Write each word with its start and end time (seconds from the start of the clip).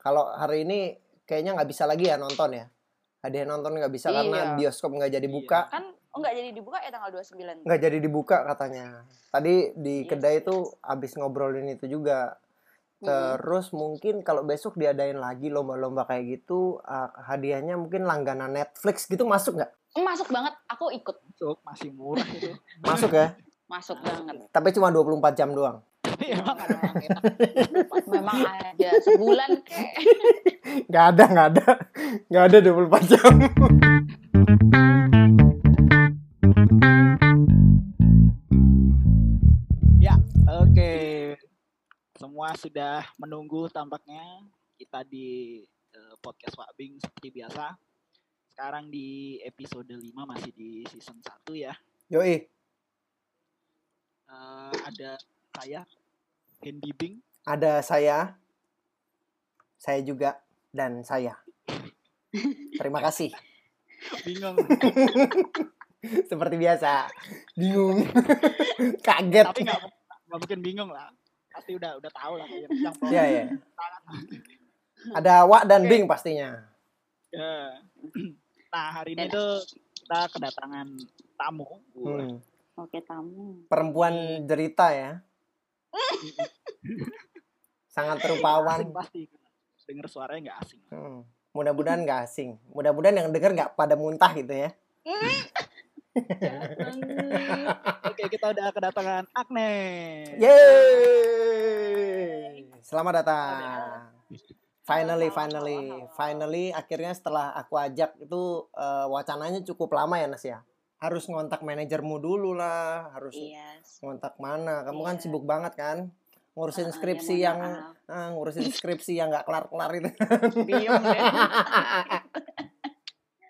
Kalau 0.00 0.32
hari 0.32 0.64
ini 0.64 0.96
kayaknya 1.28 1.54
nggak 1.60 1.70
bisa 1.70 1.84
lagi 1.84 2.08
ya 2.08 2.16
nonton 2.16 2.56
ya. 2.56 2.66
Hadiah 3.20 3.44
nonton 3.44 3.76
nggak 3.76 3.92
bisa 3.92 4.08
karena 4.08 4.56
Iya. 4.56 4.56
bioskop 4.56 4.96
nggak 4.96 5.12
jadi 5.12 5.28
buka. 5.28 5.68
Kan 5.68 5.92
oh 5.92 6.18
nggak 6.18 6.34
jadi 6.34 6.50
dibuka 6.56 6.78
ya 6.80 6.90
tanggal 6.90 7.10
29. 7.12 7.68
Nggak 7.68 7.80
jadi 7.84 7.98
dibuka 8.00 8.36
katanya. 8.48 9.04
Tadi 9.28 9.54
di 9.76 9.94
Yes, 10.02 10.08
kedai 10.08 10.34
yes. 10.40 10.42
itu 10.48 10.54
abis 10.80 11.12
ngobrolin 11.20 11.68
itu 11.68 11.84
juga. 11.86 12.40
Terus 13.00 13.72
mungkin 13.72 14.20
kalau 14.20 14.44
besok 14.44 14.76
diadain 14.76 15.16
lagi 15.16 15.48
lomba-lomba 15.48 16.04
kayak 16.04 16.44
gitu, 16.44 16.84
uh, 16.84 17.08
hadiahnya 17.24 17.80
mungkin 17.80 18.04
langganan 18.04 18.52
Netflix 18.52 19.08
gitu 19.08 19.24
masuk 19.24 19.56
nggak? 19.56 19.72
Masuk 19.96 20.28
banget, 20.28 20.52
aku 20.68 20.92
ikut. 20.92 21.16
Masuk, 21.24 21.56
masih 21.64 21.90
murah 21.96 22.28
itu. 22.28 22.52
Masuk 22.84 23.10
ya? 23.16 23.32
Masuk 23.64 23.96
banget. 24.04 24.44
Tapi 24.52 24.68
cuma 24.76 24.92
24 24.92 25.32
jam 25.32 25.48
doang. 25.48 25.80
Ada 26.30 26.74
orang 26.76 26.96
enak. 27.00 27.22
Memang 28.10 28.38
ada 28.44 28.90
sebulan 29.00 29.50
kek. 29.64 29.92
Nggak 30.90 31.04
ada, 31.16 31.24
nggak 31.32 31.48
ada. 31.56 31.68
Nggak 32.28 32.44
ada 32.44 32.58
24 32.60 33.10
jam. 33.10 33.34
Ya, 39.96 40.14
oke. 40.60 40.92
Semua 42.20 42.48
sudah 42.60 43.08
menunggu 43.16 43.72
tampaknya 43.72 44.44
kita 44.76 45.00
di 45.08 45.64
eh, 45.96 46.14
podcast 46.20 46.56
Pak 46.56 46.70
Bing 46.76 47.00
seperti 47.00 47.32
biasa. 47.32 47.72
Sekarang 48.52 48.92
di 48.92 49.40
episode 49.40 49.88
5 49.88 50.04
masih 50.28 50.52
di 50.52 50.84
season 50.92 51.16
1 51.16 51.56
ya. 51.56 51.72
Yoi, 52.10 52.44
Eh, 54.30 54.74
ada 54.86 55.18
saya 55.58 55.82
Hendy 56.60 56.92
Bing. 56.92 57.24
ada 57.48 57.80
saya, 57.80 58.36
saya 59.80 60.00
juga, 60.04 60.36
dan 60.70 61.00
saya. 61.00 61.40
Terima 62.76 63.00
kasih. 63.08 63.32
Bingung. 64.22 64.56
Seperti 66.30 66.54
biasa. 66.60 67.08
Bingung. 67.56 68.04
Kaget. 69.06 69.46
Tapi 69.48 69.60
nggak 69.64 69.80
nggak 70.28 70.38
mungkin 70.40 70.60
bingung 70.60 70.90
lah. 70.92 71.08
Pasti 71.50 71.74
udah 71.76 71.96
udah 71.96 72.12
tahu 72.12 72.34
lah 72.38 72.46
yang 72.48 72.92
tahu. 72.96 73.08
Iya, 73.08 73.22
iya. 73.24 73.44
Ada 75.16 75.48
Wak 75.48 75.64
dan 75.64 75.88
Bing 75.88 76.04
pastinya. 76.04 76.60
Ya. 77.32 77.52
Nah, 78.70 79.02
hari 79.02 79.18
ini 79.18 79.26
tuh 79.26 79.66
kita 79.98 80.30
kedatangan 80.30 80.86
tamu. 81.34 81.82
Hmm. 81.90 82.38
Oke, 82.78 83.02
tamu. 83.02 83.66
Perempuan 83.66 84.46
derita 84.46 84.94
ya. 84.94 85.18
Sangat 87.94 88.22
terupawan. 88.22 88.80
Asing 88.80 88.94
pasti. 88.94 89.22
Dengar 89.90 90.06
suaranya 90.06 90.40
nggak 90.50 90.58
asing. 90.62 90.80
Hmm. 90.94 91.26
Mudah-mudahan 91.50 92.06
nggak 92.06 92.20
asing. 92.30 92.54
Mudah-mudahan 92.70 93.18
yang 93.18 93.34
denger 93.34 93.50
nggak 93.58 93.74
pada 93.74 93.98
muntah 93.98 94.30
gitu 94.38 94.54
ya. 94.54 94.70
Oke, 98.06 98.22
kita 98.30 98.54
udah 98.54 98.70
kedatangan 98.70 99.26
Agnes. 99.34 100.30
Yeay! 100.38 101.90
Selamat 102.82 103.22
datang. 103.22 104.10
Finally, 104.86 105.30
finally, 105.30 105.78
finally 106.18 106.74
akhirnya 106.74 107.14
setelah 107.14 107.54
aku 107.54 107.78
ajak 107.78 108.10
itu 108.18 108.66
eh, 108.74 109.06
wacananya 109.06 109.62
cukup 109.62 109.94
lama 109.94 110.18
ya 110.18 110.26
Nas 110.26 110.42
ya. 110.42 110.58
Harus 111.00 111.24
ngontak 111.26 111.64
manajermu 111.64 112.20
dulu 112.20 112.52
lah, 112.52 113.08
harus 113.16 113.32
Iya. 113.32 113.80
ngontak 114.04 114.36
mana. 114.36 114.84
Kamu 114.84 115.00
kan 115.00 115.16
Iya. 115.16 115.22
sibuk 115.24 115.44
banget 115.48 115.72
kan? 115.74 116.12
Ngurusin 116.52 116.92
skripsi 116.92 117.40
ya, 117.40 117.56
yang 117.56 117.58
ah, 118.04 118.28
ngurusin 118.30 118.68
skripsi 118.78 119.16
yang 119.16 119.32
nggak 119.32 119.48
kelar-kelar 119.48 119.90
itu. 119.96 120.10
Bingung 120.60 121.00
deh. 121.08 121.20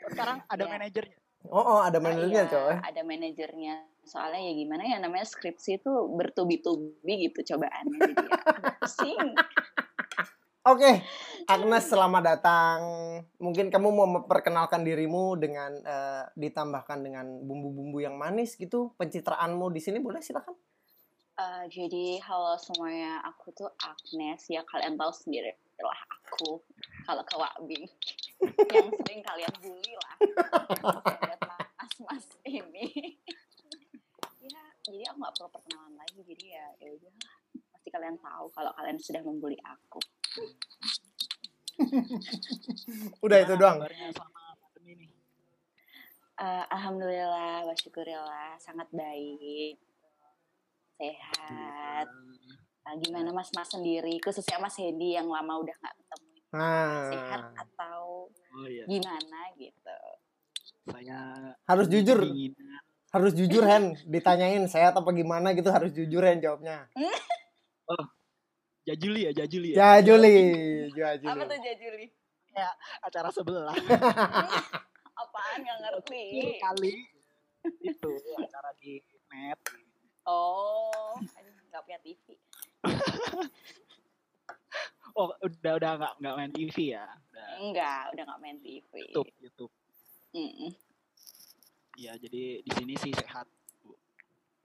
Sekarang 0.07 0.39
ada 0.47 0.62
Iya. 0.62 0.70
manajernya. 0.70 1.17
Oh, 1.48 1.59
oh 1.59 1.81
ada 1.81 1.97
Ah, 1.97 2.03
manajernya 2.03 2.42
iya, 2.45 2.53
coy. 2.53 2.75
Ada 2.79 3.01
manajernya. 3.03 3.75
Soalnya 4.01 4.41
ya 4.42 4.53
gimana 4.55 4.83
ya 4.85 4.97
namanya 4.98 5.24
skripsi 5.24 5.79
itu 5.79 5.92
bertubi-tubi 6.13 7.14
gitu 7.27 7.41
cobaannya 7.47 7.98
jadi 8.01 8.14
ya 8.14 8.39
pusing. 8.80 9.27
Oke, 10.61 11.01
Agnes 11.48 11.89
selamat 11.89 12.37
datang. 12.37 12.79
Mungkin 13.41 13.73
kamu 13.73 13.97
mau 13.97 14.05
memperkenalkan 14.05 14.85
dirimu 14.85 15.33
dengan 15.41 15.73
eh, 15.73 16.29
ditambahkan 16.37 17.01
dengan 17.01 17.25
bumbu-bumbu 17.48 18.05
yang 18.05 18.21
manis 18.21 18.61
gitu. 18.61 18.93
Pencitraanmu 19.01 19.73
di 19.73 19.81
sini 19.81 20.05
boleh 20.05 20.21
silakan. 20.21 20.53
Eh, 21.41 21.65
jadi 21.73 22.21
halo 22.29 22.61
semuanya, 22.61 23.25
aku 23.25 23.57
tuh 23.57 23.73
Agnes 23.81 24.45
ya 24.53 24.61
kalian 24.69 25.01
tahu 25.01 25.09
sendiri 25.09 25.57
lah 25.81 26.01
aku 26.13 26.61
kalau 27.09 27.25
ke 27.25 27.41
Wakbing 27.41 27.89
yang 28.77 28.92
sering 29.01 29.25
kalian 29.25 29.55
bully 29.65 29.97
lah. 29.97 30.15
Mas-mas 31.81 32.29
ini. 32.45 33.17
ya, 34.45 34.61
jadi 34.85 35.09
aku 35.09 35.25
nggak 35.25 35.35
perlu 35.41 35.48
perkenalan 35.57 35.97
lagi 35.97 36.21
jadi 36.21 36.45
ya 36.53 36.67
ya 36.85 36.91
udah 37.01 37.13
pasti 37.73 37.89
kalian 37.89 38.21
tahu 38.21 38.53
kalau 38.53 38.77
kalian 38.77 39.01
sudah 39.01 39.25
membuli 39.25 39.57
aku. 39.65 40.20
Udah 43.24 43.39
itu 43.42 43.55
doang. 43.57 43.79
Eh, 46.41 46.64
Alhamdulillah, 46.73 47.68
wasyukurillah, 47.68 48.57
sangat 48.57 48.89
baik, 48.96 49.77
sehat. 50.96 52.08
Nah, 52.80 52.95
gimana 52.96 53.29
mas-mas 53.29 53.68
sendiri, 53.68 54.17
khususnya 54.24 54.57
Mas 54.57 54.80
Hendy 54.80 55.13
yang 55.20 55.29
lama 55.29 55.61
udah 55.61 55.77
nggak 55.77 55.95
ketemu, 56.01 56.36
sehat 57.12 57.42
Nah, 57.45 57.61
atau 57.61 58.33
Oh 58.57 58.67
iya, 58.67 58.89
gimana 58.89 59.41
gitu? 59.61 59.98
saya 60.91 61.55
harus 61.68 61.86
jujur, 61.92 62.18
harus 63.12 63.33
jujur 63.36 63.62
Hen. 63.62 63.95
Ditanyain 64.08 64.64
sehat 64.67 64.97
apa 64.97 65.11
gimana? 65.12 65.52
gitu 65.52 65.68
harus 65.70 65.92
jujur 65.92 66.24
Hen 66.24 66.41
jawabnya. 66.41 66.89
Jajuli 68.83 69.20
ya, 69.29 69.33
Jajuli 69.35 69.68
ya. 69.73 69.77
Ya 69.77 69.91
Juli, 70.01 70.36
ya 70.92 71.08
Apa 71.13 71.20
Juli. 71.20 71.41
tuh 71.46 71.58
Jajuli? 71.61 72.07
Acara 73.01 73.29
sebelah. 73.30 73.74
Apaan 75.20 75.58
nggak 75.61 75.79
ngerti? 75.80 76.24
Kali. 76.58 76.95
Itu 77.80 78.11
acara 78.36 78.70
di 78.80 78.98
net. 79.30 79.61
Oh, 80.24 81.13
aduh, 81.17 81.55
nggak 81.68 81.83
punya 81.85 81.98
TV. 82.01 82.24
Oh, 85.11 85.35
udah 85.42 85.73
udah 85.74 85.91
nggak 85.98 86.12
nggak 86.23 86.35
main 86.39 86.52
TV 86.55 86.95
ya. 86.95 87.02
Udah 87.35 87.47
Enggak, 87.58 88.02
udah 88.14 88.23
nggak 88.24 88.41
main 88.41 88.58
TV. 88.62 88.91
YouTube, 89.11 89.30
YouTube. 89.42 89.73
Mm-mm. 90.30 90.70
Iya, 91.98 92.14
jadi 92.14 92.62
di 92.62 92.70
sini 92.73 92.95
sih 92.95 93.11
sehat. 93.12 93.45
Bu. 93.83 93.91
Eh, 93.91 93.98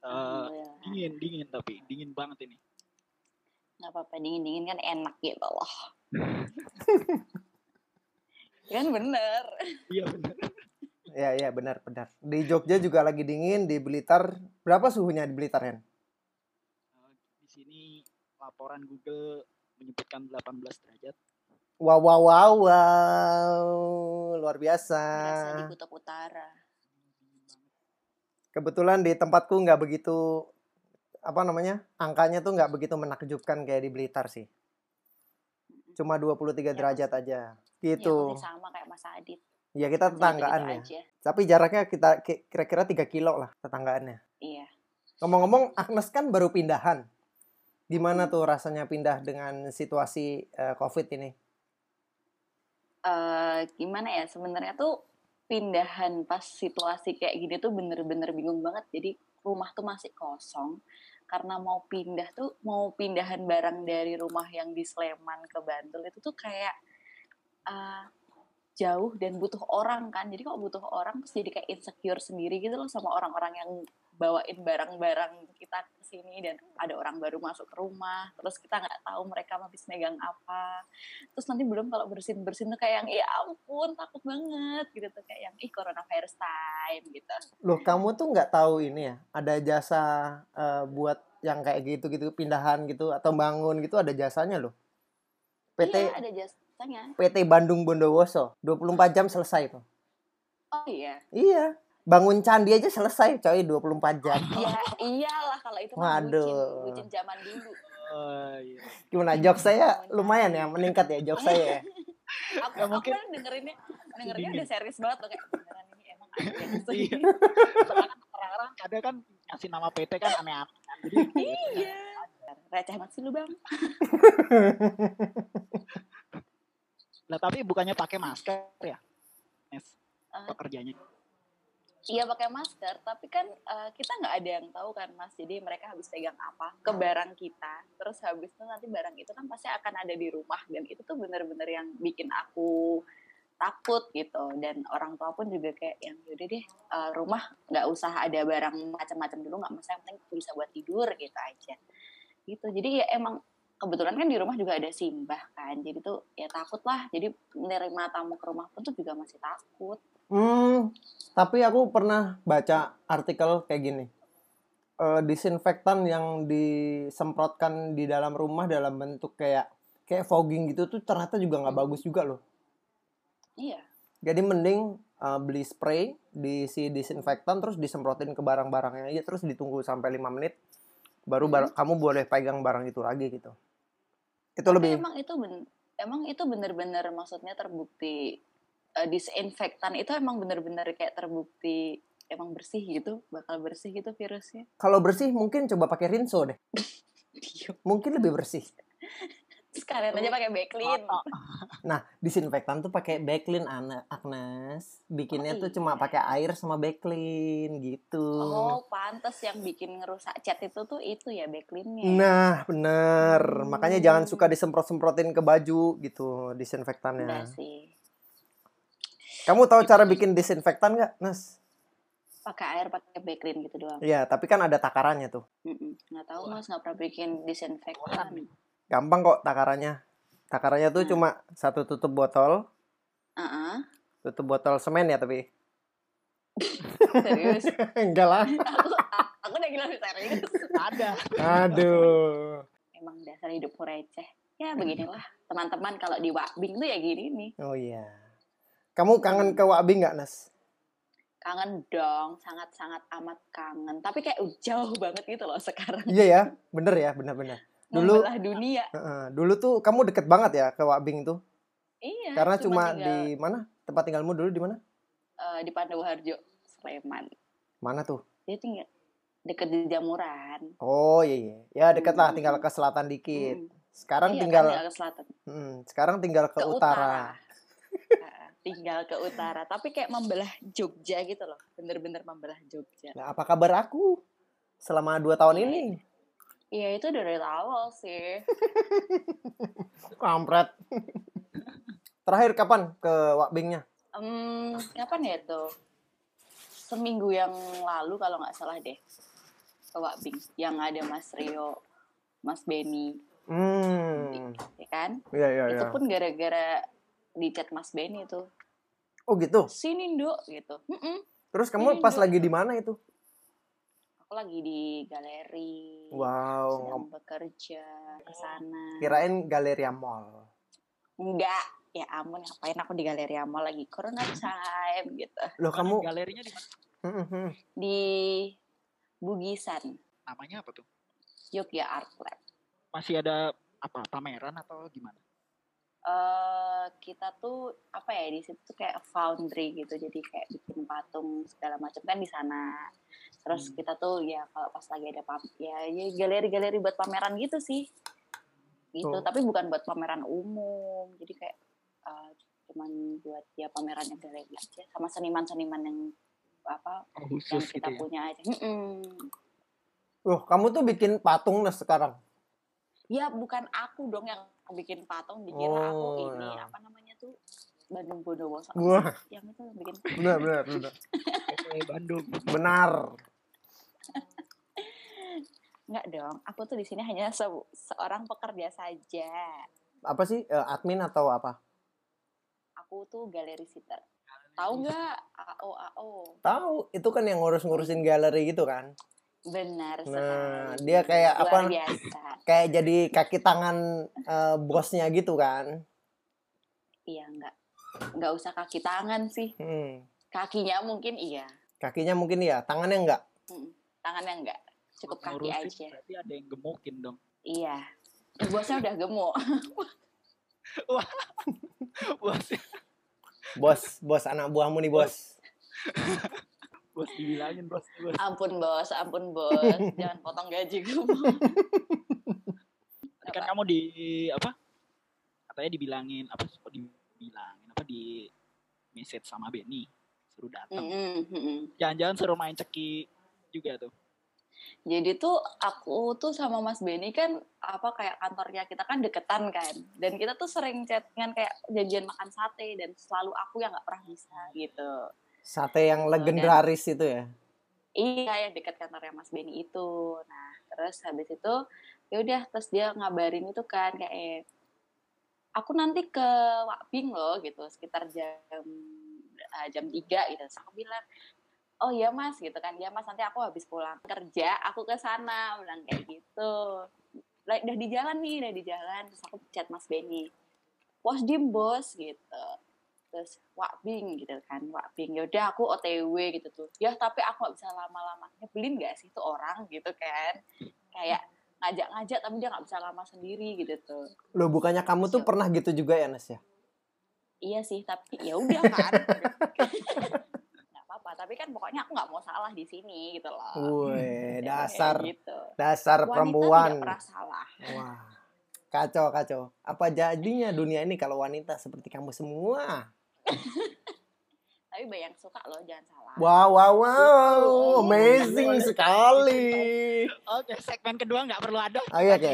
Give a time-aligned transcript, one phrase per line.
[0.06, 0.78] Alhamdulillah.
[0.86, 2.56] dingin, dingin tapi dingin banget ini.
[3.80, 5.74] Nggak apa-apa dingin-dingin kan enak gitu loh.
[8.72, 9.44] kan bener.
[9.92, 10.36] Iya benar.
[11.16, 12.08] Ya ya benar benar.
[12.20, 14.36] Di Jogja juga lagi dingin, di Blitar
[14.68, 15.78] berapa suhunya di Blitar Hen?
[15.80, 17.82] Eh, di sini
[18.40, 19.48] laporan Google
[19.80, 21.16] menyebutkan 18 derajat.
[21.76, 23.68] Wow wow wow wow
[24.40, 25.04] luar biasa.
[25.04, 26.48] Berasa di kutub utara.
[27.20, 27.60] Dingin.
[28.56, 30.48] Kebetulan di tempatku nggak begitu
[31.26, 34.46] apa namanya angkanya tuh nggak begitu menakjubkan kayak di Blitar sih.
[35.98, 37.40] Cuma 23 Ya, derajat aja.
[37.82, 38.14] Ya, Gitu.
[38.14, 39.42] udah sama kayak Mas Adit.
[39.74, 40.78] Ya kita tetanggaan ya.
[40.80, 41.02] Aja.
[41.22, 44.22] Tapi jaraknya kita ki- kira-kira 3 kilo lah tetanggaannya.
[44.40, 44.66] Iya.
[45.20, 47.04] Ngomong-ngomong Agnes kan baru pindahan.
[47.86, 51.30] Gimana tuh rasanya pindah dengan situasi eh, Covid ini?
[53.06, 55.06] eh gimana ya sebenarnya tuh
[55.46, 59.12] pindahan pas situasi kayak gini tuh bener-bener bingung banget jadi
[59.46, 60.82] rumah tuh masih kosong
[61.26, 66.20] karena mau pindah tuh mau pindahan barang dari rumah yang di Sleman ke Bantul itu
[66.22, 66.76] tuh kayak
[67.66, 68.04] eh,
[68.76, 70.28] jauh dan butuh orang kan.
[70.28, 73.72] Jadi kalau butuh orang terus jadi kayak insecure sendiri gitu loh sama orang-orang yang
[74.16, 79.02] bawain barang-barang kita ke sini dan ada orang baru masuk ke rumah terus kita nggak
[79.04, 80.84] tahu mereka habis megang apa
[81.36, 85.24] terus nanti belum kalau bersin bersin tuh kayak yang ya ampun takut banget gitu tuh
[85.28, 87.28] kayak yang ih coronavirus time gitu
[87.66, 89.16] Loh, kamu tuh nggak tahu ini ya?
[89.34, 90.04] Ada jasa
[90.54, 94.74] eh, buat yang kayak gitu-gitu pindahan gitu atau bangun gitu ada jasanya loh.
[95.76, 99.84] PT iya ada jasanya PT Bandung Bondowoso 24 jam selesai tuh.
[100.74, 101.78] oh iya Iya.
[102.06, 104.38] Bangun candi aja selesai coy 24 jam.
[104.64, 106.86] ya iyalah kalau itu mah bucin Waduh.
[106.86, 107.72] bucin zaman dulu
[108.08, 108.80] Oh, iya.
[109.10, 111.80] Gimana jok saya lumayan ya meningkat ya jok saya ya.
[112.62, 113.76] aku, Ya, aku mungkin- kan dengerinnya
[114.14, 117.18] dengerinnya udah serius banget loh kayak beneran ini emang ada yang Iya.
[117.82, 119.16] Kan orang-orang ada kan
[119.48, 120.98] ngasih nama PT kan aneh-aneh kan.
[121.04, 121.98] Jadi iya
[122.68, 123.50] receh banget sih lu bang
[127.26, 128.54] lah tapi bukannya pakai masker
[128.84, 128.98] ya?
[129.68, 129.98] Nes,
[130.30, 130.94] Eh, pekerjanya.
[132.06, 135.34] Iya pakai masker, tapi kan eh, kita nggak ada yang tahu kan mas.
[135.34, 139.50] Jadi mereka habis pegang apa ke barang kita, terus habis itu nanti barang itu kan
[139.50, 143.02] pasti akan ada di rumah dan itu tuh bener-bener yang bikin aku
[143.58, 144.54] takut gitu.
[144.62, 147.42] Dan orang tua pun juga kayak yang yaudah deh eh, rumah
[147.74, 151.76] nggak usah ada barang macam-macam dulu nggak masalah, yang penting bisa buat tidur gitu aja.
[152.46, 152.66] Gitu.
[152.70, 153.42] Jadi ya emang
[153.82, 157.10] kebetulan kan di rumah juga ada simbah kan, jadi tuh ya takut lah.
[157.10, 159.98] Jadi menerima tamu ke rumah pun tuh juga masih takut.
[160.26, 160.90] Hmm,
[161.38, 164.06] tapi aku pernah baca artikel kayak gini.
[164.96, 169.68] Eh, disinfektan yang disemprotkan di dalam rumah dalam bentuk kayak
[170.08, 172.40] kayak fogging gitu tuh ternyata juga nggak bagus juga loh.
[173.60, 173.84] Iya.
[174.24, 180.16] Jadi mending eh, beli spray diisi disinfektan terus disemprotin ke barang-barangnya aja terus ditunggu sampai
[180.16, 180.56] 5 menit
[181.26, 183.52] baru bar- kamu boleh pegang barang itu lagi gitu.
[184.56, 185.68] Itu Tapi lebih emang itu ben-
[186.00, 188.40] emang itu bener-bener maksudnya terbukti
[188.98, 194.66] eh, disinfektan itu emang bener-bener kayak terbukti emang bersih gitu, bakal bersih gitu virusnya.
[194.82, 196.58] kalau bersih mungkin coba pakai rinso deh.
[197.84, 198.64] Mungkin lebih bersih.
[199.76, 201.04] Sekalian aja pakai backlin.
[201.84, 203.68] Nah, disinfektan tuh pakai backlin
[204.08, 205.04] Agnes.
[205.12, 206.00] Bikinnya Oh, tuh cuma iya.
[206.00, 208.24] pakai air sama backlin gitu.
[208.24, 212.08] Oh, pantas yang bikin ngerusak cat itu tuh itu ya backlinnya.
[212.08, 213.44] Nah, bener.
[213.44, 213.68] Hmm.
[213.68, 217.28] Makanya jangan suka disemprot-semprotin ke baju gitu disinfektannya.
[217.28, 217.92] Udah sih.
[219.46, 221.62] Kamu tahu cara bikin disinfektan nggak, Nas?
[222.42, 224.02] Pakai air pakai backlin gitu doang.
[224.02, 225.46] Iya, tapi kan ada takarannya tuh.
[225.62, 225.98] Mm-mm.
[226.10, 228.50] Nggak tahu mas nggak pernah bikin disinfektan.
[228.86, 230.02] Gampang kok takarannya.
[230.46, 231.10] Takarannya tuh Hmm.
[231.10, 232.70] cuma satu tutup botol,
[233.34, 233.82] Ah,
[234.22, 235.50] tutup botol semen ya tapi.
[237.22, 237.66] serius.
[237.98, 238.46] Enggak lah.
[238.46, 238.94] aku,
[239.42, 240.42] aku udah bilang serius.
[240.72, 241.10] ada.
[241.66, 242.62] Aduh.
[242.96, 244.26] emang dasar hidupku receh.
[244.56, 247.50] Ya beginilah teman-teman kalau di Wakbing tuh ya gini nih.
[247.60, 248.25] Oh iya.
[248.96, 250.48] Kamu kangen ke Wabi nggak, Nas?
[251.38, 254.00] Kangen dong, sangat-sangat amat kangen.
[254.00, 256.02] Tapi kayak jauh banget gitu loh sekarang.
[256.08, 257.60] Iya ya, bener ya, bener-bener.
[257.86, 258.84] Dulu- Membelah dunia.
[258.90, 261.38] Heeh, dulu tuh kamu deket banget ya ke Wabing tuh.
[262.00, 262.34] Iya.
[262.34, 263.58] Karena cuma tinggal, di mana?
[263.86, 264.76] Tempat tinggalmu dulu di mana?
[265.36, 267.28] eh, di Pandawaharjo, Sleman.
[267.78, 268.24] Mana tuh?
[268.46, 268.88] Dia tinggal
[269.44, 270.74] deket di Jamuran.
[270.80, 271.58] Oh iya iya.
[271.76, 272.38] Ya deket lah, Hmm.
[272.40, 273.60] tinggal ke selatan dikit.
[273.60, 273.70] Hmm.
[273.92, 275.26] Sekarang Iya, tinggal kan, tinggal ke selatan.
[275.46, 277.06] hmm, sekarang tinggal ke, Ke utara.
[277.06, 277.32] Ah,
[278.66, 279.62] tinggal ke utara.
[279.64, 281.62] Tapi kayak membelah Jogja gitu loh.
[281.78, 283.14] Bener-bener membelah Jogja.
[283.14, 284.18] Nah, apa kabar aku
[284.82, 285.82] selama dua tahun Iya, ini?
[286.74, 288.42] Iya itu dari awal sih.
[290.22, 290.74] Kampret.
[292.26, 293.86] Terakhir kapan ke Wabingnya?
[294.18, 295.70] Hmm, kapan ya tuh?
[296.90, 297.54] Seminggu yang
[297.86, 298.98] lalu kalau nggak salah deh
[299.90, 301.80] ke Wakbing yang ada Mas Rio,
[302.44, 304.58] Mas Benny, Hmm.
[304.82, 305.22] ya kan?
[305.30, 305.94] Iya iya Itu iya.
[305.94, 306.82] pun gara-gara
[307.32, 308.50] di chat Mas Benny tuh.
[309.26, 309.66] Oh gitu.
[309.70, 310.76] Sini Nduk gitu.
[310.90, 311.26] Mm-mm.
[311.50, 312.94] Terus kamu Ini pas lagi di mana itu?
[314.26, 316.10] Aku lagi di galeri.
[316.10, 317.86] Wow, sedang bekerja
[318.22, 319.02] ke sana.
[319.02, 320.46] kirain Galeria Mall.
[321.18, 321.66] Enggak.
[321.96, 325.44] Ya ampun, ngapain aku di galeri mall lagi corona time gitu.
[325.64, 326.68] Loh kamu galerinya di mana?
[327.24, 327.50] Hmm.
[327.72, 328.00] Di
[329.24, 329.96] Bugisan,
[330.28, 330.84] Namanya apa tuh?
[331.56, 332.40] Yogya Art Lab.
[332.92, 335.16] Masih ada apa pameran atau gimana?
[336.06, 337.58] Eh kita tuh
[337.90, 342.18] apa ya di situ tuh kayak foundry gitu jadi kayak bikin patung segala macam kan
[342.18, 342.78] di sana
[343.42, 343.76] terus Hmm.
[343.76, 347.90] kita tuh ya kalau pas lagi ada pam ya, ya galeri-galeri buat pameran gitu sih
[348.92, 349.20] gitu Oh.
[349.20, 351.58] tapi bukan buat pameran umum jadi kayak
[352.04, 352.30] eh,
[352.66, 355.98] cuman buat ya pameran yang galeri aja sama seniman-seniman yang
[356.64, 357.98] apa Oh, yang gitu kita ya.
[357.98, 359.02] punya aja Mm-mm.
[360.24, 362.14] Loh, kamu tuh bikin patung Nas sekarang.
[363.06, 364.42] ya bukan aku dong yang
[364.72, 366.66] bikin patung dikira aku Oh, ini ya.
[366.66, 367.38] apa namanya tuh
[367.86, 369.14] Bandung Bondowoso Wah.
[369.30, 370.94] yang itu bikin Benar benar benar.
[371.46, 372.24] Oke, Bandung.
[372.44, 372.92] Benar.
[375.86, 379.30] Enggak dong, aku tuh di sini hanya se- seorang pekerja saja.
[380.02, 381.62] Apa sih eh, admin atau apa?
[382.82, 384.02] Aku tuh galeri sitter.
[384.58, 386.10] Tahu nggak AO AO?
[386.42, 388.98] Tahu, itu kan yang ngurus-ngurusin galeri gitu kan.
[389.46, 390.84] Benar Nah, sekali.
[390.84, 391.58] dia kayak Luar apa?
[391.70, 392.20] biasa.
[392.44, 393.78] Kayak jadi kaki tangan
[394.10, 395.86] eh, bosnya gitu kan.
[397.06, 397.54] Iya enggak.
[398.12, 399.54] Enggak usah kaki tangan sih.
[399.56, 400.02] Hmm.
[400.28, 401.46] Kakinya mungkin iya.
[401.78, 403.22] Kakinya mungkin iya, tangannya enggak.
[403.48, 403.70] Mm,
[404.02, 404.60] Tangannya enggak.
[404.98, 405.88] Cukup Buat kaki ngurusin, aja.
[405.94, 407.18] Berarti ada yang gemukin dong.
[407.46, 407.78] Iya.
[408.50, 409.34] Bosnya udah gemuk.
[412.20, 412.48] Bos,
[413.56, 415.06] Bos, bos anak buahmu nih, bos.
[415.06, 415.16] bos
[417.04, 418.16] dibilangin bos, bos.
[418.16, 419.80] ampun bos, ampun bos.
[420.00, 421.04] Jangan potong gaji gue.
[423.20, 423.82] Tadi kan kamu di
[424.32, 424.56] apa?
[425.52, 426.48] Katanya dibilangin apa?
[426.48, 428.32] Kok dibilangin apa di
[428.96, 429.84] message sama Benny
[430.36, 430.86] suruh datang.
[431.80, 433.08] Jangan-jangan suruh main ceki
[433.52, 433.92] juga tuh.
[434.86, 439.76] Jadi tuh aku tuh sama Mas Benny kan apa kayak kantornya kita kan deketan kan.
[439.98, 444.04] Dan kita tuh sering chattingan kayak janjian makan sate dan selalu aku yang nggak pernah
[444.06, 444.92] bisa gitu.
[445.46, 447.24] Sate yang legendaris itu ya.
[447.94, 450.18] Iya yang dekat kantornya Mas Benny itu.
[450.26, 451.56] Nah terus habis itu
[452.10, 454.42] ya udah terus dia ngabarin itu kan kayak eh,
[455.54, 456.30] aku nanti ke
[456.66, 458.66] Wakbing loh gitu sekitar jam
[459.38, 460.42] eh, jam 3 gitu.
[460.42, 461.06] Terus aku bilang
[461.86, 465.60] oh iya mas gitu kan ya mas nanti aku habis pulang kerja aku ke sana
[465.60, 466.54] bilang kayak gitu
[467.46, 470.32] udah di jalan nih udah di jalan terus aku chat mas Benny
[471.04, 472.44] was dim bos gitu
[473.16, 477.72] terus wakbing gitu kan wakbing yaudah aku otw gitu tuh ya tapi aku gak bisa
[477.72, 480.36] lama-lama nyebelin gak sih tuh orang gitu kan
[480.92, 481.24] kayak
[481.64, 484.06] ngajak-ngajak tapi dia nggak bisa lama sendiri gitu tuh
[484.36, 486.44] Loh, bukannya kamu tuh pernah gitu juga ya, Nes ya?
[487.40, 488.92] iya sih tapi ya udah kan
[490.76, 493.96] nggak apa-apa tapi kan pokoknya aku nggak mau salah di sini gitu loh Wih,
[494.44, 495.40] Kayak dasar gitu.
[495.56, 496.70] dasar Wanita perempuan.
[496.76, 497.48] tidak pernah salah
[497.80, 498.16] Wah.
[498.76, 499.42] Kacau, kacau.
[499.64, 502.92] Apa jadinya dunia ini kalau wanita seperti kamu semua?
[504.72, 507.40] tapi banyak suka loh jangan salah Wow, wow, wow.
[507.44, 509.52] Oh, Amazing sekali.
[510.08, 511.80] Oke, segmen kedua nggak perlu ada.
[511.80, 512.34] Oke, oke.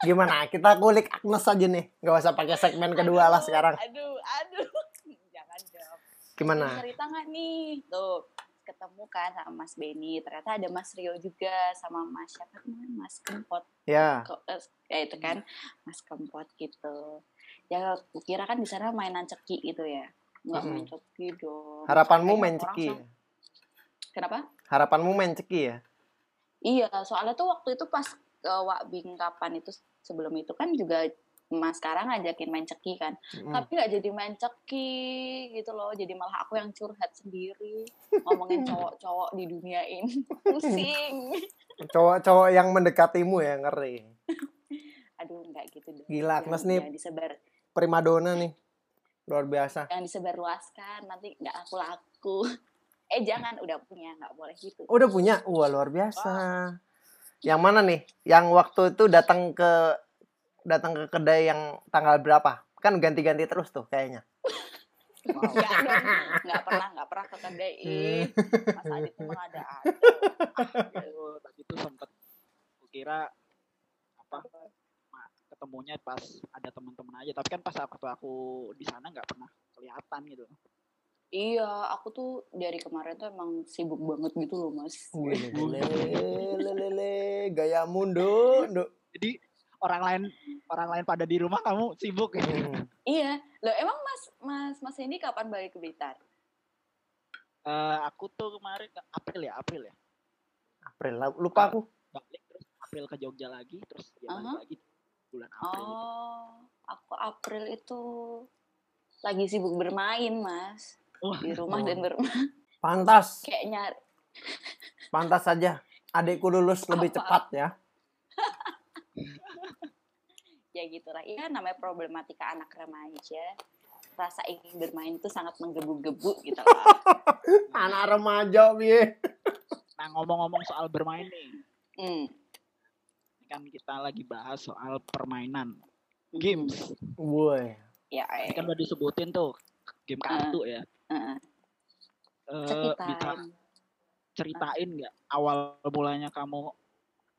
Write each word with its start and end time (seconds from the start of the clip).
Gimana? 0.00 0.44
Kita 0.44 0.76
kulik 0.76 1.08
Agnes 1.08 1.44
aja 1.44 1.64
nih. 1.64 1.84
Gak 2.00 2.20
usah 2.20 2.36
pakai 2.36 2.56
segmen 2.60 2.92
kedua 2.92 3.32
lah 3.32 3.40
Aduh, 3.40 3.48
sekarang. 3.48 3.74
aduh 3.80 4.16
aduh 4.16 4.68
jangan 5.34 5.60
dong 5.72 6.00
Gimana? 6.36 6.66
Cerita 6.84 7.04
nggak 7.04 7.26
nih 7.32 7.80
tuh 7.88 8.28
ketemu 8.64 9.04
kan 9.08 9.30
sama 9.36 9.52
Mas 9.54 9.72
Benny 9.76 10.24
ternyata 10.24 10.56
ada 10.56 10.68
Mas 10.72 10.92
Rio 10.96 11.12
juga 11.16 11.52
sama 11.76 12.00
Mas 12.04 12.32
siapa 12.32 12.64
namanya 12.64 12.88
Mas 12.96 13.20
Kempot 13.20 13.64
Ya. 13.84 14.24
Eh, 14.48 14.60
ya 14.88 14.98
itu 15.04 15.16
kan 15.20 15.44
Mas 15.84 16.00
Kempot 16.00 16.48
gitu 16.56 17.20
ya 17.68 17.92
kukira 18.12 18.48
kan 18.48 18.56
di 18.56 18.64
sana 18.64 18.88
mainan 18.88 19.28
ceki 19.28 19.60
gitu 19.60 19.84
ya 19.84 20.08
nggak 20.44 20.62
Mm-mm. 20.62 20.74
main 20.76 20.86
ceki 20.86 21.26
dong 21.36 21.84
Harapanmu 21.84 22.34
main 22.36 22.56
ceki. 22.56 22.86
sang- 22.86 23.00
ya? 23.00 23.06
kenapa 24.12 24.38
Harapanmu 24.64 25.10
main 25.12 25.32
ceki 25.32 25.60
ya? 25.64 25.76
Iya, 26.60 26.88
soalnya 27.04 27.32
tuh 27.32 27.44
waktu 27.44 27.76
itu 27.76 27.84
pas 27.86 28.08
ke 28.40 28.48
Wakbing 28.48 29.16
kapan 29.16 29.60
itu 29.60 29.68
sebelum 30.00 30.32
itu 30.32 30.52
kan 30.52 30.72
juga 30.72 31.04
Mas 31.52 31.76
sekarang 31.76 32.08
ngajakin 32.08 32.48
main 32.48 32.64
ceki 32.64 32.96
kan. 32.96 33.12
Mm. 33.36 33.52
Tapi 33.52 33.70
nggak 33.76 33.90
jadi 33.92 34.08
main 34.10 34.32
ceki 34.34 34.92
gitu 35.52 35.70
loh. 35.70 35.92
Jadi 35.92 36.16
malah 36.16 36.40
aku 36.40 36.56
yang 36.56 36.72
curhat 36.72 37.12
sendiri 37.12 37.84
ngomongin 38.24 38.64
cowok-cowok 38.68 39.36
di 39.36 39.44
dunia 39.44 39.84
ini. 39.84 40.24
Pusing. 40.48 41.36
Cowok-cowok 41.84 42.48
yang 42.48 42.72
mendekatimu 42.72 43.44
ya 43.44 43.60
ngeri. 43.60 44.08
Aduh, 45.20 45.44
nggak 45.44 45.68
gitu 45.70 45.92
deh. 45.92 46.06
Gila, 46.08 46.40
Agnes 46.40 46.64
nih 46.64 46.80
disebar, 46.88 47.36
primadona 47.70 48.32
nih. 48.34 48.56
Luar 49.24 49.44
biasa. 49.48 49.88
jangan 49.88 50.04
disebar 50.04 50.36
luaskan. 50.36 51.00
Nanti 51.08 51.36
nggak 51.40 51.56
aku 51.64 51.74
laku. 51.80 52.38
Eh 53.04 53.20
jangan, 53.20 53.60
udah 53.60 53.76
punya, 53.84 54.16
nggak 54.16 54.32
boleh 54.32 54.56
gitu. 54.56 54.88
Udah 54.88 55.04
punya? 55.12 55.44
Wah, 55.44 55.68
luar 55.68 55.92
biasa. 55.92 56.24
Yang 57.44 57.60
mana 57.60 57.84
nih? 57.84 58.00
Yang 58.24 58.44
waktu 58.48 58.82
itu 58.96 59.04
datang 59.12 59.52
ke 59.52 59.92
datang 60.64 60.96
ke 60.96 61.12
kedai 61.12 61.52
yang 61.52 61.76
tanggal 61.92 62.16
berapa? 62.24 62.64
Kan 62.80 63.04
ganti-ganti 63.04 63.44
terus 63.44 63.68
tuh 63.68 63.84
kayaknya. 63.92 64.24
Wow. 65.24 65.40
Dong, 65.40 66.64
pernah, 66.68 66.88
nggak 66.92 67.08
pernah 67.08 67.26
ke 67.32 67.36
kedai. 67.40 67.74
Hmm. 67.80 68.24
Mas 68.76 68.86
Adit 68.92 69.12
tuh 69.16 69.32
ada 69.32 69.62
Aduh, 71.00 71.40
tadi 71.40 71.60
tuh 71.64 71.76
sempet 71.80 72.08
ma- 73.08 73.32
ketemunya 75.64 75.96
pas 75.98 76.20
ada 76.52 76.68
teman-teman 76.68 77.24
aja 77.24 77.32
tapi 77.32 77.48
kan 77.48 77.64
pas 77.64 77.72
waktu 77.72 78.04
aku 78.06 78.32
di 78.76 78.84
sana 78.84 79.08
nggak 79.08 79.24
pernah 79.24 79.48
kelihatan 79.72 80.20
gitu 80.28 80.44
Iya, 81.34 81.66
aku 81.90 82.14
tuh 82.14 82.30
dari 82.52 82.78
kemarin 82.78 83.18
tuh 83.18 83.26
emang 83.26 83.66
sibuk 83.66 83.98
banget 83.98 84.38
gitu 84.38 84.54
loh, 84.54 84.70
Mas. 84.70 85.10
Lele, 85.10 85.50
lele, 85.50 86.70
lele, 86.78 87.14
gaya 87.50 87.82
mundo. 87.84 88.62
jadi 89.10 89.42
orang 89.82 90.02
lain 90.04 90.22
orang 90.68 90.88
lain 90.94 91.02
pada 91.02 91.26
di 91.26 91.42
rumah 91.42 91.58
kamu 91.58 91.98
sibuk 91.98 92.38
ya 92.38 92.44
Hmm. 92.44 92.86
Iya, 93.02 93.34
loh 93.58 93.74
emang 93.74 93.98
Mas 93.98 94.22
Mas 94.38 94.76
Mas 94.78 94.96
ini 94.96 95.18
kapan 95.18 95.50
balik 95.50 95.74
ke 95.74 95.82
Blitar? 95.82 96.14
Eh, 97.64 97.98
aku 98.04 98.30
tuh 98.30 98.54
kemarin 98.54 98.86
ke- 98.86 99.08
April 99.10 99.40
ya 99.42 99.58
April 99.58 99.82
ya 99.84 99.94
April, 100.86 101.14
lupa 101.34 101.66
aku. 101.66 101.82
balik 102.12 102.42
terus 102.46 102.64
April 102.78 103.04
ke 103.10 103.16
Jogja 103.18 103.48
lagi 103.50 103.82
terus 103.82 104.06
balik 104.14 104.30
Aha. 104.30 104.54
lagi 104.62 104.76
bulan 105.34 105.50
April 105.50 105.82
gitu. 105.82 105.94
Oh, 105.96 106.46
aku 106.86 107.12
April 107.16 107.64
itu 107.68 108.00
lagi 109.20 109.44
sibuk 109.44 109.74
bermain, 109.74 110.34
Mas. 110.36 110.96
Wah, 111.18 111.36
Di 111.36 111.50
rumah 111.52 111.80
Oh. 111.80 111.84
dan 111.84 111.98
bermain. 111.98 112.48
Pantas, 112.78 113.42
Kayak 113.42 113.64
nyari. 113.66 113.98
pantas 115.08 115.42
saja. 115.42 115.80
Adikku 116.10 116.46
lulus 116.46 116.86
lebih 116.86 117.10
Apa? 117.10 117.16
cepat 117.18 117.44
ya. 117.50 117.68
Ya 120.72 120.82
gitu 120.84 121.06
lah. 121.08 121.22
Iya, 121.22 121.46
namanya 121.46 121.78
problematika 121.78 122.50
anak 122.50 122.66
remaja. 122.74 123.44
Rasa 124.14 124.42
ingin 124.44 124.74
bermain 124.76 125.14
itu 125.14 125.26
sangat 125.28 125.54
menggebu-gebu 125.56 126.42
gitu 126.42 126.58
loh. 126.58 126.82
Anak 127.78 128.10
remaja, 128.10 128.74
piye. 128.74 129.22
nah 129.94 130.10
ngomong-ngomong 130.10 130.62
soal 130.64 130.86
bermain 130.88 131.24
nih 131.24 131.50
Hmm. 131.94 132.26
Ini 133.44 133.52
kan 133.52 133.62
kita 133.68 133.94
lagi 134.00 134.24
bahas 134.24 134.64
soal 134.64 134.96
permainan 135.04 135.76
games 136.32 136.96
Woi. 137.20 137.76
Ya, 138.08 138.24
ini 138.40 138.50
eh. 138.50 138.56
kan 138.56 138.64
udah 138.64 138.78
disebutin 138.80 139.28
tuh 139.28 139.52
game 140.08 140.24
kartu 140.24 140.64
ya 140.64 140.80
Heeh. 141.12 141.36
Eh, 142.48 142.64
Ceki 142.64 142.96
bisa 143.04 143.30
ceritain 144.32 144.88
nggak 144.96 145.14
awal 145.28 145.76
mulanya 145.92 146.32
kamu 146.32 146.72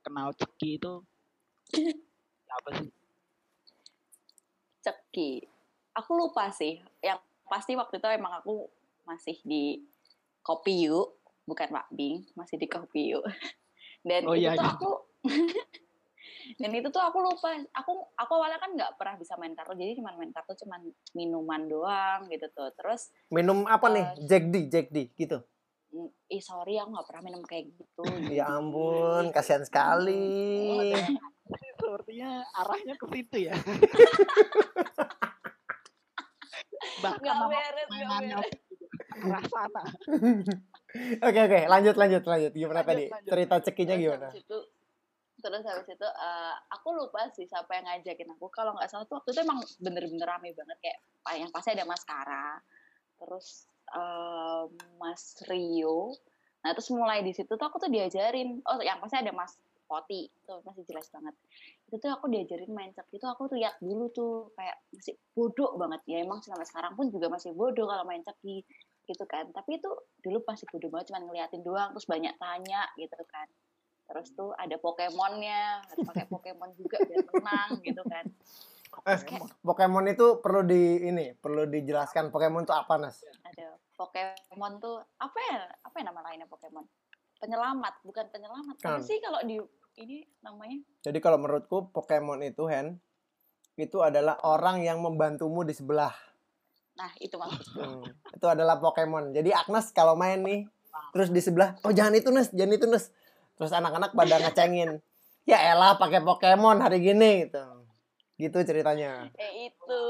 kenal 0.06 0.30
ceki 0.38 0.78
itu 0.78 0.94
apa 2.62 2.70
sih 2.78 2.90
Ceki. 4.86 5.42
Aku 5.98 6.14
lupa 6.14 6.54
sih. 6.54 6.78
Yang 7.02 7.18
pasti 7.50 7.74
waktu 7.74 7.98
itu 7.98 8.06
emang 8.06 8.38
aku 8.38 8.70
masih 9.02 9.42
di 9.42 9.82
Kopi 10.46 10.86
Yuk, 10.86 11.18
bukan 11.50 11.74
Pak 11.74 11.90
Bing, 11.90 12.22
masih 12.38 12.62
di 12.62 12.70
Kopi 12.70 13.18
Yuk. 13.18 13.26
Dan 14.06 14.30
Oh, 14.30 14.38
itu 14.38 14.46
iya, 14.46 14.54
tuh 14.54 14.62
iya. 14.62 14.74
aku 14.78 14.92
dan 16.56 16.72
itu 16.72 16.88
tuh 16.88 17.00
aku 17.00 17.18
lupa 17.20 17.50
aku 17.72 17.92
aku 18.14 18.32
awalnya 18.34 18.58
kan 18.58 18.72
nggak 18.72 18.96
pernah 18.96 19.16
bisa 19.16 19.34
main 19.36 19.52
kartu 19.52 19.74
jadi 19.74 19.96
cuma 19.96 20.14
main 20.14 20.30
kartu 20.30 20.54
cuma 20.58 20.78
minuman 21.12 21.66
doang 21.66 22.28
gitu 22.28 22.46
tuh 22.50 22.70
terus 22.74 23.10
Minum 23.28 23.66
apa 23.66 23.88
nih? 23.88 24.06
Eh, 24.16 24.26
Jack 24.26 24.44
D, 24.48 24.56
Jack 24.68 24.88
D 24.90 25.10
gitu. 25.14 25.42
mm, 25.90 26.10
ih 26.28 26.40
sorry 26.40 26.76
aku 26.76 26.90
nggak 26.92 27.08
pernah 27.08 27.24
minum 27.24 27.42
kayak 27.42 27.72
gitu 27.72 28.04
Ya 28.38 28.50
ampun, 28.52 29.32
kasihan 29.32 29.64
sekali. 29.64 30.94
Sepertinya 31.76 32.42
arahnya 32.54 32.96
ke 32.96 33.06
situ 33.08 33.38
ya. 33.44 33.56
Bahkan 36.96 37.36
beres 37.46 37.88
beres 37.88 38.46
arah 39.16 39.44
sana. 39.46 39.84
Oke 41.22 41.40
oke, 41.42 41.60
lanjut 41.68 41.96
lanjut 41.96 42.24
lanjut. 42.24 42.52
Gimana 42.52 42.82
Lanjut, 42.82 42.90
tadi? 42.90 43.06
lanjut. 43.12 43.30
Cerita 43.32 43.56
cekinya 43.62 43.96
gimana? 43.96 44.28
itu 44.32 44.58
terus 45.46 45.62
habis 45.62 45.86
itu 45.86 46.08
eh, 46.10 46.56
aku 46.74 46.98
lupa 46.98 47.30
sih 47.38 47.46
siapa 47.46 47.78
yang 47.78 47.86
ngajakin 47.86 48.34
aku. 48.34 48.50
Kalau 48.50 48.74
nggak 48.74 48.90
salah 48.90 49.06
tuh 49.06 49.22
waktu 49.22 49.30
itu 49.38 49.42
emang 49.46 49.62
bener-bener 49.78 50.26
rame 50.26 50.50
banget 50.58 50.78
kayak 50.82 51.00
yang 51.38 51.52
pasti 51.54 51.70
ada 51.78 51.86
Mas 51.86 52.02
Kara 52.02 52.58
terus 53.22 53.70
eh, 53.94 54.64
Mas 54.98 55.38
Rio. 55.46 56.18
Nah 56.66 56.74
terus 56.74 56.90
mulai 56.90 57.22
di 57.22 57.30
situ 57.38 57.54
tuh 57.54 57.66
aku 57.70 57.78
tuh 57.78 57.94
diajarin 57.94 58.58
oh 58.66 58.82
yang 58.82 58.98
pasti 58.98 59.22
ada 59.22 59.30
Mas 59.30 59.54
Poti 59.86 60.26
itu 60.26 60.54
masih 60.66 60.82
jelas 60.90 61.06
banget. 61.14 61.38
Itu 61.94 62.02
tuh 62.02 62.10
aku 62.10 62.26
diajarin 62.26 62.74
main 62.74 62.90
cek 62.90 63.06
itu 63.14 63.26
aku 63.30 63.46
lihat 63.54 63.78
dulu 63.78 64.10
tuh 64.10 64.50
kayak 64.58 64.82
masih 64.90 65.14
bodoh 65.38 65.78
banget. 65.78 66.02
Ya 66.10 66.26
emang 66.26 66.42
sampai 66.42 66.66
sekarang 66.66 66.98
pun 66.98 67.14
juga 67.14 67.30
masih 67.30 67.54
bodoh 67.54 67.86
kalau 67.86 68.02
main 68.02 68.26
ceki 68.26 68.66
gitu 69.06 69.24
kan. 69.30 69.46
Tapi 69.54 69.78
itu 69.78 69.94
dulu 70.26 70.42
pasti 70.42 70.66
bodoh 70.74 70.90
banget 70.90 71.14
cuma 71.14 71.22
ngeliatin 71.22 71.62
doang 71.62 71.94
terus 71.94 72.10
banyak 72.10 72.34
tanya 72.42 72.90
gitu 72.98 73.22
kan 73.30 73.46
terus 74.06 74.30
tuh 74.32 74.54
ada 74.54 74.78
Pokemonnya 74.78 75.82
harus 75.82 76.06
pakai 76.06 76.26
Pokemon 76.26 76.72
juga 76.74 76.98
biar 77.02 77.26
menang 77.32 77.70
gitu 77.82 78.02
kan 78.06 78.26
Eh, 79.04 79.20
Pokemon 79.60 80.08
itu 80.08 80.40
perlu 80.40 80.64
di 80.64 81.04
ini, 81.04 81.36
perlu 81.36 81.68
dijelaskan 81.68 82.32
Pokemon 82.32 82.64
itu 82.64 82.72
apa, 82.72 82.96
Nas? 82.96 83.20
ada 83.44 83.76
Pokemon 83.92 84.80
tuh 84.80 85.04
apa 85.20 85.36
ya 85.36 85.68
apa 85.84 85.96
ya 86.00 86.04
nama 86.08 86.24
lainnya 86.24 86.48
Pokemon 86.48 86.88
penyelamat 87.36 88.00
bukan 88.02 88.26
penyelamat 88.32 88.76
apa 88.80 88.96
Kan. 88.96 89.04
sih 89.04 89.20
kalau 89.20 89.44
di 89.44 89.60
ini 89.96 90.24
namanya 90.40 90.80
Jadi 91.04 91.20
kalau 91.20 91.36
menurutku 91.36 91.92
Pokemon 91.92 92.40
itu 92.44 92.64
Hen 92.66 92.96
itu 93.76 94.00
adalah 94.00 94.40
orang 94.48 94.80
yang 94.80 95.04
membantumu 95.04 95.68
di 95.68 95.76
sebelah. 95.76 96.16
nah 96.96 97.12
itu 97.20 97.36
maksudku 97.36 97.76
Hmm, 97.76 98.08
itu 98.32 98.48
adalah 98.48 98.80
Pokemon. 98.80 99.36
Jadi 99.36 99.52
Agnes 99.52 99.92
kalau 99.92 100.16
main 100.16 100.40
nih 100.40 100.64
terus 101.12 101.28
di 101.28 101.44
sebelah, 101.44 101.76
oh 101.84 101.92
jangan 101.92 102.16
itu 102.16 102.32
Nes, 102.32 102.48
jangan 102.56 102.72
itu 102.72 102.88
Nes. 102.88 103.12
Terus 103.56 103.72
anak-anak 103.72 104.12
pada 104.12 104.36
ngecengin. 104.40 105.00
Ya 105.46 105.62
elah 105.72 105.96
pakai 105.96 106.20
Pokemon 106.20 106.82
hari 106.82 107.00
gini 107.00 107.46
gitu. 107.48 107.64
Gitu 108.36 108.58
ceritanya. 108.64 109.32
eh 109.38 109.72
itu 109.72 110.04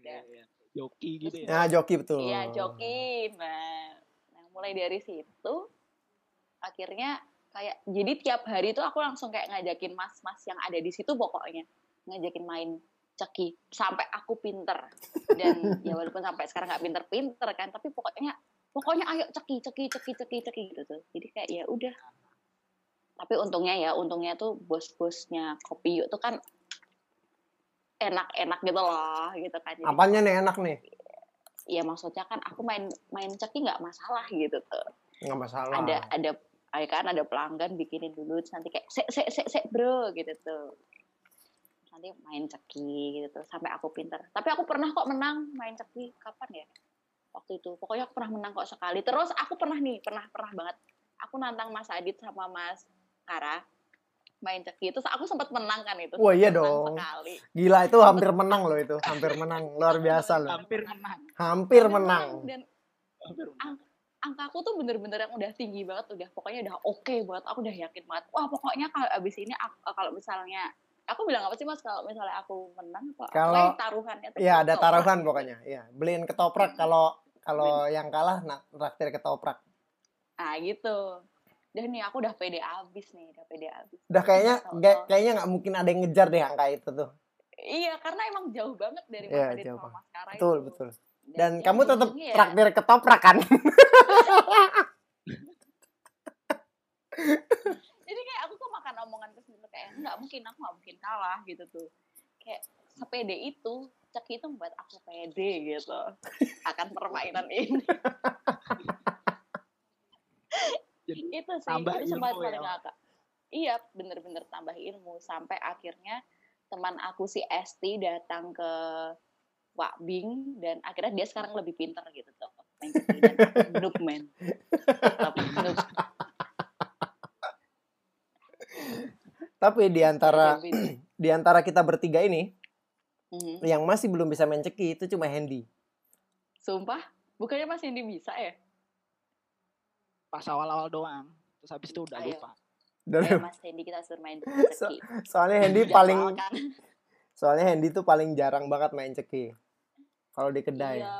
Iya, 0.00 0.18
iya. 0.26 0.44
Joki 0.70 1.10
gitu 1.18 1.36
ya. 1.44 1.46
Nah, 1.46 1.64
joki 1.66 1.94
betul. 1.98 2.18
iya 2.22 2.46
joki 2.50 3.30
nah 3.34 3.90
nah 4.32 4.44
mulai 4.54 4.70
dari 4.70 5.02
situ 5.02 5.54
akhirnya 6.58 7.18
kayak 7.50 7.82
jadi 7.84 8.12
tiap 8.22 8.42
hari 8.46 8.70
tuh 8.70 8.86
aku 8.86 9.02
langsung 9.02 9.34
kayak 9.34 9.50
ngajakin 9.50 9.98
mas-mas 9.98 10.38
yang 10.46 10.58
ada 10.62 10.78
di 10.78 10.90
situ 10.94 11.10
pokoknya 11.18 11.66
ngajakin 12.06 12.44
main 12.46 12.70
ceki 13.18 13.52
sampai 13.68 14.06
aku 14.14 14.38
pinter 14.38 14.78
dan 15.34 15.58
ya 15.86 15.92
walaupun 15.98 16.22
sampai 16.22 16.46
sekarang 16.46 16.70
nggak 16.70 16.82
pinter-pinter 16.86 17.48
kan 17.58 17.68
tapi 17.74 17.90
pokoknya 17.90 18.32
pokoknya 18.70 19.04
ayo 19.10 19.24
ceki 19.34 19.58
ceki 19.60 19.84
ceki 19.90 20.12
ceki 20.16 20.36
ceki 20.46 20.62
gitu 20.70 20.82
tuh 20.86 21.00
jadi 21.10 21.26
kayak 21.34 21.48
ya 21.50 21.64
udah 21.66 21.94
tapi 23.20 23.36
untungnya 23.36 23.76
ya 23.76 23.90
untungnya 23.92 24.32
tuh 24.32 24.56
bos-bosnya 24.64 25.60
kopi 25.60 26.00
yuk 26.00 26.08
tuh 26.08 26.16
kan 26.16 26.40
enak-enak 28.00 28.60
gitu 28.64 28.80
loh 28.80 29.28
gitu 29.36 29.58
kan. 29.60 29.76
Jadi 29.76 29.84
Apanya 29.84 30.18
nih 30.24 30.34
enak 30.40 30.56
nih? 30.56 30.78
ya 31.70 31.86
maksudnya 31.86 32.26
kan 32.26 32.42
aku 32.42 32.66
main 32.66 32.90
main 33.14 33.30
ceki 33.30 33.62
nggak 33.62 33.78
masalah 33.78 34.24
gitu 34.32 34.58
tuh. 34.66 34.88
Nggak 35.22 35.38
masalah. 35.38 35.74
ada 35.84 35.96
ada 36.10 36.30
ya 36.74 36.88
kan 36.88 37.04
ada 37.06 37.22
pelanggan 37.22 37.78
bikinin 37.78 38.10
dulu 38.16 38.40
terus 38.42 38.56
nanti 38.56 38.72
kayak 38.72 38.88
sek 38.90 39.06
sek 39.12 39.28
sek 39.28 39.46
sek 39.46 39.64
bro 39.68 40.10
gitu 40.16 40.32
tuh. 40.40 40.74
Nanti 41.92 42.10
main 42.26 42.48
ceki 42.48 43.20
gitu 43.20 43.28
tuh 43.30 43.44
sampai 43.46 43.70
aku 43.76 43.92
pinter. 43.92 44.18
Tapi 44.32 44.48
aku 44.50 44.64
pernah 44.64 44.90
kok 44.90 45.06
menang 45.06 45.52
main 45.54 45.76
ceki 45.76 46.16
kapan 46.18 46.64
ya? 46.64 46.66
Waktu 47.36 47.62
itu. 47.62 47.76
Pokoknya 47.76 48.10
aku 48.10 48.18
pernah 48.18 48.32
menang 48.34 48.52
kok 48.56 48.66
sekali. 48.66 49.04
Terus 49.04 49.30
aku 49.36 49.54
pernah 49.54 49.78
nih 49.78 50.00
pernah 50.00 50.24
pernah 50.32 50.50
banget. 50.56 50.76
Aku 51.28 51.36
nantang 51.36 51.68
Mas 51.70 51.92
Adit 51.92 52.16
sama 52.18 52.48
Mas 52.48 52.82
Kara 53.30 53.62
main 54.40 54.64
ceki 54.64 54.90
terus 54.90 55.04
aku 55.04 55.22
sempat 55.22 55.52
menang 55.52 55.84
kan 55.84 55.94
itu 55.96 56.16
Wah, 56.16 56.32
iya 56.32 56.48
dong. 56.50 56.90
sekali 56.90 57.36
Gila 57.52 57.84
itu 57.84 57.98
hampir 58.00 58.32
menang 58.32 58.64
loh 58.64 58.74
itu, 58.74 58.96
hampir 59.00 59.36
menang. 59.36 59.76
Luar 59.76 60.00
biasa 60.00 60.40
loh. 60.40 60.50
Hampir 60.50 60.80
menang. 60.82 61.18
Hampir 61.36 61.84
menang. 61.86 62.26
dan 62.42 62.60
Hampir 63.20 63.46
menang. 63.46 63.76
angkaku 64.20 64.58
tuh 64.60 64.74
bener-bener 64.74 65.16
yang 65.18 65.32
udah 65.32 65.50
tinggi 65.50 65.80
banget 65.82 66.08
udah 66.10 66.28
pokoknya 66.30 66.60
udah 66.62 66.76
oke 66.82 67.14
banget 67.22 67.44
aku 67.46 67.58
udah 67.58 67.76
yakin 67.78 68.04
banget 68.04 68.24
wah 68.30 68.44
pokoknya 68.46 68.86
kalau 68.88 69.08
abis 69.14 69.36
ini 69.38 69.54
aku- 69.54 69.80
kalau 69.90 70.10
misalnya 70.10 70.62
aku 71.06 71.20
bilang 71.24 71.40
apa 71.42 71.54
sih 71.54 71.64
mas 71.64 71.80
kalau 71.80 72.04
misalnya 72.04 72.36
aku 72.36 72.68
menang 72.74 73.12
kok 73.14 73.28
Kalau- 73.30 73.72
taruhannya 73.74 74.28
tuh 74.30 74.38
Iya, 74.38 74.60
ada 74.60 74.74
taruhan 74.74 75.20
pokoknya. 75.20 75.56
Iya, 75.62 75.88
beliin 75.90 76.24
ketoprak 76.24 76.74
kalau 76.74 77.16
kalau 77.40 77.88
yang 77.88 78.08
kalah 78.08 78.40
nak 78.40 78.68
traktir 78.70 79.08
ketoprak. 79.10 79.56
nah 80.34 80.52
gitu 80.58 81.24
udah 81.70 81.86
nih 81.86 82.02
aku 82.02 82.18
udah 82.18 82.34
pede 82.34 82.58
abis 82.58 83.12
nih 83.12 83.28
udah 83.28 83.44
pede 83.46 83.68
abis 83.68 84.00
Udah 84.04 84.20
kayaknya 84.20 84.58
kayak- 84.74 85.06
kayaknya 85.06 85.30
nggak 85.36 85.48
mungkin 85.48 85.72
ada 85.72 85.86
yang 85.86 86.00
ngejar 86.00 86.28
deh 86.28 86.40
angka 86.40 86.68
itu 86.68 86.90
tuh. 86.90 87.10
iya 87.56 87.96
karena 87.96 88.22
emang 88.26 88.50
jauh 88.50 88.74
banget 88.74 89.04
dari 89.06 89.26
Iya, 89.28 89.50
Adit 89.50 89.64
jauh 89.64 89.76
sama 89.76 89.86
banget. 89.86 89.94
mas 89.94 90.06
Kara 90.10 90.32
Betul, 90.32 90.56
itu. 90.56 90.64
betul. 90.66 90.88
Dan 91.30 91.52
ya 91.54 91.62
kamu 91.62 91.84
tetap 91.84 92.12
ya- 92.12 92.34
traktir 92.34 92.72
ketoprak 92.72 93.20
kan? 93.20 93.38
jadi 98.00 98.20
kayak 98.20 98.40
aku 98.44 98.54
tuh 98.56 98.68
makan 98.70 98.94
omongan 99.04 99.30
terus 99.30 99.46
gitu 99.46 99.66
kayak 99.68 99.88
nggak 99.94 100.16
mungkin 100.16 100.42
aku 100.42 100.58
nggak 100.58 100.74
mungkin 100.74 100.98
kalah 100.98 101.38
gitu 101.44 101.64
tuh 101.68 101.88
kayak 102.38 102.62
sepede 102.90 103.36
itu 103.36 103.90
cek 104.10 104.26
itu 104.28 104.44
membuat 104.44 104.74
aku 104.76 104.98
pede 105.00 105.68
gitu 105.68 106.00
akan 106.64 106.88
permainan 106.90 107.46
ini 107.46 107.78
Jadi 111.10 111.22
itu 111.32 111.52
sih 111.58 111.66
tambah 111.66 111.94
itu 111.96 112.06
sempat 112.08 112.30
ilmu 112.30 112.38
ya, 112.38 112.46
paling 112.46 112.54
Mak? 112.56 112.66
ngakak 112.66 112.94
iya 113.50 113.74
bener-bener 113.90 114.42
tambah 114.46 114.72
ilmu 114.72 115.18
sampai 115.18 115.58
akhirnya 115.58 116.22
teman 116.66 116.94
aku 117.00 117.26
si 117.26 117.42
Esti 117.42 117.98
datang 117.98 118.50
ke 118.50 118.70
Wak 119.72 119.98
Bing 119.98 120.58
dan 120.58 120.78
akhirnya 120.80 121.10
dia 121.12 121.26
sekarang 121.26 121.54
lebih 121.54 121.74
pinter 121.74 122.02
gitu 122.10 122.30
tuh 122.32 122.50
noob 123.74 123.96
man 123.98 124.24
Tetap 124.80 125.34
noob. 125.36 125.76
Tapi 129.58 129.82
di 129.88 130.00
antara 130.00 130.56
Lebih- 130.56 130.96
di 131.22 131.28
antara 131.28 131.60
kita 131.60 131.82
bertiga 131.82 132.22
ini 132.22 132.54
Mhm. 133.30 133.62
yang 133.62 133.82
masih 133.84 134.10
belum 134.10 134.26
bisa 134.26 134.42
main 134.42 134.58
ceki 134.58 134.94
itu 134.94 135.04
cuma 135.08 135.26
Hendy. 135.26 135.62
sumpah 136.60 137.00
bukannya 137.34 137.64
Mas 137.64 137.80
Indi 137.80 138.02
bisa 138.02 138.34
ya 138.34 138.52
pas 140.30 140.46
awal-awal 140.46 140.86
doang. 140.86 141.26
Terus 141.58 141.70
habis 141.70 141.90
itu 141.90 142.00
udah 142.00 142.18
Ayo. 142.18 142.38
lupa. 142.38 142.50
Dan 143.02 143.20
Ayo 143.22 143.38
Mas 143.38 143.58
Hendy 143.58 143.82
kita 143.82 144.00
suruh 144.00 144.20
main 144.20 144.38
ceki 144.40 144.96
soalnya 145.24 145.58
Hendy 145.60 145.82
paling 145.84 146.20
soalnya 147.38 147.64
Hendy 147.66 147.90
tuh 147.90 148.00
paling 148.00 148.32
jarang 148.32 148.66
banget 148.66 148.92
main 148.92 149.10
ceki. 149.10 149.52
Kalau 150.30 150.48
di 150.48 150.62
kedai. 150.62 151.00
iya 151.00 151.10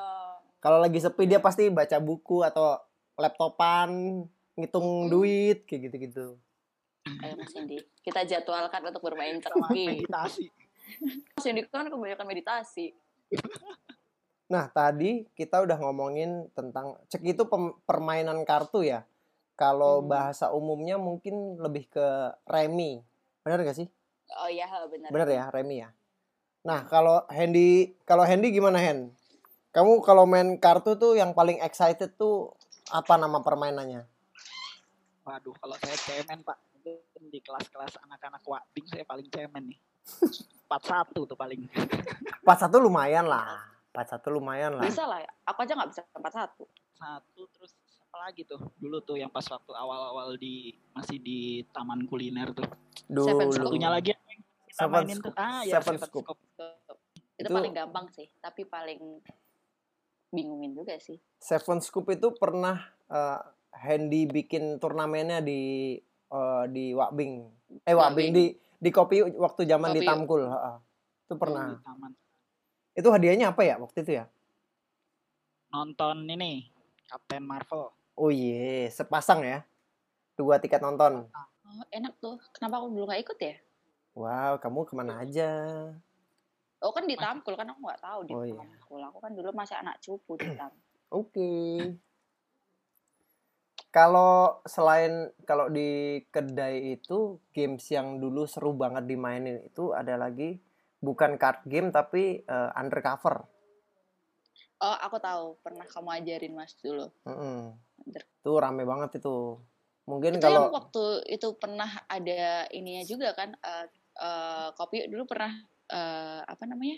Kalau 0.56 0.76
lagi 0.76 0.96
sepi 0.96 1.24
dia 1.24 1.38
pasti 1.38 1.66
baca 1.68 1.96
buku 1.98 2.40
atau 2.40 2.76
laptopan, 3.14 4.22
ngitung 4.54 5.06
Hmm. 5.06 5.10
duit 5.10 5.64
kayak 5.64 5.88
gitu-gitu. 5.88 6.36
ayo 7.00 7.32
Mas 7.34 7.50
Hendy 7.50 7.76
kita 8.00 8.22
jadwalkan 8.22 8.80
untuk 8.82 9.02
bermain 9.02 9.36
ceki 9.36 9.60
meditasi. 9.98 10.44
Mas 11.32 11.44
Hendy 11.44 11.64
kan 11.64 11.84
kebanyakan 11.84 12.26
meditasi 12.26 12.92
Nah, 14.50 14.66
tadi 14.66 15.30
kita 15.38 15.62
udah 15.62 15.78
ngomongin 15.78 16.50
tentang 16.58 16.98
ceki 17.06 17.38
itu 17.38 17.46
pem- 17.46 17.78
permainan 17.86 18.42
kartu 18.42 18.82
ya. 18.82 19.06
Kalau 19.54 20.02
Hmm. 20.02 20.10
bahasa 20.10 20.50
umumnya 20.50 20.98
mungkin 20.98 21.54
lebih 21.62 21.86
ke 21.86 22.06
remi. 22.50 22.98
Benar 23.46 23.62
gak 23.62 23.78
sih? 23.78 23.88
oh 24.30 24.46
iya 24.46 24.62
benar 24.86 25.10
Bener 25.10 25.28
ya, 25.30 25.44
remi 25.50 25.82
ya. 25.82 25.90
Nah, 26.62 26.86
kalau 26.86 27.26
Hendy, 27.30 27.98
kalau 28.06 28.22
Hendy 28.22 28.54
gimana 28.54 28.78
Hen? 28.78 29.10
Kamu 29.70 30.02
kalau 30.02 30.26
main 30.26 30.58
kartu 30.58 30.94
tuh 30.98 31.14
yang 31.14 31.30
paling 31.34 31.58
excited 31.62 32.14
tuh 32.18 32.54
apa 32.90 33.14
nama 33.14 33.38
permainannya? 33.42 34.02
Waduh, 35.22 35.54
kalau 35.58 35.78
saya 35.78 35.94
cemen 35.94 36.42
pak. 36.42 36.58
Mungkin 36.74 37.30
di 37.30 37.38
kelas-kelas 37.38 38.02
anak-anak 38.02 38.42
wading 38.42 38.86
saya 38.86 39.06
paling 39.06 39.30
cemen 39.30 39.70
nih. 39.70 39.78
41 40.70 41.26
tuh 41.26 41.38
paling. 41.38 41.66
41 42.46 42.78
lumayan 42.82 43.26
lah. 43.26 43.69
41 43.90 44.22
lumayan 44.30 44.72
lah. 44.74 44.84
bisa 44.84 45.02
lah 45.02 45.18
ya 45.18 45.30
aku 45.44 45.58
aja 45.60 45.72
nggak 45.74 45.90
bisa 45.90 46.02
tempat 46.08 46.32
satu 46.32 46.64
Satu 46.92 47.42
terus 47.50 47.72
apalagi 48.04 48.42
tuh 48.42 48.60
dulu 48.76 49.00
tuh 49.00 49.16
yang 49.16 49.28
pas 49.28 49.42
waktu 49.42 49.72
awal-awal 49.72 50.34
di 50.34 50.70
masih 50.92 51.16
di 51.16 51.38
taman 51.70 52.04
kuliner 52.04 52.50
tuh. 52.50 52.66
Seven 53.08 53.14
Dulu. 53.48 53.50
Scoop. 53.50 53.66
Satunya 53.70 53.88
lagi 53.88 54.08
yang 54.10 54.22
kita 54.66 54.74
Seven 54.76 54.92
mainin 55.00 55.16
tuh. 55.16 55.30
Scoop. 55.30 55.34
Ah, 55.38 55.62
ya 55.62 55.72
Seven 55.78 55.94
Seven 55.94 55.96
Scoop. 56.04 56.24
Scoop. 56.26 56.38
itu, 56.50 56.66
Itu- 57.40 57.50
paling 57.50 57.72
gampang 57.72 58.06
sih 58.10 58.26
tapi 58.36 58.62
paling 58.64 59.00
bingungin 60.28 60.72
juga 60.72 60.94
sih 60.96 61.18
Seven 61.38 61.78
Scoop 61.80 62.06
itu 62.10 62.30
pernah 62.32 62.78
eh, 63.06 63.40
Handy 63.72 64.26
bikin 64.26 64.76
turnamennya 64.76 65.40
di 65.40 65.94
eh, 66.28 66.64
di 66.68 66.90
Wakbing. 66.92 67.32
Eh 67.82 67.94
Wakbing 67.94 68.28
Wakbing. 68.28 68.30
di 68.30 68.44
di 68.76 68.90
kopi 68.90 69.16
waktu 69.30 69.62
zaman 69.64 69.90
di 69.90 70.00
Kopi. 70.00 70.08
Tamkul. 70.08 70.42
heeh. 70.44 70.76
Itu 71.24 71.34
Di 71.34 71.40
pernah. 71.40 71.78
taman. 71.80 72.12
Itu 73.00 73.08
hadiahnya 73.08 73.56
apa 73.56 73.64
ya 73.64 73.80
waktu 73.80 74.04
itu 74.04 74.12
ya? 74.20 74.24
Nonton 75.72 76.28
ini 76.28 76.68
Captain 77.08 77.40
Marvel. 77.40 77.88
Oh 78.12 78.28
iya, 78.28 78.92
sepasang 78.92 79.40
ya. 79.40 79.64
Dua 80.36 80.60
tiket 80.60 80.84
nonton. 80.84 81.24
oh, 81.32 81.84
enak 81.88 82.12
tuh 82.20 82.36
kenapa 82.52 82.84
aku 82.84 82.92
dulu 82.92 83.08
nggak 83.08 83.22
ikut 83.24 83.38
ya 83.40 83.54
Wow, 84.12 84.58
kamu 84.58 84.84
ke 84.84 84.92
mana 84.92 85.22
aja? 85.22 85.50
oh 86.80 86.90
kan 86.90 87.04
di 87.04 87.12
Tamkul 87.14 87.54
kan 87.60 87.68
aku 87.68 87.80
nggak 87.84 88.02
tahu 88.02 88.20
di 88.24 88.32
Oh, 88.32 88.42
iya. 88.44 88.56
Tamkul 88.56 89.00
aku 89.04 89.18
kan 89.20 89.32
dulu 89.36 89.48
masih 89.52 89.76
anak 89.78 89.96
cupu 90.00 90.34
di 90.40 90.48
Tamkul 90.56 90.80
Oke. 91.20 91.52
Kalau 93.90 94.62
selain 94.66 95.28
kalau 95.42 95.66
di 95.66 96.22
kedai 96.30 96.94
itu 96.98 97.42
games 97.50 97.82
yang 97.90 98.22
dulu 98.22 98.46
seru 98.46 98.70
banget 98.74 99.06
dimainin 99.06 99.66
itu 99.66 99.90
ada 99.90 100.14
lagi 100.14 100.62
bukan 101.00 101.34
card 101.34 101.64
game 101.64 101.88
tapi 101.88 102.40
eh, 102.40 102.70
undercover. 102.74 103.44
oh 104.78 104.96
aku 104.96 105.16
tahu 105.18 105.60
pernah 105.60 105.84
kamu 105.84 106.08
ajarin 106.18 106.54
mas 106.54 106.72
dulu 106.78 107.08
Mm-mm. 107.24 107.76
Under- 108.00 108.24
Itu 108.40 108.52
rame 108.56 108.84
banget 108.84 109.20
itu. 109.20 109.60
Mungkin 110.08 110.36
itu 110.36 110.42
yang 110.42 110.56
kalau 110.56 110.72
waktu 110.72 111.04
itu 111.28 111.52
pernah 111.54 112.00
ada 112.06 112.64
ininya 112.68 113.04
juga 113.04 113.32
kan 113.32 113.52
eh 113.54 113.86
eh, 114.16 114.68
kopi 114.72 115.04
dulu 115.06 115.24
pernah 115.24 115.52
eh, 115.86 116.40
apa 116.42 116.64
namanya 116.64 116.96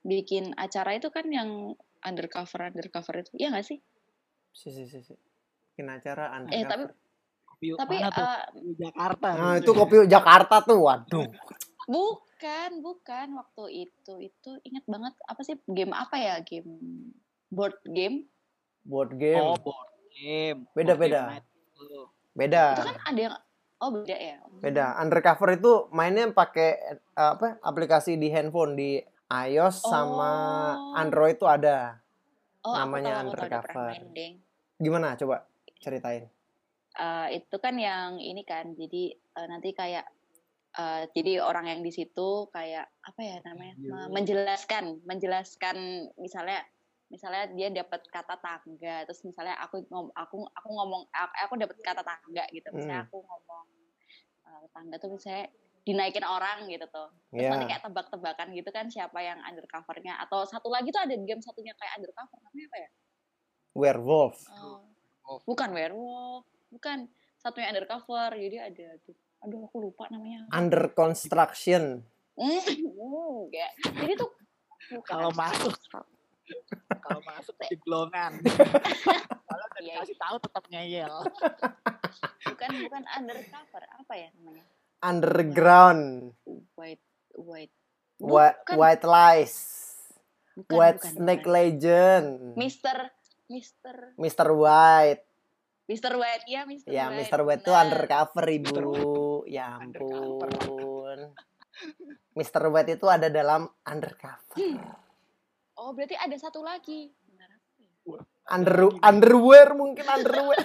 bikin 0.00 0.56
acara 0.56 0.96
itu 0.96 1.12
kan 1.12 1.28
yang 1.28 1.76
undercover 2.00 2.72
undercover 2.72 3.20
itu 3.20 3.36
iya 3.36 3.52
nggak 3.52 3.68
sih 3.68 3.78
si 4.50 4.72
si 4.72 4.88
si, 4.88 5.04
si. 5.04 5.12
bikin 5.70 5.86
acara 5.86 6.32
undercover. 6.34 6.56
Eh, 6.56 6.64
tapi- 6.64 6.88
Kopi 7.44 7.66
tapi 7.76 7.96
mana 8.00 8.08
tuh? 8.08 8.24
eh, 8.24 8.40
Kopi 8.48 8.72
Jakarta. 8.80 9.28
nah, 9.30 9.54
itu 9.54 9.70
kopi 9.70 9.94
Jakarta 10.08 10.56
tuh. 10.64 10.80
Waduh. 10.80 11.28
Bukan 11.90 12.70
bukan 12.78 13.26
waktu 13.34 13.90
itu 13.90 14.12
itu 14.22 14.50
ingat 14.62 14.86
banget 14.86 15.14
apa 15.26 15.40
sih 15.42 15.58
game 15.66 15.90
apa 15.90 16.14
ya 16.14 16.38
game 16.46 16.70
board 17.50 17.74
game 17.90 18.30
Board 18.84 19.16
game. 19.20 19.44
Oh, 19.44 19.56
board 19.60 19.90
game. 20.12 20.64
Beda, 20.72 20.96
Board 20.96 21.00
game 21.04 21.12
beda. 21.12 21.22
itu. 21.36 22.00
Beda. 22.30 22.64
itu 22.72 22.82
kan 22.86 22.96
ada 23.04 23.20
yang 23.20 23.34
oh 23.80 23.90
beda 23.92 24.16
ya 24.16 24.36
Beda. 24.60 24.84
Undercover 24.96 25.48
itu 25.56 25.72
mainnya 25.92 26.24
pakai 26.32 26.70
eh, 26.96 26.98
apa? 27.36 27.60
Aplikasi 27.60 28.16
di 28.16 28.32
handphone 28.32 28.76
di 28.76 29.00
iOS 29.30 29.84
sama 29.84 30.32
Oh. 30.74 30.98
Android 30.98 31.38
tuh 31.38 31.50
ada. 31.50 32.00
oh 32.60 32.76
namanya 32.76 33.24
aku 33.24 33.32
tahu, 33.32 33.32
aku 33.32 33.32
tahu, 33.32 33.44
undercover. 33.48 33.90
Deng. 34.12 34.34
Gimana 34.76 35.16
coba 35.16 35.36
ceritain? 35.80 36.28
Eh, 36.92 37.26
itu 37.40 37.56
kan 37.56 37.74
yang 37.80 38.20
ini 38.20 38.42
kan 38.44 38.76
jadi 38.76 39.16
eh, 39.16 39.46
nanti 39.48 39.72
kayak 39.72 40.04
eh, 40.76 41.02
jadi 41.16 41.42
orang 41.42 41.66
yang 41.66 41.80
di 41.82 41.90
situ 41.90 42.46
kayak 42.54 42.86
apa 43.02 43.20
ya 43.22 43.36
namanya. 43.42 43.74
Me- 43.80 44.10
menjelaskan 44.14 45.02
menjelaskan 45.02 45.76
misalnya 46.18 46.62
misalnya 47.10 47.50
dia 47.50 47.68
dapat 47.74 48.06
kata 48.06 48.38
tangga 48.38 49.02
terus 49.02 49.26
misalnya 49.26 49.58
aku 49.58 49.82
ngom 49.90 50.14
aku 50.14 50.46
aku 50.46 50.68
ngomong 50.70 51.10
aku, 51.10 51.34
aku 51.42 51.54
dapat 51.58 51.76
kata 51.82 52.02
tangga 52.06 52.46
gitu 52.54 52.70
misalnya 52.70 53.02
Hmm. 53.02 53.10
aku 53.10 53.18
ngomong 53.18 53.66
eh, 54.46 54.64
tangga 54.70 54.96
tuh 55.02 55.10
misalnya 55.18 55.50
dinaikin 55.82 56.22
orang 56.22 56.70
gitu 56.70 56.86
tuh 56.86 57.10
terus 57.34 57.46
Iya. 57.46 57.50
nanti 57.50 57.66
kayak 57.66 57.82
tebak-tebakan 57.82 58.48
gitu 58.54 58.70
kan 58.70 58.86
siapa 58.86 59.18
yang 59.26 59.42
undercovernya 59.42 60.22
atau 60.22 60.46
satu 60.46 60.70
lagi 60.70 60.94
tuh 60.94 61.02
ada 61.02 61.18
game 61.18 61.42
satunya 61.42 61.74
kayak 61.74 61.98
undercover 61.98 62.38
namanya 62.46 62.66
apa 62.70 62.78
ya 62.78 62.90
Werewolf. 63.70 64.36
Oh, 64.50 65.38
bukan 65.46 65.70
werewolf, 65.70 66.42
bukan 66.74 67.06
satunya 67.38 67.70
undercover. 67.70 68.34
Jadi 68.34 68.56
ada 68.58 68.98
tuh. 69.06 69.14
Aduh, 69.40 69.64
aku 69.64 69.76
lupa 69.80 70.04
namanya. 70.08 70.44
Under 70.50 70.92
construction. 70.92 72.04
Enggak. 72.36 73.70
Jadi 73.96 74.12
tuh 74.14 74.30
Kalau 75.04 75.30
masuk. 75.32 75.70
Kalau 77.04 77.20
masuk 77.22 77.54
di 77.62 77.76
gelongan. 77.78 78.42
Kalau 79.48 79.64
udah 79.64 79.80
Iya. 79.80 79.96
dikasih 79.96 80.16
tahu 80.18 80.36
tetap 80.40 80.64
ngeyel. 80.68 81.14
bukan 82.44 82.70
bukan 82.84 83.02
undercover. 83.08 83.82
Apa 83.96 84.12
ya 84.14 84.28
namanya? 84.34 84.64
Underground. 85.00 86.34
White 86.74 87.04
white. 87.34 87.74
White, 88.20 88.60
Bukan. 88.60 88.76
white 88.76 89.06
lies. 89.06 89.54
Bukan, 90.52 90.74
White 90.74 91.00
bukan, 91.00 91.12
snake 91.16 91.40
bukan. 91.40 91.54
legend. 91.54 92.28
Mister 92.52 92.96
Mister 93.48 93.96
Mr. 94.14 94.48
White. 94.52 95.24
Mister 95.90 96.14
White 96.14 96.46
ya 96.46 96.62
Mister 96.70 96.86
Ya, 96.94 97.10
White. 97.10 97.26
Mr. 97.26 97.40
White 97.42 97.62
itu 97.66 97.72
benar. 97.74 97.82
undercover, 97.82 98.44
Ibu. 98.46 98.78
Ya 99.50 99.66
ampun. 99.74 100.50
Mr. 102.38 102.62
White 102.70 102.94
itu 102.94 103.06
ada 103.10 103.26
dalam 103.26 103.66
undercover. 103.82 104.54
Oh, 105.74 105.90
berarti 105.90 106.14
ada 106.14 106.36
satu 106.38 106.62
lagi. 106.62 107.10
Under 108.46 108.94
underwear 109.02 109.74
mungkin 109.74 110.06
underwear. 110.06 110.62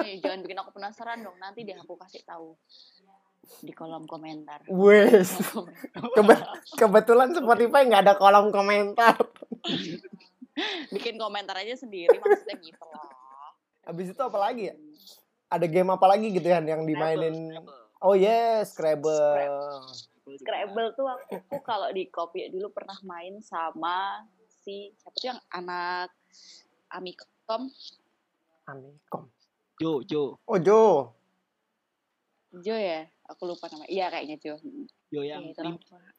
Nih, 0.00 0.16
jangan 0.24 0.44
bikin 0.44 0.58
aku 0.60 0.76
penasaran 0.76 1.24
dong. 1.24 1.36
Nanti 1.40 1.64
deh 1.64 1.76
aku 1.76 1.96
kasih 1.96 2.24
tahu 2.28 2.56
di 3.60 3.72
kolom 3.72 4.04
komentar. 4.04 4.64
Wes. 4.68 5.32
Kebe- 6.12 6.44
kebetulan 6.76 7.32
Spotify 7.32 7.88
nggak 7.88 8.04
ada 8.04 8.14
kolom 8.20 8.52
komentar. 8.52 9.16
bikin 10.92 11.16
komentar 11.16 11.56
aja 11.56 11.74
sendiri 11.76 12.16
maksudnya 12.20 12.56
gitu 12.60 12.84
loh 12.84 13.08
Habis 13.82 14.14
itu 14.14 14.22
apa 14.22 14.38
lagi 14.38 14.70
ya? 14.70 14.74
Ada 15.50 15.66
game 15.66 15.90
apa 15.90 16.06
lagi 16.06 16.30
gitu 16.30 16.46
ya 16.46 16.62
yang 16.62 16.86
dimainin? 16.86 17.34
Scrabble, 17.34 17.82
Oh 17.98 18.14
yes, 18.14 18.78
Scrabble. 18.78 19.10
Scrabble. 19.10 20.38
Scrabble 20.38 20.88
tuh 20.94 21.06
aku, 21.10 21.34
aku 21.34 21.56
kalau 21.66 21.90
di 21.90 22.06
kopi 22.06 22.46
dulu 22.46 22.70
pernah 22.70 22.94
main 23.02 23.42
sama 23.42 24.22
si 24.46 24.94
siapa 24.94 25.18
tuh 25.18 25.26
yang 25.34 25.40
anak 25.50 26.14
Amikom 26.94 27.74
Amikom. 28.70 29.26
Jo, 29.82 30.06
Jo. 30.06 30.38
Oh 30.46 30.58
Jo. 30.62 31.10
Jo 32.62 32.76
ya 32.78 33.10
aku 33.26 33.50
lupa 33.50 33.66
nama 33.66 33.82
iya 33.90 34.12
kayaknya 34.14 34.38
Jo 34.38 34.54
Jo 35.10 35.20
Iya, 35.26 35.42
yang 35.42 35.50
itu 35.50 35.60
lah. 35.60 36.11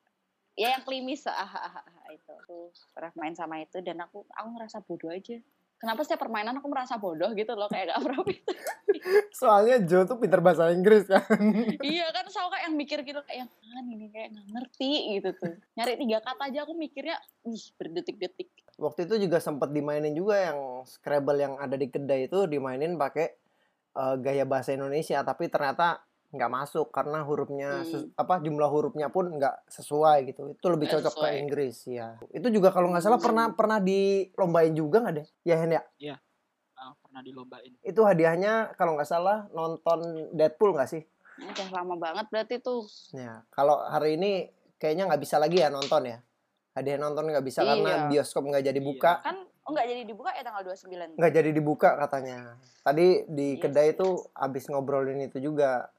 Ya 0.54 0.78
yang 0.78 0.84
klimis 0.86 1.26
ah, 1.26 1.34
ah, 1.34 1.50
ah, 1.50 1.76
ah, 1.82 2.08
itu. 2.14 2.32
Aku 2.46 2.70
pernah 2.94 3.12
main 3.18 3.34
sama 3.34 3.62
itu 3.62 3.82
dan 3.82 4.02
aku 4.06 4.26
aku 4.30 4.48
ngerasa 4.58 4.78
bodoh 4.86 5.10
aja. 5.10 5.38
Kenapa 5.84 6.00
setiap 6.08 6.24
permainan 6.24 6.56
aku 6.64 6.72
merasa 6.72 6.96
bodoh 6.96 7.28
gitu 7.36 7.60
loh 7.60 7.68
kayak 7.68 7.92
gak 7.92 8.08
pernah 8.08 8.24
bisa 8.24 8.56
Soalnya 9.44 9.84
Jo 9.84 10.08
tuh 10.08 10.16
pinter 10.16 10.40
bahasa 10.40 10.72
Inggris 10.72 11.04
kan. 11.04 11.28
iya 11.84 12.08
kan 12.16 12.24
selalu 12.32 12.56
kayak 12.56 12.64
yang 12.64 12.76
mikir 12.80 13.00
gitu 13.04 13.20
kayak 13.28 13.38
yang 13.44 13.50
kan 13.52 13.86
ini 13.92 14.08
kayak 14.08 14.28
nggak 14.32 14.48
ngerti 14.56 14.92
gitu 15.20 15.30
tuh. 15.36 15.54
Nyari 15.76 15.94
tiga 16.00 16.18
kata 16.24 16.44
aja 16.48 16.60
aku 16.64 16.74
mikirnya 16.78 17.20
ih 17.44 17.64
berdetik-detik. 17.76 18.50
Waktu 18.80 19.12
itu 19.12 19.28
juga 19.28 19.44
sempat 19.44 19.76
dimainin 19.76 20.16
juga 20.16 20.40
yang 20.40 20.88
Scrabble 20.88 21.40
yang 21.44 21.60
ada 21.60 21.76
di 21.76 21.92
kedai 21.92 22.32
itu 22.32 22.48
dimainin 22.48 22.96
pakai 22.96 23.28
eh, 24.00 24.16
gaya 24.24 24.48
bahasa 24.48 24.72
Indonesia 24.72 25.20
tapi 25.28 25.52
ternyata 25.52 26.00
nggak 26.34 26.50
masuk 26.52 26.90
karena 26.90 27.22
hurufnya 27.22 27.86
ses- 27.86 28.10
apa 28.14 28.42
jumlah 28.42 28.66
hurufnya 28.66 29.08
pun 29.08 29.30
nggak 29.32 29.70
sesuai 29.70 30.18
gitu. 30.28 30.50
Itu 30.52 30.68
lebih 30.68 30.90
Nggak 30.90 30.98
cocok 31.00 31.14
ke 31.14 31.20
sesuai. 31.22 31.34
Inggris 31.40 31.78
ya. 31.86 32.08
Itu 32.28 32.48
juga 32.50 32.74
kalau 32.74 32.90
nggak 32.90 33.04
salah 33.04 33.22
pernah 33.22 33.54
pernah 33.54 33.78
dilombain 33.78 34.74
juga 34.74 34.98
nggak 35.00 35.16
deh? 35.16 35.28
Ya 35.44 35.56
Hen 35.56 35.72
ya. 35.72 35.84
ah, 36.76 36.92
pernah 37.00 37.22
dilombain. 37.22 37.72
Itu 37.80 38.02
hadiahnya 38.02 38.74
kalau 38.74 38.98
nggak 38.98 39.08
salah 39.08 39.46
nonton 39.50 40.02
Deadpool 40.34 40.74
nggak 40.74 40.90
sih? 40.90 41.04
udah 41.34 41.70
lama 41.74 41.98
banget 41.98 42.30
berarti 42.30 42.56
tuh 42.60 42.86
Ya, 43.10 43.42
kalau 43.50 43.82
hari 43.82 44.16
ini 44.16 44.48
kayaknya 44.78 45.10
nggak 45.10 45.18
bisa 45.20 45.38
lagi 45.38 45.58
ya 45.58 45.70
nonton 45.70 46.06
ya. 46.06 46.18
Hadiah 46.74 46.98
nonton 46.98 47.26
nggak 47.26 47.42
bisa 47.42 47.62
karena 47.62 48.06
Iya. 48.06 48.10
bioskop 48.10 48.44
nggak 48.44 48.66
jadi 48.66 48.80
buka. 48.80 49.22
kan 49.22 49.38
oh, 49.64 49.70
nggak 49.72 49.88
jadi 49.88 50.02
dibuka 50.04 50.30
ya 50.30 50.42
tanggal 50.42 50.62
29 50.64 51.16
Nggak 51.16 51.32
jadi 51.32 51.50
dibuka 51.54 51.90
katanya. 51.96 52.38
Tadi 52.82 53.08
di 53.28 53.48
Yes, 53.52 53.62
kedai 53.62 53.88
yes. 53.88 53.94
itu 53.96 54.08
abis 54.36 54.64
ngobrolin 54.68 55.20
itu 55.24 55.38
juga. 55.40 55.90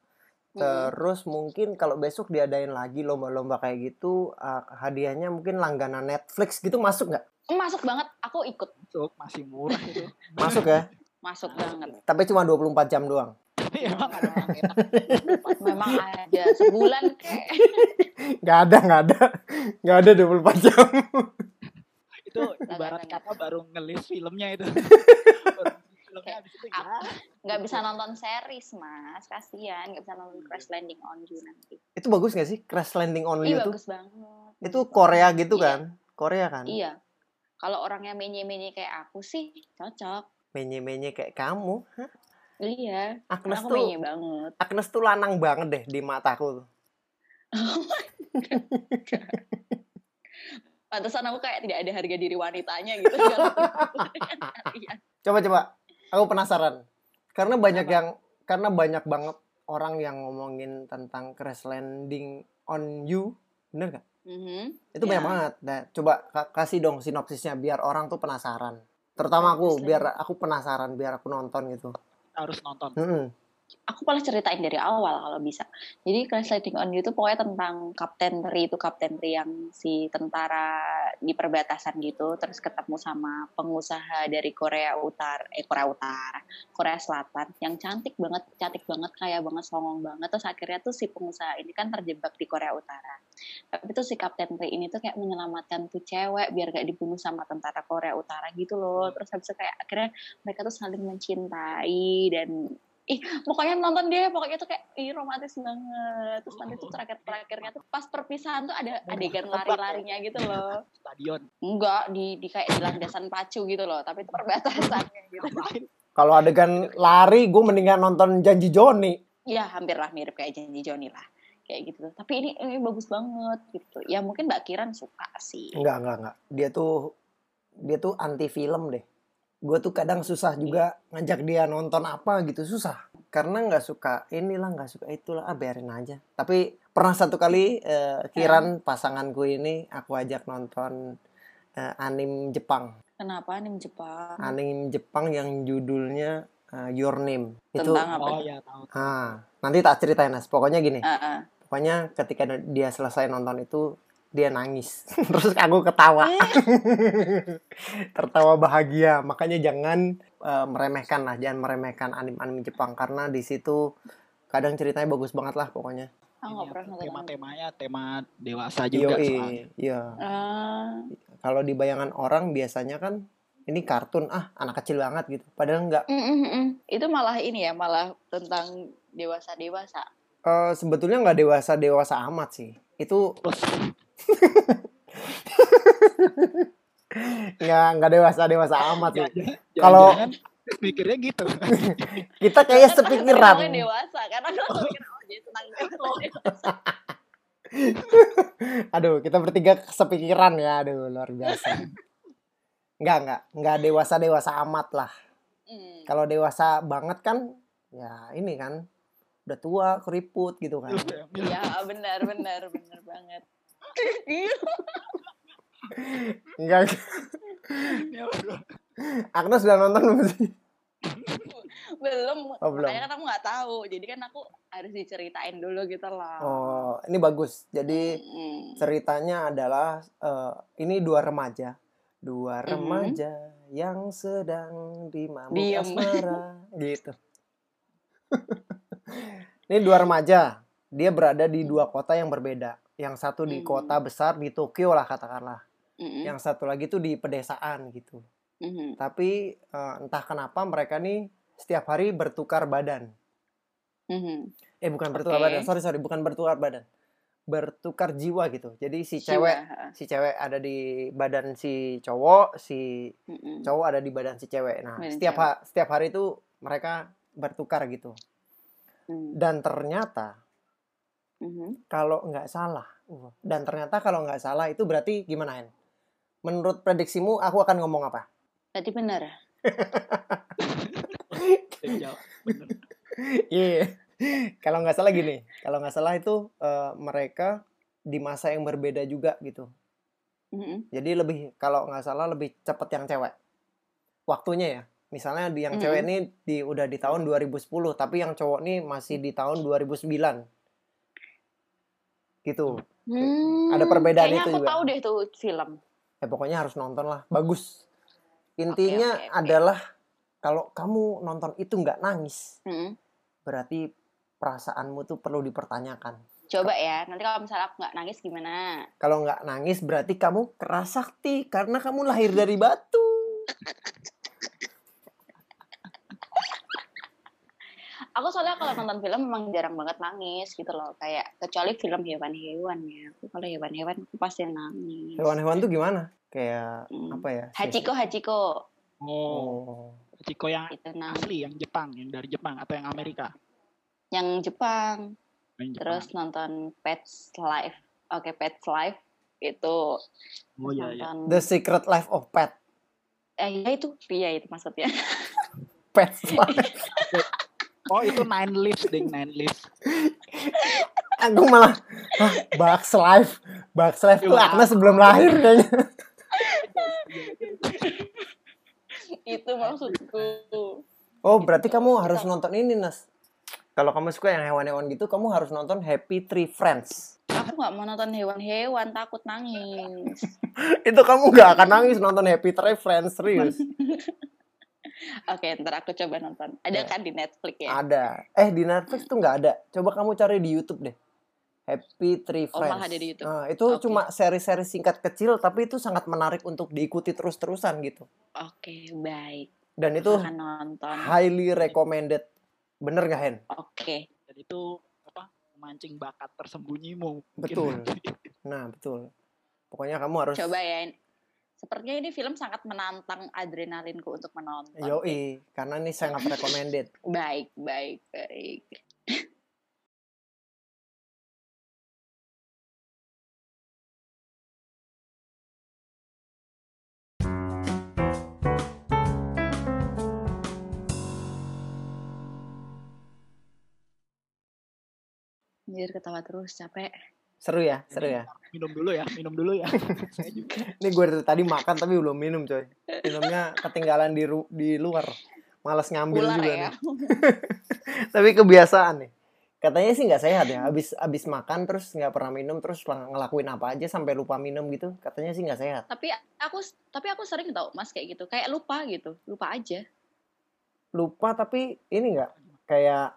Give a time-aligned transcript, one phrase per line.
[0.55, 0.63] Mm-mm.
[0.63, 6.79] Terus mungkin kalau besok diadain lagi lomba-lomba kayak gitu, uh, hadiahnya mungkin langganan Netflix gitu
[6.79, 7.27] masuk nggak?
[7.45, 10.07] masuk banget aku ikut Masuk, masih murah itu.
[10.39, 10.87] Masuk ya.
[11.19, 13.35] masuk banget Tapi cuma 24 jam doang.
[13.75, 14.77] Emang ada enak.
[15.67, 17.47] memang ada sebulan kayak
[18.45, 19.21] Nggak ada, nggak ada.
[19.83, 20.87] Nggak ada 24 jam.
[22.23, 24.63] Itu ibarat kata baru ngelis filmnya itu.
[26.15, 26.83] Baru ngelis filmnya habis itu ya.
[27.45, 32.07] nggak bisa nonton series mas kasihan nggak bisa nonton Crash Landing on You nanti Itu
[32.09, 32.59] bagus gak sih?
[32.63, 33.69] Crash Landing on You iya tuh?
[33.69, 35.81] bagus banget Itu Korea gitu Iya, kan?
[36.15, 36.65] Korea kan?
[36.65, 36.91] iya
[37.57, 41.83] kalau orangnya menye-menye kayak aku sih cocok Menye-menye kayak kamu.
[42.61, 46.65] iya karena Agnes aku tuh menye banget Agnes tuh lanang banget deh di mataku tuh.
[50.87, 53.51] pantesan aku kayak tidak ada harga diri wanitanya gitu kalau
[54.63, 54.97] kalian.
[55.21, 55.61] Coba coba.
[56.13, 56.85] Aku penasaran.
[57.33, 57.95] Karena banyak Apa?
[57.95, 58.07] yang
[58.45, 63.33] karena banyak banget orang yang ngomongin tentang Crash Landing on You.
[63.73, 64.07] Bener gak?
[64.25, 64.65] Mhm.
[64.93, 65.11] Itu Ya.
[65.17, 65.53] banyak banget.
[65.65, 68.81] Nah, coba ka- kasih dong sinopsisnya biar orang tuh penasaran.
[69.15, 71.91] Terutama aku, biar aku penasaran, biar aku nonton gitu.
[72.35, 72.91] Harus nonton.
[72.99, 73.25] Mm-mm.
[73.85, 75.69] Aku malah ceritain dari awal kalau bisa.
[76.05, 80.09] Jadi Crash Landing on You itu pokoknya tentang Kapten Ri itu Kapten Ri yang si
[80.09, 80.81] tentara
[81.21, 86.41] di perbatasan gitu, terus ketemu sama pengusaha dari Korea Utara, eh Korea Utara,
[86.73, 90.29] Korea Selatan yang cantik banget, cantik banget, kaya banget, songong banget.
[90.33, 93.21] Terus akhirnya tuh si pengusaha ini kan terjebak di Korea Utara.
[93.69, 97.45] Tapi tuh si Kapten Ri ini tuh kayak menyelamatkan tuh cewek biar gak dibunuh sama
[97.45, 99.13] tentara Korea Utara gitu loh.
[99.13, 100.09] Terus habis itu kayak akhirnya
[100.41, 102.51] mereka tuh saling mencintai dan
[103.05, 107.71] ih pokoknya nonton dia pokoknya tuh kayak ih romantis banget terus nanti tuh terakhir terakhirnya
[107.77, 111.41] tuh pas perpisahan tuh ada adegan lari-larinya gitu loh Stadion.
[111.61, 115.47] enggak di di kayak di landasan pacu gitu loh tapi itu perbatasannya gitu?
[116.15, 119.19] Kalau adegan lari, gue mendingan nonton Janji Joni.
[119.45, 121.27] ya hampir lah mirip kayak janji Joni lah
[121.69, 125.97] kayak gitu tapi ini ini bagus banget gitu ya mungkin mbak Kiran suka sih Enggak,
[126.01, 126.37] enggak, enggak.
[126.49, 126.93] Dia tuh
[127.75, 129.05] dia tuh anti film deh.
[129.59, 133.09] Gue tuh kadang susah juga ngajak dia nonton apa gitu susah.
[133.29, 136.23] Karena nggak suka inilah, nggak suka itulah, ah biarin aja.
[136.35, 141.19] Tapi pernah satu kali eh, Kiran pasanganku ini aku ajak nonton
[141.75, 143.03] eh, anim Jepang.
[143.15, 147.59] kenapa nih Jepang Anim Jepang yang judulnya eh, Your Name.
[147.71, 148.83] Itu tentang apa Oh ya tahu.
[148.91, 150.47] ah, nanti tak ceritain Nas.
[150.47, 150.99] Pokoknya gini.
[151.03, 151.39] Ah, ah.
[151.65, 153.99] Pokoknya ketika dia selesai nonton itu
[154.35, 155.07] dia nangis.
[155.31, 156.27] Terus aku ketawa.
[158.19, 159.23] Tertawa bahagia.
[159.23, 163.95] Makanya jangan eh, meremehkan lah, jangan meremehkan anim-anim Jepang karena di situ
[164.51, 166.11] kadang ceritanya bagus banget lah pokoknya.
[166.45, 169.65] nonton tema-temanya tema dewasa juga Yoi, soalnya.
[169.81, 170.01] iya.
[170.21, 170.93] Ah,
[171.41, 173.25] Kalau di bayangan orang biasanya kan
[173.65, 175.47] ini kartun ah anak kecil banget gitu.
[175.57, 176.05] Padahal enggak.
[176.05, 176.67] Mm, mm, mm.
[176.85, 180.05] Itu malah ini ya, malah tentang dewasa-dewasa.
[180.45, 182.71] Eh, sebetulnya nggak dewasa dewasa amat sih.
[183.01, 183.33] Itu
[187.63, 189.51] nggak nggak dewasa dewasa amat sih.
[189.79, 190.15] Kalau-
[190.81, 191.45] mikirnya gitu.
[192.43, 193.57] Kita kayak sepikiran.
[193.61, 196.73] Ngomongin dewasa, karena mikir, oh jadi tentang dewasa.
[198.95, 200.81] Aduh, kita bertiga sepikiran ya.
[200.87, 201.91] Aduh, luar biasa.
[203.03, 203.41] Enggak, enggak.
[203.51, 205.13] Enggak dewasa-dewasa amat lah.
[205.67, 206.07] Hmm.
[206.07, 207.51] Kalau dewasa banget kan,
[207.91, 208.87] ya ini kan.
[209.45, 210.95] Udah tua, keriput gitu kan.
[211.35, 213.43] Iya, benar, benar, benar banget.
[216.59, 216.95] Enggak.
[218.11, 218.57] Ya, bro.
[219.33, 220.49] Agnes udah nonton belum sih?
[221.95, 222.89] belum, Oh, belum.
[222.89, 223.77] makanya kan aku nggak tahu.
[223.89, 224.41] Jadi kan aku
[224.73, 226.39] harus diceritain dulu gitu loh.
[226.41, 227.69] Oh, ini bagus.
[227.71, 228.77] Jadi Hmm.
[228.77, 231.77] ceritanya adalah eh, ini dua remaja.
[232.21, 235.37] Dua remaja yang sedang Diem.
[235.77, 237.13] asmara gitu.
[239.69, 240.65] ini dua remaja.
[240.89, 242.81] Dia berada di dua kota yang berbeda.
[242.95, 243.67] Yang satu di Mhm.
[243.67, 245.61] kota besar di Tokyo lah katakanlah.
[245.95, 246.23] Mm-mm.
[246.23, 248.23] Yang satu lagi tuh di pedesaan gitu.
[248.59, 248.95] Mhm.
[248.95, 253.11] Tapi eh, entah kenapa mereka nih setiap hari bertukar badan.
[254.07, 254.53] Mhm.
[254.79, 255.45] Eh bukan bertukar Oke.
[255.49, 255.63] badan.
[255.63, 256.85] Sorry sorry, bukan bertukar badan.
[257.45, 258.73] Bertukar jiwa gitu.
[258.79, 259.57] Jadi si Jiwa, cewek
[259.93, 260.77] si cewek ada di
[261.11, 263.61] badan si cowok, si Mm-mm.
[263.61, 264.81] cowok ada di badan si cewek.
[264.81, 265.45] Nah, Badan setiap cewek.
[265.45, 266.25] ha- setiap hari itu
[266.59, 268.15] mereka bertukar gitu.
[269.05, 269.37] Mm.
[269.37, 270.41] Dan ternyata
[271.43, 271.91] Mhm.
[271.91, 275.69] kalau nggak salah, uh, dan ternyata kalau nggak salah itu berarti gimana En?
[276.45, 278.31] Menurut prediksimu aku akan ngomong apa?
[278.73, 279.23] Berarti benar.
[283.47, 283.95] Iya.
[284.59, 287.63] kalau nggak salah gini, kalau nggak salah itu eh, mereka
[288.05, 289.71] di masa yang berbeda juga gitu.
[290.55, 290.91] Mhm.
[290.91, 293.35] Jadi lebih kalau nggak salah lebih cepet yang cewek.
[294.27, 294.83] Waktunya ya.
[295.15, 295.85] Misalnya di yang Mm-mm.
[295.85, 300.11] cewek ini di udah di tahun 2010, tapi yang cowok nih masih di tahun 2009.
[302.45, 302.77] Gitu.
[303.09, 304.69] Hmm, Ada perbedaan itu aku juga.
[304.69, 305.71] tahu deh tuh film.
[306.21, 307.25] Ya pokoknya harus nonton lah.
[307.29, 307.85] Bagus.
[308.55, 309.35] Intinya oke, oke.
[309.35, 309.79] adalah
[310.39, 312.95] kalau kamu nonton itu nggak nangis, Mhm.
[313.43, 313.91] berarti
[314.37, 316.21] perasaanmu tuh perlu dipertanyakan.
[316.45, 318.85] Coba ya, nanti kalau misalnya aku nggak nangis gimana?
[319.01, 323.03] Kalau nggak nangis berarti kamu keras sakti karena kamu lahir dari batu.
[328.15, 330.95] Aku soalnya kalau nonton film memang jarang banget nangis gitu loh.
[330.97, 333.11] Kayak kecuali film hewan-hewan ya.
[333.11, 335.19] Aku kalau hewan-hewan aku pasti nangis.
[335.19, 336.15] Hewan-hewan tuh gimana?
[336.31, 337.19] Kayak Hmm.
[337.19, 337.47] apa ya?
[337.53, 338.41] Hachiko, Hachiko.
[339.03, 339.91] Oh.
[340.25, 341.27] Ciko yang Itu nangis.
[341.27, 343.35] asli, yang Jepang, yang dari Jepang atau yang Amerika?
[344.09, 345.19] Yang Jepang.
[345.59, 345.83] Yang Jepang.
[345.83, 346.51] Terus nonton
[346.81, 347.77] Pets Life.
[348.09, 348.99] Oke, Pets Life
[349.43, 349.77] itu
[350.57, 351.11] oh iya iya.
[351.11, 352.55] nonton The Secret Life of Pet.
[353.35, 354.87] eh ya itu iya itu maksudnya
[355.95, 356.15] Pet.
[357.93, 359.61] Oh itu Nine Lives ding, Nine Lives.
[361.21, 361.77] Aku malah
[362.17, 363.33] Hah, Bugs Life.
[363.73, 364.45] Bugs Life tuh Wow.
[364.49, 365.69] Agnes sebelum lahir kayaknya.
[369.25, 370.25] itu maksudku
[371.25, 373.09] Oh, berarti kamu harus nonton ini, Nas.
[373.73, 377.17] Kalau kamu suka yang hewan-hewan gitu, kamu harus nonton Happy Tree Friends.
[377.27, 380.23] aku nggak mau nonton hewan-hewan takut nangis
[380.89, 383.57] Itu kamu nggak akan nangis nonton Happy Tree Friends, serius.
[385.27, 386.85] oke ntar aku coba nonton ada Ya.
[386.85, 388.05] kan di Netflix ya Ada.
[388.33, 389.53] Eh, di Netflix tuh nggak ada.
[389.71, 390.97] Coba kamu cari di YouTube deh.
[391.65, 392.73] Happy Tree Oh, Friends.
[392.77, 393.25] malah ada di YouTube.
[393.25, 393.81] Nah, itu Oke.
[393.81, 398.05] cuma seri-seri singkat kecil, tapi itu sangat menarik untuk diikuti terus-terusan gitu.
[398.35, 402.21] oke baik Dan itu akan nonton highly recommended.
[402.77, 403.37] Bener gak, Hen?
[403.49, 403.97] oke
[404.29, 404.61] Dan itu
[405.05, 405.27] apa?
[405.57, 407.25] Memancing bakat tersembunyimu.
[407.35, 407.81] Betul.
[408.45, 409.09] Nah, betul.
[409.67, 410.37] Pokoknya kamu harus...
[410.37, 410.87] coba ya
[411.65, 416.93] sepertinya ini film sangat menantang adrenalinku untuk menonton Yoi, karena ini sangat recommended.
[417.17, 418.69] baik baik baik
[435.65, 436.93] Anjir ketawa terus capek.
[437.45, 438.25] Seru ya, seru ya.
[438.57, 439.69] Minum dulu ya, minum dulu ya.
[440.17, 440.65] Saya juga.
[440.81, 442.65] Ini gue dari tadi makan tapi belum minum, coy.
[443.05, 445.05] Minumnya ketinggalan di ru- di luar.
[445.61, 446.69] Malas ngambil Ular juga ya.
[446.73, 446.73] nih.
[448.17, 449.11] Tapi kebiasaan nih.
[449.61, 450.61] Katanya sih nggak sehat ya.
[450.65, 454.93] Habis habis makan terus nggak pernah minum terus ngelakuin apa aja sampai lupa minum gitu.
[455.01, 455.85] Katanya sih nggak sehat.
[455.89, 459.85] tapi aku tapi aku sering tau mas kayak gitu kayak lupa gitu lupa aja
[460.93, 462.33] Lupa tapi ini nggak
[462.69, 463.17] kayak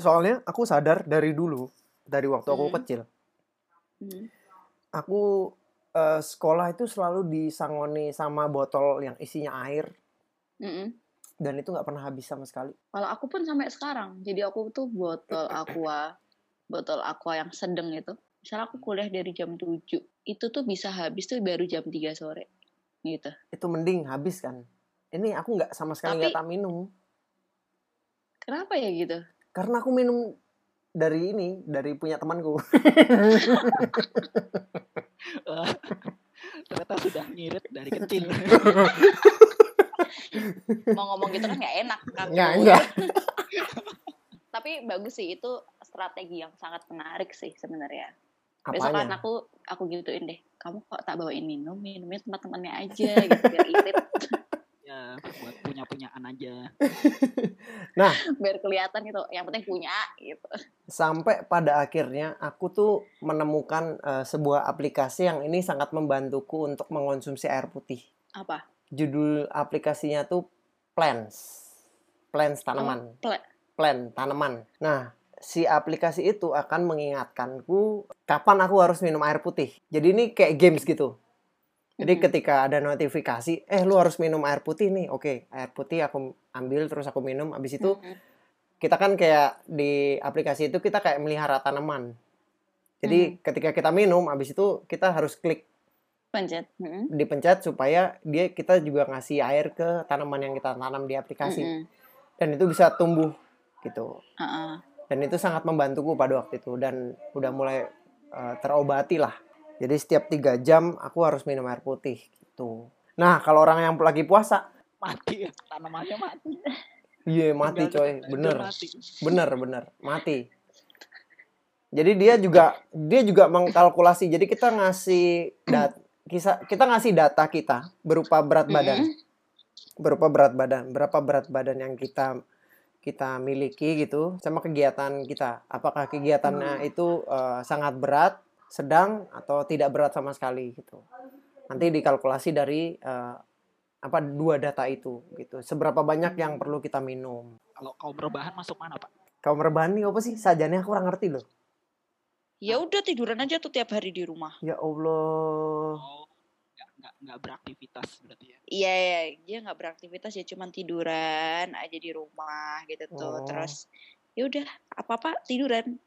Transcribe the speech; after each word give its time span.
soalnya 0.00 0.40
aku 0.48 0.64
sadar 0.64 1.04
dari 1.04 1.36
dulu 1.36 1.68
dari 2.08 2.24
waktu 2.24 2.48
aku 2.48 2.66
Hmm. 2.66 2.76
kecil 2.80 3.00
Hmm. 3.98 4.24
aku 4.90 5.52
eh, 5.90 6.20
sekolah 6.22 6.72
itu 6.72 6.88
selalu 6.88 7.26
disangoni 7.26 8.08
sama 8.10 8.48
botol 8.48 9.02
yang 9.02 9.16
isinya 9.18 9.60
air 9.66 9.90
Mm-mm. 10.56 10.94
dan 11.36 11.54
itu 11.54 11.68
nggak 11.68 11.84
pernah 11.84 12.02
habis 12.02 12.24
sama 12.24 12.48
sekali. 12.48 12.72
kalau 12.88 13.08
aku 13.10 13.28
pun 13.28 13.42
sampai 13.44 13.68
sekarang 13.68 14.22
jadi 14.22 14.48
aku 14.48 14.72
tuh 14.72 14.86
botol 14.86 15.46
aqua 15.50 16.16
botol 16.66 17.00
aqua 17.02 17.36
yang 17.36 17.50
sedang 17.50 17.90
itu 17.90 18.14
misalnya 18.38 18.64
aku 18.70 18.76
kuliah 18.78 19.10
dari 19.10 19.34
jam 19.34 19.58
7 19.58 19.82
itu 20.24 20.44
tuh 20.48 20.62
bisa 20.62 20.88
habis 20.94 21.26
tuh 21.26 21.40
baru 21.42 21.66
jam 21.66 21.82
3 21.82 22.14
sore 22.14 22.46
gitu 23.02 23.30
Itu 23.48 23.66
mending 23.70 24.06
habis 24.06 24.42
kan. 24.42 24.62
Ini 25.08 25.32
aku 25.40 25.56
nggak 25.56 25.72
sama 25.72 25.96
sekali 25.96 26.28
nggak 26.28 26.36
tak 26.36 26.46
minum 26.46 26.86
kenapa 28.38 28.76
ya 28.76 28.88
gitu 28.92 29.18
karena 29.52 29.80
aku 29.80 29.90
minum 29.90 30.36
dari 30.98 31.30
ini 31.30 31.62
dari 31.62 31.94
punya 31.94 32.18
temanku. 32.18 32.58
Ternyata 36.68 36.94
sudah 36.98 37.24
ngirit 37.30 37.64
dari 37.70 37.90
kecil. 37.94 38.26
mau 40.92 41.14
ngomong 41.14 41.30
gitu 41.34 41.46
kan 41.48 41.58
nggak 41.58 41.76
enak 41.86 42.00
kan 42.14 42.26
Nggak, 42.30 42.50
nggak. 42.64 42.82
tapi 44.54 44.82
bagus 44.84 45.14
sih 45.16 45.38
itu 45.38 45.50
strategi 45.84 46.42
yang 46.42 46.52
sangat 46.58 46.82
menarik 46.90 47.30
sih 47.30 47.54
sebenarnya 47.54 48.10
besok 48.68 48.92
kan 48.92 49.08
aku 49.14 49.48
aku 49.64 49.82
gituin 49.88 50.28
deh 50.28 50.40
kamu 50.60 50.82
kok 50.90 51.00
tak 51.06 51.16
bawain 51.16 51.46
minum 51.46 51.78
minumnya 51.78 52.20
sama 52.20 52.36
temannya 52.42 52.72
aja 52.74 53.12
gitu 53.16 53.42
biar 53.48 53.68
irit 53.70 53.96
ya, 54.88 55.00
buat 55.36 55.54
punya-punyaan 55.60 56.22
aja. 56.24 56.54
biar 58.40 58.56
kelihatan 58.62 59.00
gitu 59.04 59.22
yang 59.34 59.44
penting 59.44 59.64
punya 59.66 59.92
gitu 60.16 60.48
Sampai 60.88 61.44
pada 61.44 61.84
akhirnya 61.84 62.38
aku 62.40 62.72
tuh 62.72 62.92
menemukan 63.20 64.00
eh, 64.00 64.24
sebuah 64.24 64.64
aplikasi 64.64 65.28
yang 65.28 65.44
ini 65.44 65.60
sangat 65.60 65.92
membantuku 65.92 66.64
untuk 66.64 66.88
mengonsumsi 66.88 67.44
air 67.44 67.68
putih. 67.68 68.00
apa 68.32 68.64
Judul 68.88 69.44
aplikasinya 69.52 70.24
tuh 70.24 70.48
Plants. 70.96 71.36
Plants 72.32 72.64
tanaman. 72.64 73.14
pla- 73.20 73.44
Plant 73.76 74.16
tanaman. 74.16 74.66
Nah, 74.82 75.12
si 75.38 75.62
aplikasi 75.62 76.26
itu 76.26 76.50
akan 76.50 76.88
mengingatkanku 76.90 78.08
kapan 78.26 78.58
aku 78.64 78.82
harus 78.82 78.98
minum 79.04 79.22
air 79.22 79.38
putih. 79.38 79.70
Jadi 79.92 80.06
ini 80.10 80.24
kayak 80.34 80.58
games 80.58 80.82
gitu. 80.82 81.14
Jadi 81.98 82.14
ketika 82.22 82.70
ada 82.70 82.78
notifikasi, 82.78 83.66
eh 83.66 83.82
lu 83.82 83.98
harus 83.98 84.22
minum 84.22 84.46
air 84.46 84.62
putih 84.62 84.86
nih. 84.86 85.10
Oke, 85.10 85.50
air 85.50 85.70
putih 85.74 86.06
aku 86.06 86.30
ambil 86.54 86.86
terus 86.86 87.10
aku 87.10 87.18
minum. 87.18 87.50
Habis 87.50 87.82
itu 87.82 87.98
kita 88.78 88.94
kan 88.94 89.18
kayak 89.18 89.66
di 89.66 90.14
aplikasi 90.22 90.70
itu 90.70 90.78
kita 90.78 91.02
kayak 91.02 91.18
melihara 91.18 91.58
tanaman. 91.58 92.14
Jadi 93.02 93.42
ketika 93.42 93.74
kita 93.74 93.90
minum, 93.90 94.30
habis 94.30 94.54
itu 94.54 94.86
kita 94.86 95.10
harus 95.10 95.34
klik 95.34 95.66
pencet 96.28 96.68
Mm-mm. 96.76 97.08
dipencet 97.08 97.64
supaya 97.64 98.20
dia 98.20 98.52
kita 98.52 98.84
juga 98.84 99.08
ngasih 99.08 99.40
air 99.40 99.72
ke 99.72 100.04
tanaman 100.06 100.44
yang 100.44 100.52
kita 100.52 100.76
tanam 100.76 101.08
di 101.08 101.16
aplikasi 101.16 101.64
Mm-mm. 101.64 101.82
dan 102.36 102.48
itu 102.52 102.64
bisa 102.68 102.92
tumbuh 102.94 103.32
gitu. 103.80 104.20
Uh-uh. 104.36 104.76
Dan 105.08 105.24
itu 105.24 105.40
sangat 105.40 105.64
membantuku 105.64 106.12
pada 106.20 106.44
waktu 106.44 106.60
itu 106.60 106.76
dan 106.76 107.16
udah 107.32 107.50
mulai 107.50 107.88
eh, 108.28 108.54
terobati 108.60 109.16
lah. 109.16 109.32
Jadi 109.78 109.94
setiap 109.94 110.26
tiga 110.26 110.58
jam 110.58 110.98
aku 110.98 111.22
harus 111.22 111.46
minum 111.46 111.66
air 111.66 111.78
putih 111.78 112.18
gitu. 112.18 112.90
Nah 113.14 113.38
kalau 113.38 113.62
orang 113.62 113.82
yang 113.82 113.94
lagi 113.98 114.22
puasa, 114.22 114.70
Mati, 114.98 115.46
tanamannya 115.70 116.16
mati. 116.18 116.50
iya 117.22 117.54
mati 117.54 117.86
Tinggal- 117.86 117.94
coy, 117.94 118.12
bener. 118.26 118.56
mati. 118.58 118.86
bener 119.22 119.48
bener. 119.54 119.82
Mati. 120.02 120.38
Jadi 121.88 122.12
dia 122.18 122.34
juga 122.36 122.76
dia 122.90 123.22
juga 123.22 123.46
mengkalkulasi. 123.46 124.28
Jadi 124.28 124.44
kita 124.44 124.68
ngasih 124.68 125.54
dat 125.64 125.96
kita 126.28 126.66
kita 126.66 126.84
ngasih 126.84 127.12
data 127.16 127.44
kita 127.46 127.88
berupa 128.02 128.42
berat 128.42 128.66
badan. 128.68 129.06
Berupa 129.96 130.26
berat 130.28 130.52
badan. 130.52 130.90
Berapa 130.90 131.18
berat 131.22 131.46
badan 131.48 131.78
yang 131.78 131.94
kita 131.94 132.42
kita 132.98 133.38
miliki 133.38 134.04
gitu 134.04 134.36
sama 134.42 134.58
kegiatan 134.60 135.22
kita. 135.24 135.62
Apakah 135.70 136.10
kegiatannya 136.10 136.84
itu 136.84 137.22
eh, 137.24 137.60
sangat 137.62 137.94
berat 137.96 138.42
sedang 138.68 139.26
atau 139.32 139.64
tidak 139.64 139.88
berat 139.92 140.12
sama 140.12 140.32
sekali 140.36 140.76
gitu 140.76 141.00
nanti 141.68 141.92
dikalkulasi 141.92 142.52
dari 142.52 142.96
eh, 142.96 143.34
apa 143.98 144.18
dua 144.22 144.62
data 144.62 144.86
itu 144.86 145.26
gitu 145.34 145.58
seberapa 145.60 146.06
banyak 146.06 146.38
yang 146.38 146.54
perlu 146.56 146.78
kita 146.78 147.02
minum 147.02 147.58
Kalau 147.74 147.92
kaum 147.98 148.14
rebahan 148.14 148.54
masuk 148.54 148.78
mana, 148.78 148.94
Pak? 148.98 149.10
kaum 149.38 149.58
rebahan 149.58 149.94
nih 149.94 150.06
apa 150.06 150.20
sih? 150.20 150.34
Sajane 150.34 150.82
aku 150.82 150.90
kurang 150.92 151.06
ngerti 151.06 151.30
loh. 151.30 151.44
Ya 152.58 152.74
udah 152.82 153.00
tiduran 153.06 153.38
aja 153.38 153.62
tuh 153.62 153.70
tiap 153.70 153.94
hari 153.94 154.10
di 154.10 154.26
rumah. 154.26 154.50
Ya 154.58 154.74
Allah. 154.74 155.94
Oh, 155.94 156.26
nggak 156.74 156.88
nggak 156.98 157.12
nggak 157.22 157.38
beraktivitas 157.38 158.08
berarti 158.26 158.46
ya. 158.50 158.58
Iya, 158.66 158.92
iya, 158.98 159.20
dia 159.46 159.58
nggak 159.62 159.78
beraktivitas 159.78 160.32
ya 160.34 160.42
cuman 160.42 160.74
tiduran 160.74 161.70
aja 161.70 161.98
di 162.02 162.10
rumah 162.10 162.82
gitu 162.90 163.06
tuh. 163.14 163.38
Oh. 163.38 163.46
Terus 163.46 163.86
ya 164.34 164.50
udah 164.50 164.66
apa-apa 164.98 165.38
tiduran. 165.46 166.02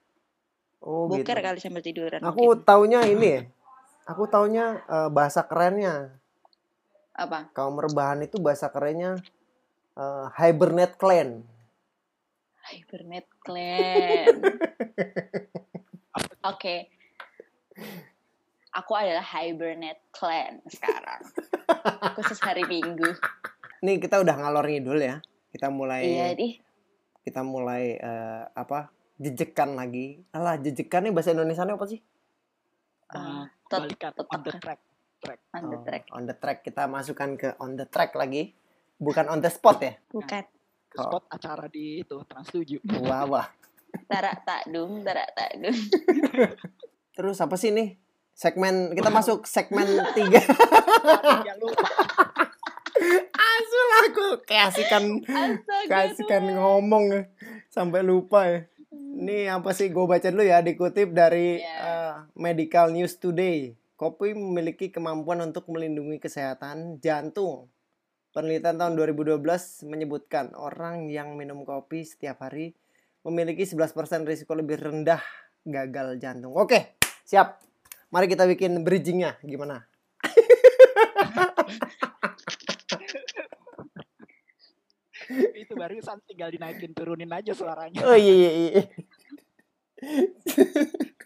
Oh 0.81 1.05
Boker 1.05 1.37
gitu. 1.37 1.45
kali 1.45 1.59
sambil 1.61 1.85
tiduran. 1.85 2.21
Aku 2.25 2.57
mungkin. 2.57 2.65
taunya 2.65 3.05
ini 3.05 3.27
ya. 3.29 3.41
Aku 4.09 4.25
taunya 4.25 4.81
eh, 4.89 5.09
bahasa 5.13 5.45
kerennya. 5.45 6.17
apa? 7.13 7.53
Kaum 7.53 7.77
rebahan 7.77 8.25
itu 8.25 8.41
bahasa 8.41 8.73
kerennya 8.73 9.21
eh, 9.93 10.25
hibernate 10.41 10.97
clan. 10.97 11.45
Hibernate 12.73 13.29
clan. 13.45 14.35
Oke. 16.51 16.89
Aku 18.73 18.91
adalah 18.97 19.21
hibernate 19.37 20.01
clan 20.09 20.65
sekarang. 20.65 21.21
Khusus 22.17 22.41
hari 22.41 22.65
Minggu. 22.65 23.05
Nih 23.85 24.01
kita 24.01 24.17
udah 24.17 24.33
ngalor 24.33 24.65
ngidul 24.65 24.97
ya. 24.97 25.21
Kita 25.53 25.69
mulai 25.69 26.03
Iya, 26.09 26.27
kita 27.21 27.45
mulai 27.45 28.01
eh, 28.01 28.43
apa? 28.57 28.89
Jejekan 29.21 29.73
lagi. 29.73 30.25
Alah, 30.31 30.57
jejekan 30.57 31.05
nih 31.05 31.13
bahasa 31.13 31.31
Indonesia 31.31 31.61
apa 31.63 31.85
sih? 31.85 32.01
Ah, 33.07 33.45
Eh, 33.45 33.45
tet- 33.67 33.81
balikan 33.85 34.11
on 34.17 34.41
the 34.41 34.53
track. 34.53 34.79
track. 35.19 35.39
On 35.53 35.63
the 35.63 35.77
Oh, 35.77 35.83
track. 35.83 36.03
on 36.09 36.23
the 36.25 36.33
track 36.33 36.59
kita 36.61 36.83
masukkan 36.85 37.29
ke 37.35 37.49
on 37.57 37.75
the 37.75 37.85
track 37.85 38.11
lagi. 38.13 38.57
Bukan 38.97 39.27
on 39.27 39.39
the 39.39 39.47
spot 39.47 39.77
ya. 39.79 39.93
Bukan. 40.09 40.41
Oh. 40.91 41.07
Spot 41.07 41.23
acara 41.29 41.65
di 41.67 42.01
itu 42.01 42.17
Trans 42.25 42.49
7. 42.49 42.81
Wah, 42.99 43.23
wah. 43.25 43.47
Tarak 44.05 44.41
tak 44.41 44.61
dung, 44.67 44.99
tarak 45.01 45.29
tak 45.31 45.55
dung. 45.55 45.77
Terus 47.15 47.37
apa 47.37 47.55
sih 47.55 47.69
nih? 47.69 47.95
Segmen 48.31 48.91
kita 48.91 49.09
masuk 49.09 49.43
segmen 49.45 49.85
3. 49.85 50.17
Jangan 50.17 51.57
lupa. 51.59 51.83
Asul 53.51 53.89
aku 54.03 54.25
keasikan 54.43 55.03
keasikan 55.85 56.43
ngomong 56.51 57.05
ya. 57.09 57.21
sampai 57.67 58.01
lupa 58.01 58.45
ya. 58.45 58.59
Ini 59.21 59.53
apa 59.53 59.69
sih 59.69 59.93
gue 59.93 60.01
baca 60.09 60.33
dulu 60.33 60.41
ya 60.41 60.65
dikutip 60.65 61.13
dari 61.13 61.61
Iya. 61.61 61.77
eh, 61.85 62.13
Medical 62.33 62.89
News 62.89 63.21
Today. 63.21 63.77
Kopi 63.93 64.33
memiliki 64.33 64.89
kemampuan 64.89 65.45
untuk 65.45 65.69
melindungi 65.69 66.17
kesehatan 66.17 66.97
jantung. 66.97 67.69
Penelitian 68.33 68.81
tahun 68.81 68.97
2012 68.97 69.85
menyebutkan 69.85 70.57
orang 70.57 71.05
yang 71.13 71.37
minum 71.37 71.61
kopi 71.61 72.01
setiap 72.01 72.41
hari 72.41 72.73
memiliki 73.21 73.61
11% 73.61 74.25
risiko 74.25 74.57
lebih 74.57 74.81
rendah 74.81 75.21
gagal 75.69 76.17
jantung. 76.17 76.57
Oke, 76.57 76.97
siap. 77.21 77.61
Mari 78.09 78.25
kita 78.25 78.49
bikin 78.49 78.81
bridgingnya 78.81 79.37
gimana? 79.45 79.85
itu 85.55 85.73
barusan 85.77 86.17
tinggal 86.27 86.49
dinaikin 86.51 86.91
turunin 86.91 87.29
aja 87.31 87.53
suaranya. 87.53 88.01
Oh 88.03 88.17
iya 88.17 88.33
iya 88.33 88.51
iya. 88.51 88.81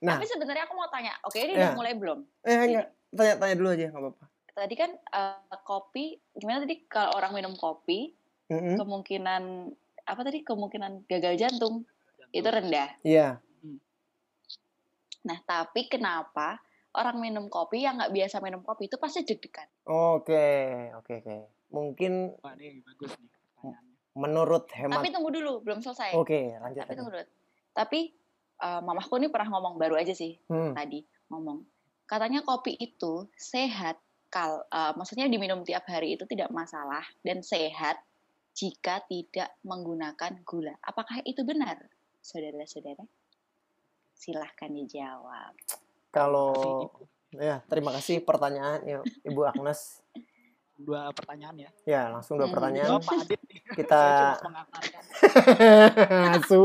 nah, 0.00 0.16
Tapi 0.16 0.24
sebenarnya 0.26 0.64
aku 0.64 0.74
mau 0.74 0.88
tanya, 0.88 1.12
oke 1.22 1.36
ini 1.36 1.52
Ya. 1.52 1.68
udah 1.68 1.74
mulai 1.74 1.94
belum? 1.94 2.18
eh 2.42 2.56
enggak, 2.64 2.86
tanya-tanya 3.10 3.54
dulu 3.54 3.68
aja 3.70 3.84
nggak 3.88 4.02
apa-apa. 4.02 4.24
Tadi 4.50 4.74
kan 4.74 4.90
eh, 4.92 5.56
kopi, 5.60 6.04
gimana 6.32 6.58
tadi 6.60 6.84
kalau 6.84 7.14
orang 7.14 7.32
minum 7.32 7.54
kopi, 7.54 8.12
Mm-mm. 8.48 8.76
kemungkinan 8.76 9.42
apa 10.02 10.20
tadi 10.20 10.42
kemungkinan 10.42 11.06
gagal 11.06 11.34
jantung 11.36 11.86
itu 12.30 12.46
rendah. 12.46 12.94
Iya. 13.02 13.38
Nah, 15.20 15.38
tapi 15.44 15.84
kenapa 15.86 16.56
orang 16.92 17.20
minum 17.20 17.46
kopi 17.46 17.84
yang 17.84 18.00
nggak 18.00 18.10
biasa 18.10 18.40
minum 18.40 18.60
kopi 18.60 18.88
itu 18.88 18.96
pasti 18.96 19.20
deg-degan? 19.22 19.68
Oke, 19.84 20.48
oke, 20.94 21.12
oke. 21.20 21.36
Mungkin 21.70 22.34
Wah, 22.40 22.56
ini 22.56 22.80
bagus 22.80 23.14
nih 23.14 23.28
pertanyaannya. 23.28 23.94
menurut 24.12 24.64
Tapi 24.66 24.80
hemat. 24.80 25.12
tunggu 25.12 25.30
dulu, 25.30 25.52
belum 25.60 25.78
selesai. 25.78 26.16
Oke, 26.16 26.56
lanjut 26.56 26.82
Tapi 26.82 26.90
aja. 26.90 26.98
tunggu 26.98 27.12
dulu. 27.12 27.26
Tapi 27.72 28.12
eh, 28.60 28.80
mamaku 28.84 29.16
nih 29.20 29.30
pernah 29.32 29.56
ngomong 29.58 29.80
baru 29.80 29.96
aja 29.96 30.12
sih 30.12 30.36
Hmm. 30.50 30.76
tadi 30.76 31.00
ngomong. 31.32 31.64
Katanya 32.04 32.42
kopi 32.42 32.74
itu 32.76 33.30
sehat 33.38 33.96
kal 34.30 34.66
eh, 34.68 34.92
maksudnya 34.94 35.26
diminum 35.26 35.64
tiap 35.64 35.86
hari 35.88 36.14
itu 36.18 36.24
tidak 36.28 36.52
masalah 36.54 37.02
dan 37.24 37.40
sehat 37.40 37.98
jika 38.54 39.00
tidak 39.06 39.56
menggunakan 39.62 40.42
gula. 40.44 40.74
Apakah 40.82 41.22
itu 41.24 41.46
benar, 41.46 41.80
saudara-saudara? 42.20 43.06
Silahkan 44.12 44.68
dijawab. 44.68 45.54
Kalau 46.10 46.90
ya, 47.32 47.62
terima 47.70 47.94
kasih 47.94 48.20
pertanyaan 48.20 48.82
ya, 48.84 49.00
Ibu 49.24 49.40
Agnes. 49.48 50.02
Dua 50.80 51.12
pertanyaan 51.12 51.56
ya. 51.56 51.70
Ya, 51.84 52.02
langsung 52.10 52.36
dua 52.36 52.48
Hmm. 52.48 52.56
pertanyaan. 52.56 52.88
Jawab 52.88 53.02
Pak 53.04 53.16
Adit 53.22 53.40
nih. 53.46 53.60
Kita. 53.78 54.02
Asu. 56.36 56.62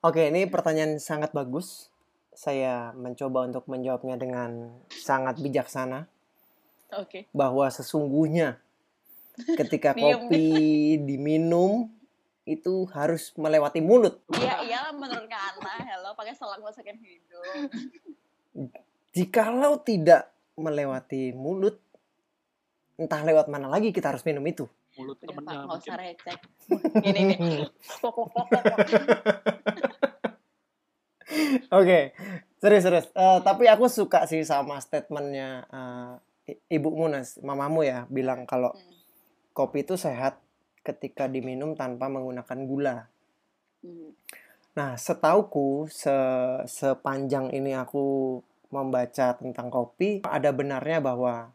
Oke, 0.00 0.22
ini 0.30 0.46
pertanyaan 0.46 1.02
sangat 1.02 1.32
bagus. 1.32 1.90
Saya 2.36 2.92
mencoba 2.92 3.48
untuk 3.48 3.64
menjawabnya 3.64 4.20
dengan 4.20 4.76
sangat 4.92 5.40
bijaksana 5.40 6.04
Oke. 6.92 7.24
bahwa 7.32 7.64
sesungguhnya 7.72 8.60
ketika 9.56 9.96
kopi 9.98 10.46
diminum 11.00 11.88
itu 12.44 12.86
harus 12.92 13.32
melewati 13.34 13.80
mulut. 13.80 14.20
Iya, 14.36 14.62
iyalah 14.62 14.92
menurut 14.94 15.26
Kak 15.26 15.58
Ana, 15.58 15.74
hello 15.82 16.10
pakai 16.14 16.36
selang 16.36 16.62
masukin 16.62 16.94
hidung. 16.94 17.66
Jikalau 19.16 19.80
tidak 19.80 20.28
melewati 20.54 21.32
mulut, 21.32 21.80
entah 22.96 23.24
lewat 23.24 23.48
mana 23.48 23.64
lagi 23.64 23.88
kita 23.88 24.12
harus 24.12 24.20
minum 24.28 24.44
itu. 24.44 24.68
Mulut 24.96 25.16
temennya 25.16 25.64
nggak 25.64 25.68
mungkin. 25.68 25.80
usah 25.80 25.96
recek. 25.96 26.38
Ini 27.00 27.20
nih. 27.24 27.64
Oke, 31.72 32.12
serius 32.60 32.84
serius. 32.84 33.06
Eh, 33.10 33.38
tapi 33.40 33.66
aku 33.66 33.88
suka 33.88 34.28
sih 34.28 34.44
sama 34.44 34.76
statementnya 34.78 35.64
eh, 35.66 36.12
i- 36.52 36.60
ibumu 36.76 37.08
Nas, 37.08 37.40
mamamu 37.40 37.82
ya, 37.82 38.04
bilang 38.08 38.44
kalau 38.44 38.72
Hmm. 38.72 38.94
kopi 39.52 39.80
itu 39.82 39.96
sehat 39.96 40.38
ketika 40.80 41.26
diminum 41.26 41.72
tanpa 41.72 42.06
menggunakan 42.06 42.58
gula. 42.64 42.96
Hmm. 43.80 44.12
Nah, 44.76 44.94
setauku 44.94 45.88
se- 45.88 46.62
sepanjang 46.68 47.48
ini 47.50 47.72
aku 47.72 48.38
membaca 48.76 49.32
tentang 49.32 49.72
kopi, 49.72 50.20
ada 50.22 50.52
benarnya 50.52 51.00
bahwa 51.00 51.48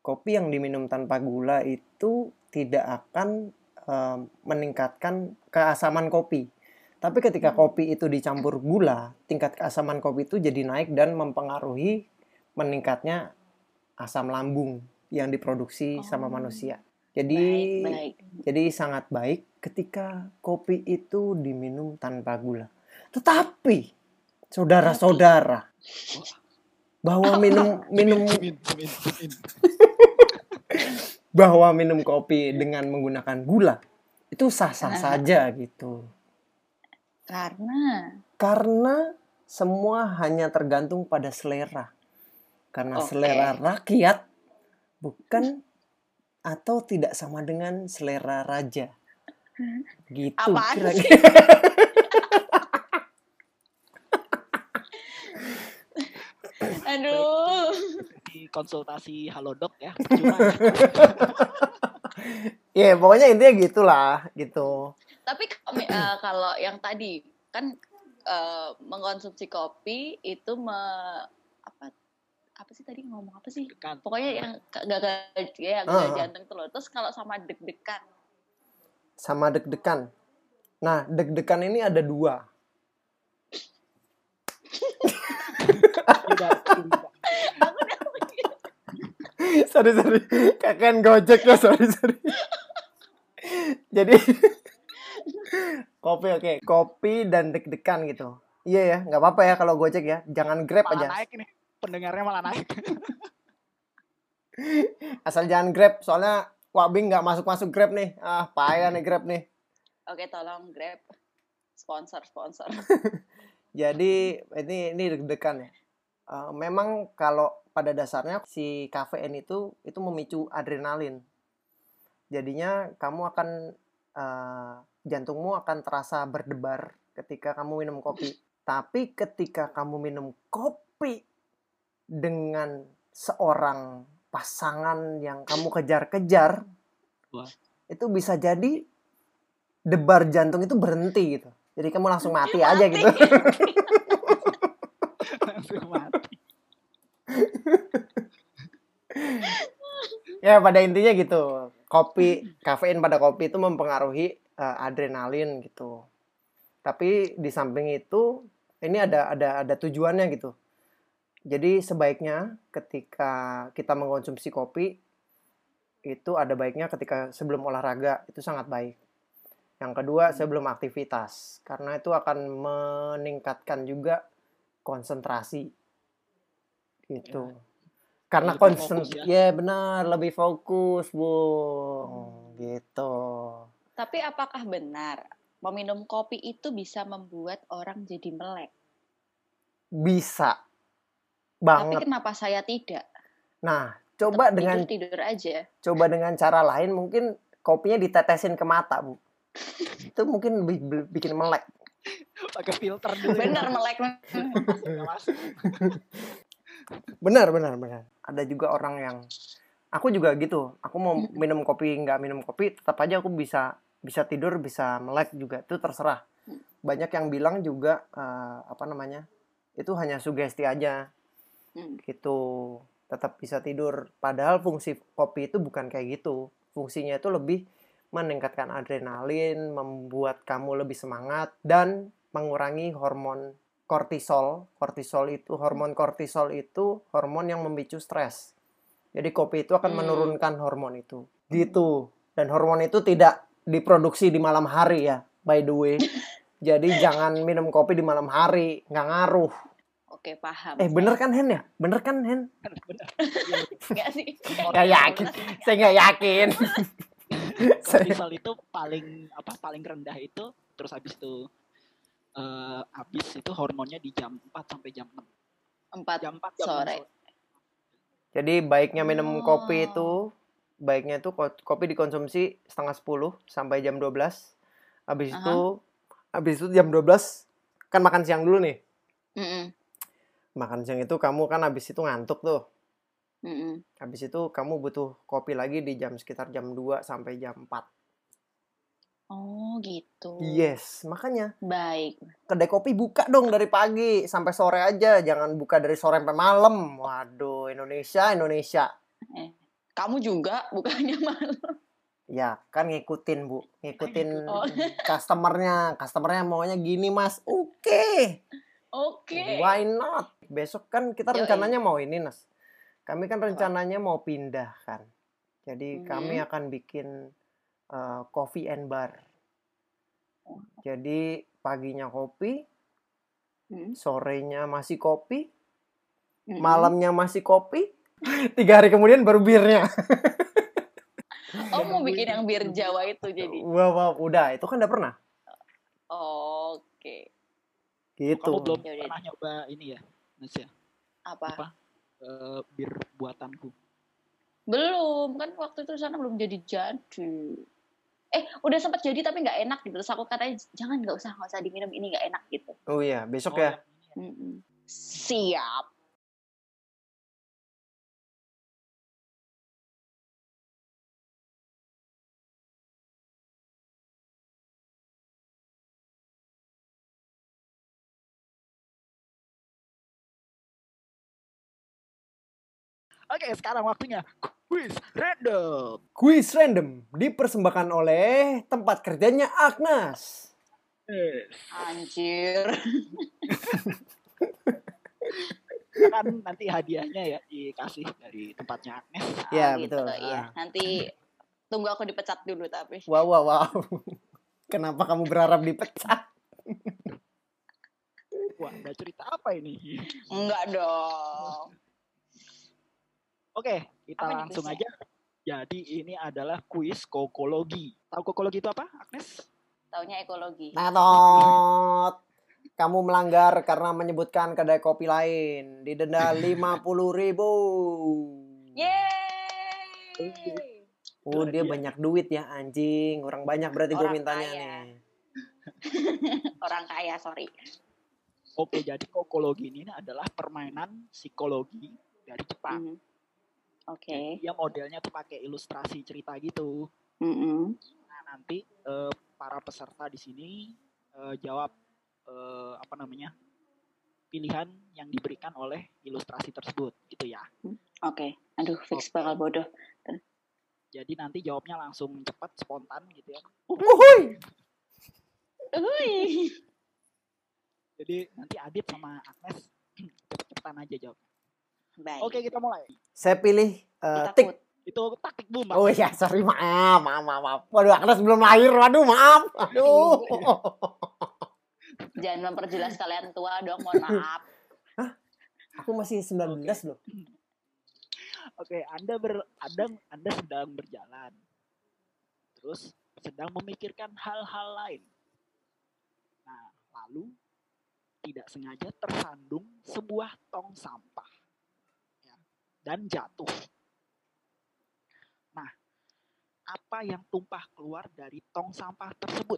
kopi 0.00 0.40
yang 0.40 0.48
diminum 0.48 0.88
tanpa 0.88 1.20
gula 1.20 1.60
itu 1.60 2.32
tidak 2.48 3.04
akan 3.04 3.52
eh, 3.84 4.18
meningkatkan 4.48 5.36
keasaman 5.52 6.08
kopi. 6.08 6.48
Tapi 6.96 7.20
ketika 7.20 7.52
Hmm. 7.52 7.58
kopi 7.60 7.92
itu 7.92 8.08
dicampur 8.08 8.56
gula, 8.56 9.12
tingkat 9.28 9.60
keasaman 9.60 10.00
kopi 10.00 10.24
itu 10.24 10.40
jadi 10.40 10.64
naik 10.64 10.96
dan 10.96 11.12
mempengaruhi 11.12 12.08
meningkatnya 12.56 13.36
asam 13.94 14.32
lambung 14.32 14.80
yang 15.12 15.28
diproduksi 15.28 16.00
sama 16.00 16.26
Oh. 16.26 16.32
manusia. 16.32 16.80
Jadi 17.12 17.44
Baik, 17.84 17.84
baik. 17.84 18.14
jadi 18.48 18.62
sangat 18.72 19.04
baik 19.12 19.44
ketika 19.60 20.32
kopi 20.40 20.80
itu 20.82 21.36
diminum 21.36 22.00
tanpa 22.00 22.40
gula. 22.40 22.72
Tetapi 23.12 23.78
saudara-saudara 24.48 25.60
bahwa 27.04 27.36
minum 27.36 27.84
minum 27.92 28.24
Min, 28.40 28.56
min, 28.56 28.88
min. 28.88 29.30
bahwa 31.38 31.68
minum 31.76 32.00
kopi 32.00 32.56
dengan 32.56 32.88
menggunakan 32.88 33.44
gula 33.44 33.76
itu 34.32 34.48
sah-sah 34.48 34.96
saja 34.96 35.52
gitu. 35.52 36.08
Karena 37.28 38.16
Karena 38.34 39.14
semua 39.44 40.16
hanya 40.18 40.48
tergantung 40.50 41.04
pada 41.06 41.30
selera. 41.30 41.92
Karena 42.74 42.98
Oke. 42.98 43.14
selera 43.14 43.54
rakyat 43.54 44.26
bukan 44.98 45.62
atau 46.42 46.82
tidak 46.82 47.14
sama 47.14 47.44
dengan 47.44 47.86
selera 47.86 48.42
raja. 48.42 48.90
Gitu 50.10 50.34
Apaan 50.34 50.74
kira-kira. 50.74 51.30
aduh. 57.00 57.70
Di 58.30 58.46
konsultasi 58.50 59.30
Halodoc 59.30 59.74
ya. 59.78 59.92
Ya, 62.74 62.94
pokoknya 63.00 63.30
intinya 63.30 63.52
gitulah, 63.58 64.14
gitu. 64.34 64.94
Tapi 65.24 65.44
eh, 65.84 66.14
kalau 66.20 66.52
yang 66.60 66.78
tadi 66.78 67.22
kan 67.50 67.74
eh, 68.26 68.68
mengkonsumsi 68.80 69.46
kopi 69.46 70.18
itu 70.22 70.52
me, 70.58 70.80
apa 71.64 71.92
apa 72.54 72.70
sih 72.70 72.86
tadi 72.86 73.02
ngomong 73.02 73.34
apa 73.34 73.48
sih? 73.50 73.66
dekat. 73.66 73.98
Pokoknya 74.00 74.30
yang 74.30 74.50
gagal 74.70 75.52
ya 75.58 75.82
ah. 75.82 75.90
gagal 75.90 76.08
jantung 76.16 76.44
tuh 76.46 76.54
loh. 76.58 76.66
Terus 76.70 76.86
kalau 76.88 77.10
sama 77.10 77.38
deg-degan 77.42 78.02
Sama 79.14 79.50
deg-degan. 79.50 80.10
Nah, 80.82 81.06
deg-degan 81.06 81.62
ini 81.66 81.80
ada 81.82 82.02
dua. 82.02 82.42
Tidak, 86.04 86.50
tidak. 86.64 87.02
sorry, 89.72 89.92
sorry. 89.92 90.20
Kakek 90.58 91.04
gojek 91.04 91.40
ya, 91.44 91.56
sorry, 91.56 91.86
sorry. 91.88 92.16
Jadi, 93.92 94.16
kopi 96.04 96.28
oke. 96.34 96.52
Kopi 96.64 97.28
dan 97.28 97.52
deg-degan 97.52 98.08
gitu. 98.08 98.40
Iya 98.64 98.82
ya, 98.96 98.98
nggak 99.04 99.20
apa-apa 99.20 99.42
ya 99.44 99.54
kalau 99.60 99.76
gojek 99.76 100.04
ya. 100.04 100.18
Jangan 100.24 100.64
grab 100.64 100.88
Malah 100.88 100.96
aja. 100.96 101.06
naik 101.20 101.30
nih. 101.36 101.48
Pendengarnya 101.84 102.24
malah 102.24 102.42
naik. 102.42 102.64
Asal 105.28 105.50
jangan 105.50 105.74
grab, 105.74 106.00
soalnya 106.00 106.48
Wabing 106.74 107.06
nggak 107.06 107.22
masuk-masuk 107.22 107.70
grab 107.70 107.94
nih. 107.94 108.18
Ah, 108.18 108.50
payah 108.50 108.90
nih 108.90 109.04
grab 109.04 109.22
nih. 109.22 109.46
Oke, 110.10 110.26
tolong 110.26 110.74
Grab 110.74 110.98
sponsor 111.78 112.26
sponsor. 112.26 112.66
Jadi 113.74 114.38
ini 114.58 114.78
ini 114.94 115.04
deg-degan 115.12 115.62
ya. 115.62 115.70
Eh, 116.24 116.52
memang 116.56 117.12
kalau 117.12 117.52
pada 117.76 117.92
dasarnya 117.92 118.40
si 118.48 118.88
kafein 118.88 119.36
itu 119.36 119.76
itu 119.84 119.98
memicu 120.00 120.48
adrenalin. 120.48 121.20
Jadinya 122.32 122.88
kamu 122.96 123.22
akan 123.34 123.48
eh, 124.16 124.74
jantungmu 125.04 125.52
akan 125.60 125.84
terasa 125.84 126.24
berdebar 126.24 126.96
ketika 127.12 127.52
kamu 127.52 127.84
minum 127.84 128.00
kopi. 128.00 128.32
Tapi 128.64 129.12
ketika 129.12 129.68
kamu 129.68 130.00
minum 130.00 130.32
kopi 130.48 131.20
dengan 132.08 132.80
seorang 133.12 134.08
pasangan 134.32 135.20
yang 135.20 135.44
kamu 135.44 135.68
kejar-kejar, 135.68 136.64
itu 137.86 138.04
bisa 138.08 138.40
jadi 138.40 138.80
debar 139.84 140.32
jantung 140.32 140.64
itu 140.64 140.72
berhenti 140.72 141.36
gitu. 141.36 141.52
Jadi 141.76 141.88
kamu 141.92 142.08
langsung 142.08 142.32
mati 142.32 142.64
aja 142.64 142.88
gitu. 142.88 143.04
Mati. 145.88 146.36
ya 150.46 150.60
pada 150.60 150.84
intinya 150.84 151.16
gitu. 151.16 151.72
Kopi 151.88 152.44
kafein 152.60 153.00
pada 153.00 153.16
kopi 153.22 153.48
itu 153.48 153.56
mempengaruhi 153.56 154.36
eh, 154.36 154.76
adrenalin 154.82 155.64
gitu. 155.64 156.04
Tapi 156.84 157.40
di 157.40 157.48
samping 157.48 157.96
itu 157.96 158.44
ini 158.84 159.00
ada 159.00 159.32
ada 159.32 159.64
ada 159.64 159.74
tujuannya 159.80 160.28
gitu. 160.36 160.52
Jadi 161.44 161.84
sebaiknya 161.84 162.56
ketika 162.72 163.68
kita 163.76 163.92
mengkonsumsi 163.92 164.48
kopi 164.48 164.96
itu 166.04 166.36
ada 166.36 166.52
baiknya 166.52 166.92
ketika 166.92 167.32
sebelum 167.32 167.64
olahraga 167.64 168.28
itu 168.28 168.44
sangat 168.44 168.68
baik. 168.68 168.96
Yang 169.80 169.92
kedua 170.00 170.24
sebelum 170.32 170.64
aktivitas. 170.68 171.60
Karena 171.64 172.00
itu 172.00 172.12
akan 172.12 172.48
meningkatkan 172.48 173.88
juga 173.88 174.24
konsentrasi. 174.84 175.72
Gitu. 177.08 177.42
Karena 178.28 178.54
Lebih 178.54 178.62
konsen 178.62 178.98
fokus 179.02 179.26
ya 179.26 179.50
benar 179.50 180.04
lebih 180.04 180.32
fokus 180.36 181.08
bu. 181.10 181.34
Gitu. 182.60 183.14
Tapi 183.96 184.18
apakah 184.20 184.62
benar 184.68 185.24
meminum 185.64 186.04
kopi 186.04 186.36
itu 186.36 186.70
bisa 186.70 187.02
membuat 187.08 187.64
orang 187.72 188.04
jadi 188.04 188.30
melek? 188.30 188.70
bisa. 189.94 190.58
Tapi 191.62 191.64
banget. 191.94 192.02
kenapa 192.02 192.30
saya 192.34 192.60
tidak? 192.66 193.06
nah 193.64 193.96
coba 194.20 194.52
Tetap 194.52 194.56
dengan 194.60 194.76
tidur, 194.84 195.08
tidur 195.08 195.20
aja. 195.24 195.56
coba 195.80 196.04
dengan 196.12 196.32
cara 196.36 196.60
lain 196.60 196.90
mungkin 196.92 197.32
kopinya 197.64 197.96
ditetesin 197.96 198.58
ke 198.58 198.64
mata 198.66 199.00
bu. 199.00 199.16
Itu 200.12 200.28
mungkin 200.28 200.68
bikin 201.08 201.32
melek 201.32 201.64
Pakai 202.52 202.74
filter 202.76 203.12
dulu. 203.16 203.38
Bener 203.38 203.66
melek. 203.72 203.98
Benar 207.20 207.48
benar 207.48 207.74
benar 207.80 208.02
ada 208.20 208.42
juga 208.44 208.72
orang 208.72 208.94
yang 209.00 209.16
aku 209.88 210.12
juga 210.12 210.32
gitu 210.36 210.76
aku 210.80 210.96
mau 211.00 211.14
Mm-mm. 211.16 211.36
minum 211.36 211.60
kopi 211.64 211.96
nggak 211.96 212.18
minum 212.20 212.40
kopi 212.44 212.76
tetap 212.76 212.96
aja 213.00 213.20
aku 213.20 213.32
bisa 213.32 213.76
bisa 214.00 214.28
tidur 214.28 214.60
bisa 214.60 215.00
melek 215.00 215.32
juga 215.32 215.64
itu 215.64 215.76
terserah 215.80 216.24
Mm. 216.44 216.60
banyak 216.84 217.08
yang 217.08 217.26
bilang 217.32 217.56
juga 217.64 218.04
eh, 218.12 218.58
apa 218.68 218.84
namanya 218.84 219.24
itu 219.80 219.88
hanya 219.96 220.20
sugesti 220.20 220.68
aja 220.68 221.08
Hmm. 221.72 221.98
gitu 222.04 222.38
tetap 223.10 223.40
bisa 223.40 223.58
tidur 223.58 224.06
padahal 224.22 224.60
fungsi 224.60 224.94
kopi 225.16 225.48
itu 225.50 225.58
bukan 225.58 225.90
kayak 225.90 226.20
gitu 226.20 226.52
fungsinya 226.70 227.18
itu 227.18 227.28
lebih 227.32 227.64
meningkatkan 228.14 228.70
adrenalin 228.70 229.70
membuat 229.70 230.42
kamu 230.42 230.80
lebih 230.80 230.94
semangat 230.94 231.50
dan 231.60 232.08
mengurangi 232.30 232.90
hormon 232.90 233.52
kortisol 233.84 234.70
kortisol 234.74 235.28
itu 235.28 235.54
hormon 235.54 235.92
kortisol 235.92 236.48
itu 236.50 237.02
hormon 237.10 237.46
yang 237.46 237.60
memicu 237.60 237.98
stres 237.98 238.54
jadi 239.10 239.28
kopi 239.28 239.62
itu 239.62 239.72
akan 239.72 239.90
Hmm. 239.90 239.98
menurunkan 240.00 240.54
hormon 240.56 240.94
itu 240.96 241.26
gitu 241.48 242.08
dan 242.32 242.48
hormon 242.48 242.80
itu 242.80 242.98
tidak 243.00 243.44
diproduksi 243.62 244.28
di 244.28 244.38
malam 244.38 244.64
hari 244.64 245.04
ya 245.04 245.20
by 245.42 245.60
the 245.60 245.70
way 245.70 245.96
jadi 246.62 246.88
jangan 246.98 247.42
minum 247.42 247.68
kopi 247.68 247.92
di 247.92 248.00
malam 248.00 248.26
hari 248.26 248.86
nggak 248.86 249.06
ngaruh 249.06 249.52
Oke, 250.06 250.40
paham. 250.40 250.80
eh 250.80 250.88
bener 250.88 251.14
kan 251.14 251.28
Hen 251.30 251.50
ya 251.50 251.60
bener 251.76 252.00
kan 252.00 252.24
Hen 252.24 252.48
Bener. 252.56 253.08
Enggak 253.84 254.08
sih? 254.16 254.26
Nggak 254.64 254.86
yakin. 254.88 255.26
saya 255.60 255.74
nggak 255.76 255.96
yakin 255.98 256.48
Kortisol 257.86 258.30
itu 258.34 258.50
paling 258.70 259.28
apa 259.32 259.52
paling 259.58 259.82
rendah 259.82 260.16
itu 260.18 260.50
terus 260.74 260.90
habis 260.92 261.14
itu 261.14 261.48
eh 262.34 262.82
habis 262.92 263.26
itu 263.38 263.50
hormonnya 263.54 264.02
di 264.02 264.10
jam 264.10 264.34
4 264.34 264.74
sampai 264.74 264.90
jam 264.90 265.06
6. 265.14 265.22
Empat 265.94 266.18
Jam 266.26 266.34
4 266.42 266.58
jam 266.58 266.66
sore. 266.66 266.96
6 266.98 268.34
Jadi 268.34 268.54
baiknya 268.66 269.06
minum 269.06 269.38
kopi 269.46 269.86
Oh. 269.86 269.86
itu 269.86 270.08
baiknya 270.82 271.22
itu 271.22 271.30
ko- 271.30 271.54
kopi 271.62 271.86
dikonsumsi 271.86 272.58
setengah 272.66 272.98
10 272.98 273.38
sampai 273.46 273.78
jam 273.78 274.02
12. 274.02 274.58
Habis 275.06 275.30
Aha. 275.30 275.38
itu 275.38 275.58
habis 276.34 276.54
itu 276.58 276.66
jam 276.74 276.90
12 276.90 277.46
kan 277.86 278.02
makan 278.02 278.26
siang 278.26 278.42
dulu 278.42 278.58
nih. 278.58 278.82
Mm-mm. 279.38 279.70
Makan 280.58 280.82
siang 280.82 280.98
itu 280.98 281.14
kamu 281.14 281.46
kan 281.46 281.62
habis 281.62 281.86
itu 281.86 282.02
ngantuk 282.02 282.42
tuh. 282.42 282.66
Mm-mm. 283.44 283.84
Habis 284.00 284.26
itu 284.26 284.40
kamu 284.48 284.80
butuh 284.80 285.20
kopi 285.24 285.52
lagi 285.52 285.84
di 285.84 285.94
jam 285.94 286.16
sekitar 286.16 286.48
jam 286.48 286.72
2 286.72 287.04
sampai 287.04 287.36
jam 287.36 287.52
4. 287.54 287.68
Oh, 289.24 289.80
gitu. 289.80 290.36
Yes, 290.40 291.00
makanya 291.04 291.56
Baik. 291.56 292.20
kedai 292.44 292.68
kopi 292.68 292.92
buka 292.92 293.24
dong 293.26 293.48
dari 293.48 293.64
pagi 293.66 294.28
sampai 294.28 294.52
sore 294.52 294.80
aja, 294.80 295.24
jangan 295.24 295.56
buka 295.56 295.80
dari 295.80 295.96
sore 295.96 296.20
sampai 296.20 296.36
malam. 296.36 297.00
Waduh, 297.00 297.72
Indonesia, 297.72 298.36
Indonesia. 298.36 298.84
Eh, 299.32 299.48
kamu 299.92 300.20
juga 300.20 300.68
bukannya 300.70 301.16
malu. 301.24 301.56
Ya, 302.24 302.56
kan 302.68 302.88
ngikutin, 302.88 303.48
Bu. 303.48 303.64
Ngikutin 303.80 304.28
Oh. 304.48 304.64
customernya. 305.08 305.96
Customernya 305.96 306.44
maunya 306.44 306.76
gini, 306.76 307.08
Mas. 307.08 307.40
Oke. 307.44 308.44
Oke. 308.88 309.60
Why 309.60 309.84
not? 309.84 310.36
Besok 310.48 310.88
kan 310.88 311.12
kita 311.12 311.32
rencananya 311.32 311.80
mau 311.80 311.96
ini, 311.96 312.20
Nas. 312.20 312.44
Kami 313.04 313.24
kan 313.28 313.38
rencananya 313.38 314.00
mau 314.00 314.24
pindah 314.24 314.72
kan. 314.84 315.04
Jadi 315.64 316.00
Mhm. 316.00 316.04
kami 316.04 316.34
akan 316.40 316.62
bikin 316.68 317.08
uh, 317.88 318.24
coffee 318.28 318.64
and 318.66 318.88
bar. 318.88 319.12
Oh. 320.44 320.60
Jadi 320.80 321.40
paginya 321.60 322.08
kopi, 322.08 322.64
Mm, 323.64 323.96
sorenya 323.96 324.68
masih 324.68 325.00
kopi, 325.00 325.48
mm-mm. 326.44 326.60
malamnya 326.60 327.08
masih 327.10 327.40
kopi. 327.40 327.88
Tiga 328.60 328.76
hari 328.76 328.92
kemudian 328.92 329.24
baru 329.24 329.40
birnya. 329.40 329.88
Oh, 331.70 331.86
mau 331.86 332.02
bikin 332.02 332.26
yang 332.26 332.42
bir 332.46 332.66
Jawa 332.70 333.06
itu 333.06 333.30
jadi. 333.30 333.62
Wah, 333.62 333.90
wah, 333.94 334.10
udah. 334.14 334.58
Itu 334.58 334.66
kan 334.66 334.78
udah 334.78 334.90
pernah. 334.90 335.12
Oke. 336.10 337.30
Gitu. 338.14 338.42
Kamu 338.42 338.62
belum 338.62 338.78
Yaudah. 338.82 339.06
pernah 339.06 339.20
nyoba 339.22 339.52
ini 339.70 339.94
ya, 339.94 340.00
Nas 340.38 340.54
ya? 340.54 340.66
Apa? 341.22 341.46
Apa? 341.50 341.66
Eh, 342.24 342.60
bir 342.72 342.90
buatanku. 343.20 343.68
Belum, 344.64 345.36
kan 345.36 345.52
waktu 345.60 345.84
itu 345.84 345.92
sana 346.00 346.16
belum 346.16 346.40
jadi 346.40 346.56
jadi. 346.64 347.36
Eh, 348.34 348.44
udah 348.64 348.78
sempat 348.80 349.04
jadi 349.04 349.20
tapi 349.20 349.44
nggak 349.44 349.60
enak 349.68 349.80
gitu. 349.84 350.00
Terus 350.00 350.10
aku 350.10 350.24
katanya 350.24 350.56
jangan 350.72 351.04
nggak 351.04 351.16
usah 351.20 351.36
nggak 351.36 351.50
usah 351.52 351.60
diminum 351.60 351.92
ini 351.92 352.16
nggak 352.16 352.26
enak 352.32 352.42
gitu. 352.48 352.72
Oh 352.88 353.04
iya, 353.04 353.28
besok 353.28 353.54
Oh, 353.54 353.60
ya. 353.60 353.76
ini 354.16 354.32
ya. 354.32 354.64
Siap. 354.88 355.93
Oke, 373.34 373.50
sekarang 373.58 373.82
waktunya 373.82 374.22
quiz 374.70 374.94
random. 375.10 375.98
Quiz 376.14 376.54
random 376.54 377.02
dipersembahkan 377.10 377.90
oleh 377.90 378.62
tempat 378.70 379.02
kerjanya 379.02 379.50
Agnes. 379.58 380.54
Yes. 381.10 381.50
Anjir. 381.74 382.62
kan 386.14 386.26
nanti 386.46 386.70
hadiahnya 386.70 387.22
ya 387.26 387.40
dikasih 387.50 388.06
dari 388.22 388.54
tempatnya 388.54 389.02
Agnes. 389.02 389.26
Iya, 389.50 389.68
Oh, 389.74 389.82
betul. 389.82 390.06
Iya. 390.14 390.38
Ah. 390.38 390.46
Nanti 390.54 391.10
tunggu 391.66 391.90
aku 391.90 392.06
dipecat 392.06 392.46
dulu 392.46 392.70
tapi. 392.70 393.02
Wow, 393.10 393.34
wow, 393.34 393.42
wow. 393.50 393.66
Kenapa 394.70 395.10
kamu 395.10 395.26
berharap 395.26 395.58
dipecat? 395.58 396.22
Wah, 398.62 398.70
ada 398.70 398.94
cerita 398.94 399.26
apa 399.26 399.58
ini? 399.58 399.98
Enggak 400.30 400.70
dong. 400.70 401.83
Oke, 403.54 403.86
kita 404.02 404.26
Apa 404.26 404.34
langsung 404.44 404.66
aja. 404.66 404.88
Jadi 405.44 406.02
ini 406.02 406.18
adalah 406.18 406.58
kuis 406.66 407.06
kokologi. 407.06 407.94
Tahu 408.10 408.22
kokologi 408.26 408.58
itu 408.58 408.66
apa, 408.66 408.82
Agnes? 408.98 409.46
Taunya 409.92 410.18
ekologi. 410.18 410.74
Natot. 410.74 412.18
Kamu 412.74 413.06
melanggar 413.06 413.54
karena 413.62 413.94
menyebutkan 413.94 414.58
kedai 414.58 414.82
kopi 414.82 415.06
lain. 415.06 415.86
Didenda 415.86 416.34
50 416.34 416.82
ribu. 417.22 417.50
Yeay. 418.74 420.82
Oh, 421.24 421.46
dia 421.46 421.62
Dia- 421.62 421.70
banyak 421.70 421.94
duit 422.02 422.26
ya 422.34 422.50
anjing. 422.50 423.22
Orang 423.22 423.46
banyak 423.46 423.70
berarti 423.70 423.94
gue 423.94 424.08
mintanya 424.10 424.50
kaya. 424.50 424.74
nih. 424.82 424.98
Orang 426.66 426.84
kaya, 426.90 427.14
sorry. 427.22 427.46
Oke, 428.58 428.82
jadi 428.82 429.06
kokologi 429.06 429.70
ini 429.70 429.86
adalah 429.88 430.26
permainan 430.26 431.06
psikologi 431.14 431.94
dari 432.26 432.42
Jepang. 432.42 432.82
Mhm. 432.82 433.13
Oke. 433.88 434.40
Dia 434.40 434.52
modelnya 434.56 434.98
tuh 435.04 435.12
pakai 435.12 435.44
ilustrasi 435.44 436.00
cerita 436.04 436.32
gitu. 436.40 436.88
Mm-mm. 437.20 437.76
Nah, 438.08 438.20
nanti 438.32 438.64
eh, 438.64 439.12
para 439.36 439.60
peserta 439.60 440.08
di 440.08 440.18
sini 440.18 440.50
eh, 441.20 441.34
jawab 441.40 441.70
eh, 442.28 442.74
apa 442.80 442.94
namanya? 442.96 443.32
pilihan 444.34 444.66
yang 444.98 445.06
diberikan 445.14 445.54
oleh 445.54 445.94
ilustrasi 446.02 446.50
tersebut 446.50 446.90
gitu 447.06 447.30
ya. 447.30 447.38
Oke. 448.02 448.34
Aduh, 448.58 448.74
fix 448.82 449.06
Oke. 449.06 449.14
bakal 449.14 449.38
bodoh. 449.38 449.62
Jadi 450.90 451.12
nanti 451.14 451.38
jawabnya 451.38 451.78
langsung 451.78 452.18
cepat, 452.26 452.50
spontan 452.58 453.06
gitu 453.14 453.30
ya. 453.30 453.42
Uhuy. 453.70 454.34
Uhuy. 455.70 456.50
Jadi 457.98 458.26
nanti 458.34 458.56
Adit 458.58 458.86
sama 458.90 459.22
Agnes 459.22 459.70
cepet-cepetan 460.30 460.82
aja 460.82 460.96
jawab. 460.98 461.18
Baik. 461.94 462.20
Oke, 462.26 462.38
kita 462.42 462.58
mulai. 462.58 462.82
Saya 463.14 463.38
pilih 463.38 463.78
eh, 463.78 464.26
tik. 464.34 464.58
Itu 464.84 465.16
taktik 465.16 465.48
boom. 465.48 465.72
Oh 465.72 465.88
iya, 465.88 466.12
sorry 466.12 466.44
maaf, 466.44 467.00
maaf, 467.00 467.22
maaf, 467.24 467.40
maaf. 467.40 467.60
Waduh, 467.72 467.94
Agnes 467.96 468.20
belum 468.20 468.40
lahir. 468.42 468.68
Waduh, 468.68 469.04
maaf. 469.06 469.42
Aduh. 469.56 470.20
Jangan 472.20 472.52
memperjelas 472.52 472.98
kalian 473.00 473.32
tua 473.32 473.64
dong, 473.64 473.80
mohon 473.80 474.02
maaf. 474.02 474.42
Aku 475.82 475.96
masih 475.96 476.20
19 476.20 476.62
loh. 476.86 476.98
Oke, 478.60 478.86
Anda 478.94 479.18
ber 479.18 479.42
Anda 479.58 479.84
Anda 480.12 480.30
sedang 480.30 480.68
berjalan. 480.76 481.32
Terus 482.60 482.94
sedang 483.18 483.50
memikirkan 483.56 484.12
hal-hal 484.14 484.68
lain. 484.84 485.02
Nah, 486.44 486.70
lalu 487.02 487.32
tidak 488.22 488.46
sengaja 488.52 488.88
tersandung 489.00 489.66
sebuah 489.84 490.38
tong 490.52 490.70
sampah. 490.76 491.33
Dan 492.84 493.08
jatuh. 493.08 493.48
Nah, 495.56 495.70
apa 496.68 496.98
yang 497.00 497.24
tumpah 497.32 497.64
keluar 497.72 498.04
dari 498.12 498.44
tong 498.52 498.76
sampah 498.76 499.08
tersebut? 499.16 499.56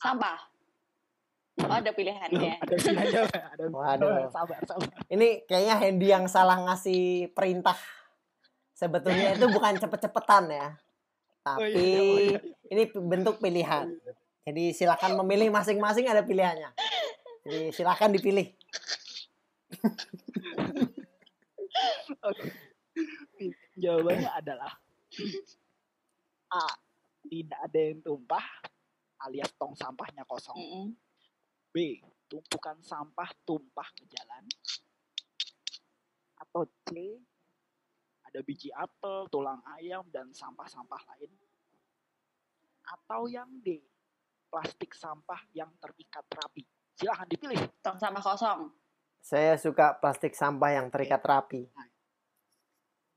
Sampah. 0.00 0.40
Oh, 1.58 1.68
ada 1.68 1.90
pilihannya. 1.92 2.64
Ada 2.64 2.74
pilihannya, 2.80 3.22
ada 3.28 3.64
Waduh. 3.76 4.30
sabar, 4.32 4.62
sabar. 4.64 4.88
Ini 5.12 5.44
kayaknya 5.44 5.74
Hendy 5.76 6.08
yang 6.08 6.24
salah 6.30 6.56
ngasih 6.64 7.28
perintah. 7.36 7.76
Sebetulnya 8.72 9.34
itu 9.36 9.44
bukan 9.50 9.76
cepet-cepetan 9.76 10.48
ya. 10.48 10.68
Oh, 11.44 11.60
Tapi 11.60 11.76
iya, 11.76 12.00
oh, 12.00 12.18
iya, 12.24 12.38
iya. 12.40 12.72
ini 12.72 12.82
bentuk 12.94 13.42
pilihan. 13.42 13.90
Jadi 14.48 14.72
silakan 14.72 15.20
memilih 15.20 15.52
masing-masing 15.52 16.08
ada 16.08 16.24
pilihannya. 16.24 16.72
Jadi 17.44 17.74
silakan 17.74 18.16
dipilih. 18.16 18.48
Oke. 22.24 22.48
Jawabannya 23.78 24.30
adalah 24.34 24.72
A. 26.50 26.66
Tidak 27.28 27.60
ada 27.60 27.78
yang 27.78 28.00
tumpah 28.00 28.44
alias 29.28 29.50
tong 29.58 29.74
sampahnya 29.74 30.24
kosong. 30.24 30.56
Mm-mm. 30.56 30.86
B. 31.74 32.00
Tumpukan 32.28 32.80
sampah 32.84 33.28
tumpah 33.44 33.88
ke 33.96 34.04
jalan. 34.08 34.44
Atau 36.38 36.68
C. 36.88 37.18
Ada 38.28 38.44
biji 38.44 38.68
apel, 38.72 39.24
tulang 39.32 39.64
ayam, 39.80 40.04
dan 40.12 40.28
sampah-sampah 40.32 41.00
lain. 41.14 41.32
Atau 42.84 43.28
yang 43.28 43.48
D. 43.64 43.80
Plastik 44.48 44.92
sampah 44.96 45.40
yang 45.52 45.72
terikat 45.80 46.24
rapi. 46.32 46.64
Silahkan 46.96 47.28
dipilih. 47.28 47.60
Tong 47.80 48.00
sampah 48.00 48.20
kosong. 48.24 48.68
Saya 49.20 49.60
suka 49.60 49.96
plastik 49.98 50.32
sampah 50.32 50.72
yang 50.78 50.86
terikat 50.88 51.20
rapi. 51.20 51.68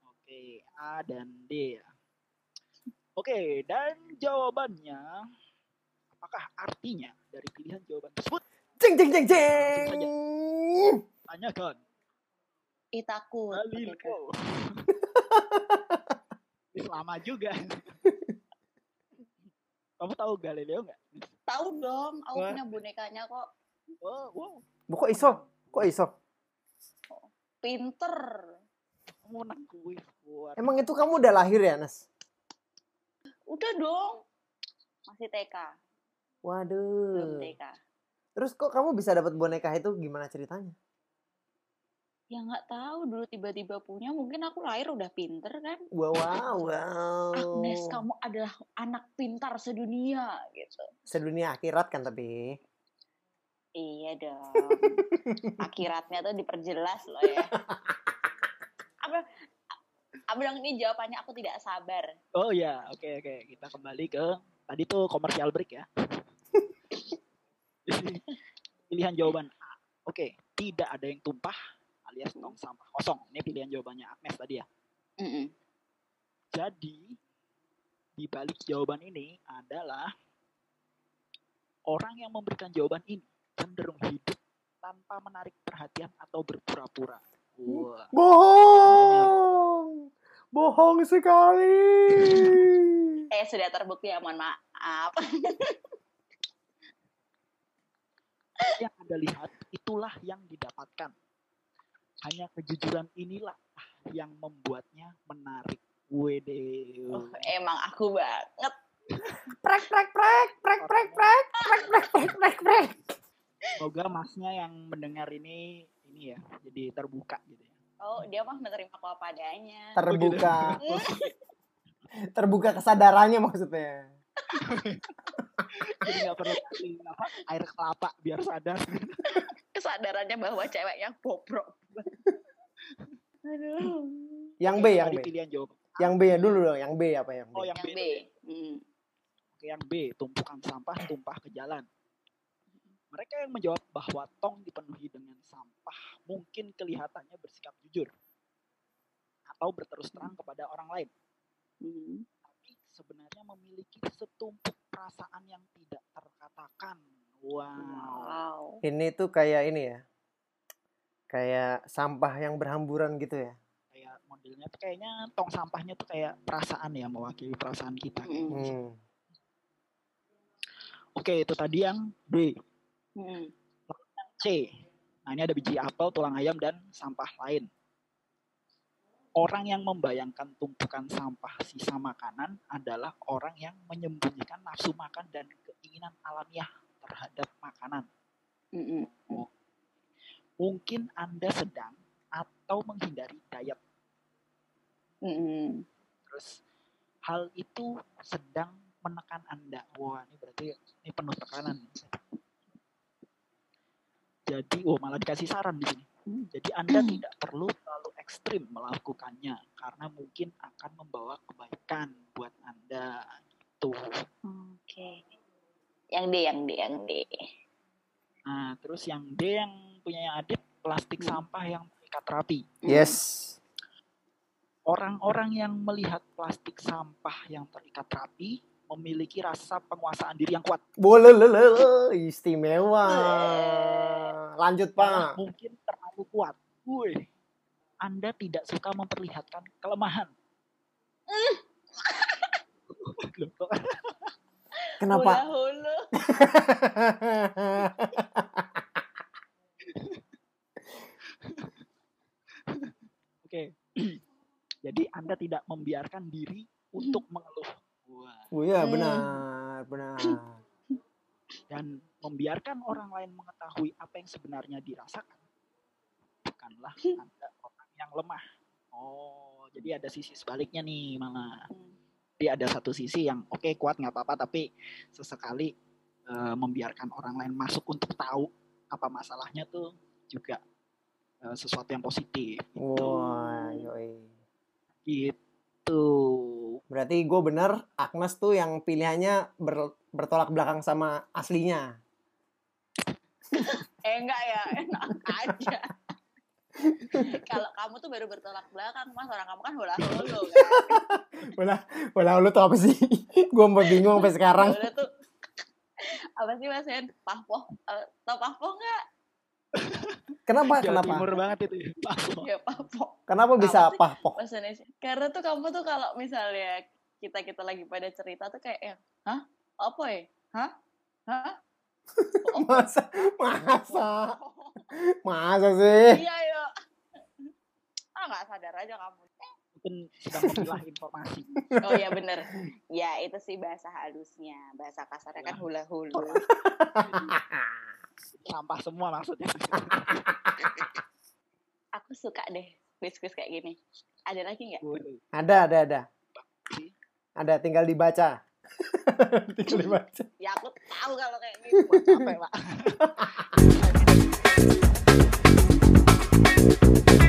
Oke, 0.03 0.65
A 0.77 1.01
dan 1.05 1.27
D 1.47 1.79
ya. 1.79 1.87
Oke, 3.15 3.63
dan 3.67 3.95
jawabannya 4.17 4.99
apakah 6.15 6.43
artinya 6.55 7.11
dari 7.27 7.47
pilihan 7.51 7.81
jawaban 7.89 8.11
tersebut? 8.15 8.41
Jeng 8.81 8.93
jeng 8.97 9.09
jeng 9.13 9.25
saja. 9.29 9.45
jeng. 9.93 10.95
Tanyakan. 11.27 11.75
Oke, 12.91 13.39
Galileo. 13.55 14.15
Ih, 16.75 16.87
Lama 16.91 17.15
juga. 17.23 17.51
Kamu 20.01 20.13
tahu 20.17 20.33
Galileo 20.41 20.81
nggak? 20.81 20.99
Tahu 21.45 21.77
dong, 21.77 22.15
aku 22.25 22.37
Wah. 22.41 22.49
punya 22.51 22.65
bonekanya 22.65 23.21
kok. 23.29 23.47
Oh, 24.01 24.27
wow. 24.33 24.53
Bu, 24.89 24.95
kok 24.97 25.11
iso? 25.13 25.31
Kok 25.71 25.85
iso? 25.87 26.05
Pinter. 27.63 28.15
Emang 30.59 30.75
itu 30.75 30.91
kamu 30.91 31.23
udah 31.23 31.31
lahir 31.31 31.63
ya, 31.63 31.79
Nas? 31.79 32.11
Udah 33.47 33.71
dong. 33.79 34.27
Masih 35.07 35.31
TK. 35.31 35.55
Belum 36.43 36.51
Waduh. 36.51 37.39
TK. 37.39 37.63
Terus 38.31 38.51
kok 38.55 38.71
kamu 38.71 38.95
bisa 38.95 39.11
dapat 39.11 39.35
boneka 39.35 39.71
itu 39.75 39.91
gimana 39.99 40.27
ceritanya? 40.31 40.71
Ya 42.31 42.39
nggak 42.39 42.63
tahu 42.71 42.99
dulu 43.11 43.25
tiba-tiba 43.27 43.83
punya. 43.83 44.15
Mungkin 44.15 44.39
aku 44.47 44.63
lahir 44.63 44.87
udah 44.87 45.11
pinter 45.11 45.51
kan. 45.51 45.79
Wow, 45.91 46.15
wow, 46.15 46.55
wow. 46.63 47.35
Agnes, 47.35 47.83
kamu 47.91 48.15
adalah 48.23 48.55
anak 48.79 49.11
pintar 49.19 49.59
sedunia 49.59 50.39
gitu. 50.55 50.83
Sedunia 51.03 51.51
akhirat 51.51 51.91
kan 51.91 52.07
tapi. 52.07 52.55
Iya 53.71 54.19
dong. 54.19 54.51
Akhiratnya 55.65 56.19
tuh 56.19 56.35
diperjelas 56.35 57.07
loh 57.07 57.23
ya. 57.23 57.47
Apa? 59.07 59.23
Dong 60.31 60.63
ini 60.63 60.79
jawabannya 60.79 61.19
aku 61.23 61.31
tidak 61.35 61.59
sabar. 61.63 62.03
Oh 62.35 62.51
ya, 62.51 62.83
oke 62.91 63.23
oke. 63.23 63.35
Kita 63.55 63.71
kembali 63.71 64.05
ke 64.11 64.25
tadi 64.67 64.83
tuh 64.83 65.07
komersial 65.07 65.55
break 65.55 65.79
ya. 65.79 65.83
pilihan 68.91 69.15
jawaban 69.15 69.47
A. 69.47 69.71
Oke, 70.03 70.35
tidak 70.51 70.91
ada 70.91 71.07
yang 71.07 71.23
tumpah 71.23 71.55
alias 72.11 72.35
tong 72.35 72.59
sampah 72.59 72.91
kosong. 72.91 73.23
Ini 73.31 73.39
pilihan 73.39 73.71
jawabannya 73.71 74.03
Agnes 74.03 74.35
tadi 74.35 74.59
ya. 74.59 74.67
Mm-mm. 75.23 75.47
Jadi 76.51 77.15
di 78.11 78.27
balik 78.27 78.59
jawaban 78.67 78.99
ini 78.99 79.39
adalah 79.47 80.11
orang 81.87 82.19
yang 82.19 82.35
memberikan 82.35 82.67
jawaban 82.67 82.99
ini 83.07 83.30
cenderung 83.61 84.01
hidup 84.09 84.37
tanpa 84.81 85.21
menarik 85.21 85.53
perhatian 85.61 86.09
atau 86.17 86.41
berpura-pura. 86.41 87.21
Wah. 87.61 88.09
Bohong. 88.09 90.09
Bohong 90.49 91.05
sekali. 91.05 91.71
Eh 93.31 93.47
sudah 93.47 93.71
terbukti 93.71 94.11
ya, 94.11 94.19
mohon 94.19 94.35
maaf. 94.35 95.15
yang 98.83 98.91
Anda 98.99 99.17
lihat 99.23 99.47
itulah 99.71 100.11
yang 100.19 100.43
didapatkan. 100.51 101.15
Hanya 102.27 102.51
kejujuran 102.51 103.07
inilah 103.15 103.55
yang 104.11 104.35
membuatnya 104.35 105.15
menarik. 105.31 105.79
Wede. 106.11 106.91
Oh, 107.07 107.23
emang 107.55 107.79
aku 107.87 108.19
banget. 108.19 108.75
Prek 109.63 109.83
prek 109.87 110.11
prek 110.11 110.49
prek 110.59 110.81
prek 110.91 111.09
prek 111.15 111.15
prek 111.15 111.87
prek 111.87 112.05
prek 112.11 112.31
prek 112.35 112.55
prek. 112.59 112.87
Semoga 113.61 114.09
masnya 114.09 114.51
yang 114.65 114.73
mendengar 114.89 115.29
ini 115.29 115.85
ini 116.09 116.33
ya 116.33 116.39
jadi 116.65 116.91
terbuka 116.91 117.37
gitu 117.45 117.61
ya. 117.61 117.71
Oh, 118.01 118.25
dia 118.25 118.41
mah 118.41 118.57
menerima 118.57 118.89
aku 118.89 119.05
apa 119.05 119.29
adanya. 119.29 119.93
Terbuka. 119.93 120.81
Terbuka 122.35 122.69
kesadarannya 122.75 123.39
maksudnya. 123.39 124.09
Jadi 126.01 126.17
nggak 126.27 126.37
perlu 126.39 126.55
kasih 126.55 126.91
apa 127.07 127.25
air 127.53 127.63
kelapa 127.63 128.09
biar 128.19 128.39
sadar. 128.43 128.79
Kesadarannya 129.75 130.35
bahwa 130.35 130.63
cewek 130.67 130.97
yang 130.99 131.13
bobrok. 131.23 131.77
Aduh. 133.45 134.09
Yang 134.59 134.75
B, 134.81 134.85
yang 134.97 135.09
B. 135.13 135.21
pilihan 135.23 135.47
jawab. 135.47 135.69
Yang 136.01 136.13
B 136.17 136.21
ya 136.27 136.37
dulu 136.41 136.59
dong, 136.67 136.79
yang 136.79 136.93
B 136.97 137.03
apa 137.15 137.31
yang 137.31 137.47
B? 137.49 137.55
Oh 137.55 137.65
yang, 137.65 137.77
Yang 137.79 137.85
B. 137.85 137.95
B. 137.95 138.01
Hmm. 138.41 138.75
Oke, 139.51 139.65
yang 139.69 139.83
B, 139.85 139.93
tumpukan 140.17 140.57
sampah 140.65 140.97
tumpah 141.05 141.37
ke 141.37 141.49
jalan. 141.53 141.85
Mereka 143.11 143.43
yang 143.43 143.51
menjawab 143.51 143.83
bahwa 143.91 144.23
tong 144.39 144.63
dipenuhi 144.63 145.11
dengan 145.11 145.35
sampah 145.43 145.99
mungkin 146.23 146.71
kelihatannya 146.71 147.35
bersikap 147.43 147.75
jujur 147.83 148.07
atau 149.51 149.69
berterus 149.75 150.09
terang 150.09 150.33
kepada 150.33 150.63
orang 150.71 150.89
lain, 150.95 151.09
Hmm. 151.81 152.23
tapi 152.39 152.77
sebenarnya 152.93 153.43
memiliki 153.45 153.99
setumpuk 154.15 154.73
perasaan 154.89 155.43
yang 155.49 155.61
tidak 155.75 156.01
terkatakan. 156.13 156.97
Wow. 157.41 157.67
Wow. 158.21 158.61
Ini 158.85 159.11
tuh 159.17 159.33
kayak 159.33 159.73
ini 159.73 159.91
ya. 159.91 159.99
Kayak 161.25 161.89
sampah 161.89 162.37
yang 162.37 162.55
berhamburan 162.61 163.17
gitu 163.17 163.33
ya. 163.33 163.53
Kayak 163.89 164.15
modelnya 164.29 164.67
tuh 164.69 164.79
kayaknya 164.79 165.11
tong 165.33 165.49
sampahnya 165.49 165.93
tuh 165.97 166.05
kayak 166.05 166.37
perasaan 166.45 166.93
ya, 166.93 167.09
mewakili 167.09 167.57
perasaan 167.57 167.97
kita. 167.97 168.23
Hmm. 168.23 168.93
Oke, 171.11 171.43
itu 171.43 171.53
tadi 171.57 171.83
yang 171.83 172.13
B. 172.23 172.55
Hmm. 173.17 173.51
C. 174.41 174.71
Nah, 175.21 175.37
ini 175.37 175.41
ada 175.45 175.53
biji 175.53 175.77
apel, 175.77 176.07
tulang 176.09 176.33
ayam, 176.33 176.57
dan 176.57 176.79
sampah 176.89 177.29
lain. 177.45 177.69
Orang 179.31 179.63
yang 179.63 179.85
membayangkan 179.87 180.59
tumpukan 180.59 181.07
sampah 181.07 181.55
sisa 181.63 181.95
makanan 181.95 182.59
adalah 182.67 183.15
orang 183.31 183.55
yang 183.55 183.71
menyembunyikan 183.87 184.59
nafsu 184.59 184.91
makan 184.91 185.23
dan 185.31 185.47
keinginan 185.63 186.11
alamiah 186.19 186.67
terhadap 186.99 187.47
makanan. 187.63 188.03
Hmm. 188.75 189.07
Mungkin 190.59 191.07
Anda 191.15 191.47
sedang 191.55 191.95
atau 192.27 192.83
menghindari 192.83 193.39
diet. 193.47 193.79
Hmm. 195.23 195.87
Terus 196.27 196.63
hal 197.23 197.47
itu 197.55 198.03
sedang 198.19 198.75
menekan 198.99 199.47
Anda. 199.47 199.87
Wah, 199.95 200.27
ini 200.27 200.35
berarti 200.35 200.67
ini 200.75 201.09
penuh 201.15 201.35
tekanan. 201.39 201.77
Jadi, 204.51 204.83
oh 204.83 204.99
malah 204.99 205.15
dikasih 205.15 205.47
saran 205.47 205.79
di 205.79 205.87
sini. 205.87 206.03
Hmm. 206.27 206.43
Jadi 206.51 206.69
Anda 206.75 206.99
tidak 207.01 207.33
perlu 207.39 207.71
terlalu 207.71 208.09
ekstrim 208.19 208.67
melakukannya 208.67 209.55
karena 209.73 210.05
mungkin 210.11 210.51
akan 210.59 210.91
membawa 210.99 211.39
kebaikan 211.47 212.11
buat 212.35 212.51
Anda. 212.67 213.23
Gitu. 213.47 213.95
Oke. 214.43 215.11
Yang 216.11 216.25
D, 216.27 216.35
yang 216.43 216.59
D, 216.67 216.69
yang 216.75 216.95
D. 217.07 217.11
Nah, 218.43 218.75
terus 218.83 219.07
yang 219.07 219.23
D 219.33 219.41
yang 219.55 219.73
punya 220.03 220.35
Adit, 220.35 220.59
plastik 220.83 221.23
Hmm. 221.23 221.29
sampah 221.39 221.63
yang 221.65 221.83
terikat 221.95 222.25
rapi. 222.27 222.59
Yes. 222.83 223.13
Orang-orang 224.83 225.55
yang 225.55 225.73
melihat 225.77 226.19
plastik 226.33 226.81
sampah 226.81 227.47
yang 227.47 227.69
terikat 227.69 228.09
rapi 228.11 228.59
memiliki 228.95 229.39
rasa 229.39 229.79
penguasaan 229.79 230.35
diri 230.35 230.53
yang 230.53 230.63
kuat. 230.63 230.81
Boleh 230.99 231.31
istimewa. 232.13 233.07
Lanjut, 234.59 234.91
Pak. 234.93 235.39
mungkin 235.39 235.71
terlalu 235.81 236.23
kuat. 236.29 236.55
Wih, 236.83 237.27
Anda 237.97 238.35
tidak 238.35 238.67
suka 238.67 238.91
memperlihatkan 238.91 239.63
kelemahan. 239.79 240.27
Kenapa? 245.01 245.33
Oke. 253.49 253.73
Jadi 254.85 255.03
Anda 255.13 255.33
tidak 255.37 255.65
membiarkan 255.65 256.29
diri 256.29 256.65
untuk 256.93 257.25
mengeluh. 257.33 257.80
Oh 258.51 258.63
iya, 258.67 258.83
Hmm. 258.83 258.91
benar, 258.91 259.79
benar. 259.87 260.17
Dan 261.71 261.99
membiarkan 262.21 262.83
orang 262.83 263.09
lain 263.11 263.31
mengetahui 263.35 263.95
apa 263.97 264.13
yang 264.19 264.27
sebenarnya 264.27 264.77
dirasakan. 264.83 265.39
Bukanlah 266.45 266.95
Anda 266.99 267.47
orang 267.63 267.89
yang 267.95 268.11
lemah. 268.11 268.43
Oh, 268.91 269.63
jadi 269.71 269.97
ada 269.97 270.11
sisi 270.11 270.35
sebaliknya 270.35 270.83
nih 270.83 271.15
malah. 271.15 271.67
Hmm. 271.71 271.95
Jadi 272.37 272.45
ada 272.49 272.65
satu 272.67 272.91
sisi 272.91 273.29
yang 273.29 273.45
oke 273.47 273.69
kuat 273.77 274.01
nggak 274.01 274.11
apa-apa 274.11 274.49
tapi 274.49 274.73
sesekali 275.13 275.71
eh, 276.27 276.55
membiarkan 276.57 277.13
orang 277.13 277.37
lain 277.37 277.53
masuk 277.53 277.85
untuk 277.87 278.11
tahu 278.17 278.49
apa 278.91 279.07
masalahnya 279.07 279.63
tuh 279.69 279.95
juga 280.27 280.59
eh, 281.45 281.55
sesuatu 281.55 281.87
yang 281.87 282.03
positif. 282.03 282.59
Gitu. 282.73 282.99
Wah, 282.99 283.71
yoi. 283.71 284.27
Gitu. 285.07 286.03
Berarti 286.91 287.23
gue 287.23 287.39
bener, 287.39 287.71
Agnes 287.95 288.35
tuh 288.35 288.51
yang 288.51 288.83
pilihannya 288.83 289.55
ber- 289.55 289.95
bertolak 290.11 290.51
belakang 290.51 290.83
sama 290.83 291.23
aslinya. 291.31 291.95
Eh 294.03 294.15
enggak 294.19 294.41
ya, 294.43 294.61
enak 294.75 295.03
aja. 295.25 295.79
Kalau 297.47 297.69
kamu 297.71 297.95
tuh 297.95 298.09
baru 298.11 298.27
bertolak 298.27 298.67
belakang, 298.69 299.07
mas 299.11 299.27
orang 299.27 299.47
kamu 299.47 299.61
kan 299.61 299.73
hula 299.75 299.95
hulu 299.95 300.39
kan. 300.43 300.59
Walah, 301.57 301.79
walah 302.11 302.37
lu 302.37 302.51
tuh 302.51 302.63
apa 302.63 302.75
sih? 302.75 302.93
gue 303.33 303.63
sampai 303.65 303.87
bingung 303.87 304.19
sampai 304.19 304.33
sekarang. 304.35 304.69
Hula 304.75 304.91
tuh 304.91 305.07
apa 306.33 306.51
sih 306.53 306.67
mas 306.67 306.85
Hen? 306.85 307.07
Pahpoh, 307.23 307.71
Eh, 307.87 308.05
tau 308.21 308.35
pahpoh 308.35 308.75
nggak? 308.75 309.03
Kenapa? 310.41 310.83
Jawa 310.83 310.99
Kenapa? 310.99 311.07
Timur 311.07 311.31
banget 311.37 311.57
itu. 311.69 311.75
ya. 311.79 311.89
Ya 312.51 312.57
pahpoh. 312.59 313.09
Kenapa 313.23 313.53
bisa 313.55 313.87
bahasa 313.95 314.57
Indonesia. 314.59 314.85
Karena 314.99 315.27
tuh 315.31 315.41
kamu 315.45 315.71
tuh 315.71 315.83
kalau 315.87 316.09
misalnya 316.19 316.83
kita 317.21 317.45
kita 317.45 317.61
lagi 317.61 317.85
pada 317.85 318.09
cerita 318.11 318.49
tuh 318.49 318.59
kayak 318.59 318.81
yang, 318.81 318.99
hah? 319.23 319.41
Apa 319.79 320.03
ya? 320.09 320.21
Hah? 320.51 320.71
Hah? 321.29 321.53
Masa, 322.67 323.07
masa, 323.39 324.35
masa 325.27 325.69
sih? 325.79 326.27
Iya 326.27 326.37
ya. 326.51 326.63
Ah 328.11 328.25
nggak 328.27 328.43
sadar 328.51 328.75
aja 328.75 328.99
kamu. 328.99 329.23
Mungkin 329.81 329.95
sedang 330.13 330.41
memilah 330.51 330.83
informasi. 330.83 331.41
Oh 331.81 331.93
iya 331.95 332.09
bener. 332.11 332.43
Ya 332.91 333.17
itu 333.23 333.37
sih 333.39 333.55
bahasa 333.57 333.87
halusnya. 333.89 334.59
Bahasa 334.75 335.07
kasarnya 335.07 335.41
kan 335.41 335.55
hula 335.57 335.87
hulu 335.87 336.21
sampah 338.47 338.79
semua 338.83 339.11
maksudnya. 339.13 339.45
Aku 341.97 342.13
suka 342.15 342.43
deh 342.51 342.81
kuis-kuis 343.01 343.33
kayak 343.33 343.49
gini. 343.49 343.73
Ada 344.29 344.45
lagi 344.45 344.69
nggak? 344.69 344.85
Ada, 345.33 345.55
ada, 345.65 345.77
ada. 345.81 346.05
Ada, 347.33 347.57
tinggal 347.57 347.89
dibaca. 347.89 348.45
tinggal 349.57 349.81
dibaca. 349.81 350.23
ya 350.37 350.53
aku 350.55 350.69
tahu 350.87 351.17
kalau 351.17 351.41
kayak 351.41 351.57
gini. 351.65 351.81
Wah, 351.89 352.01
capek, 352.05 352.37
Pak. 352.37 352.53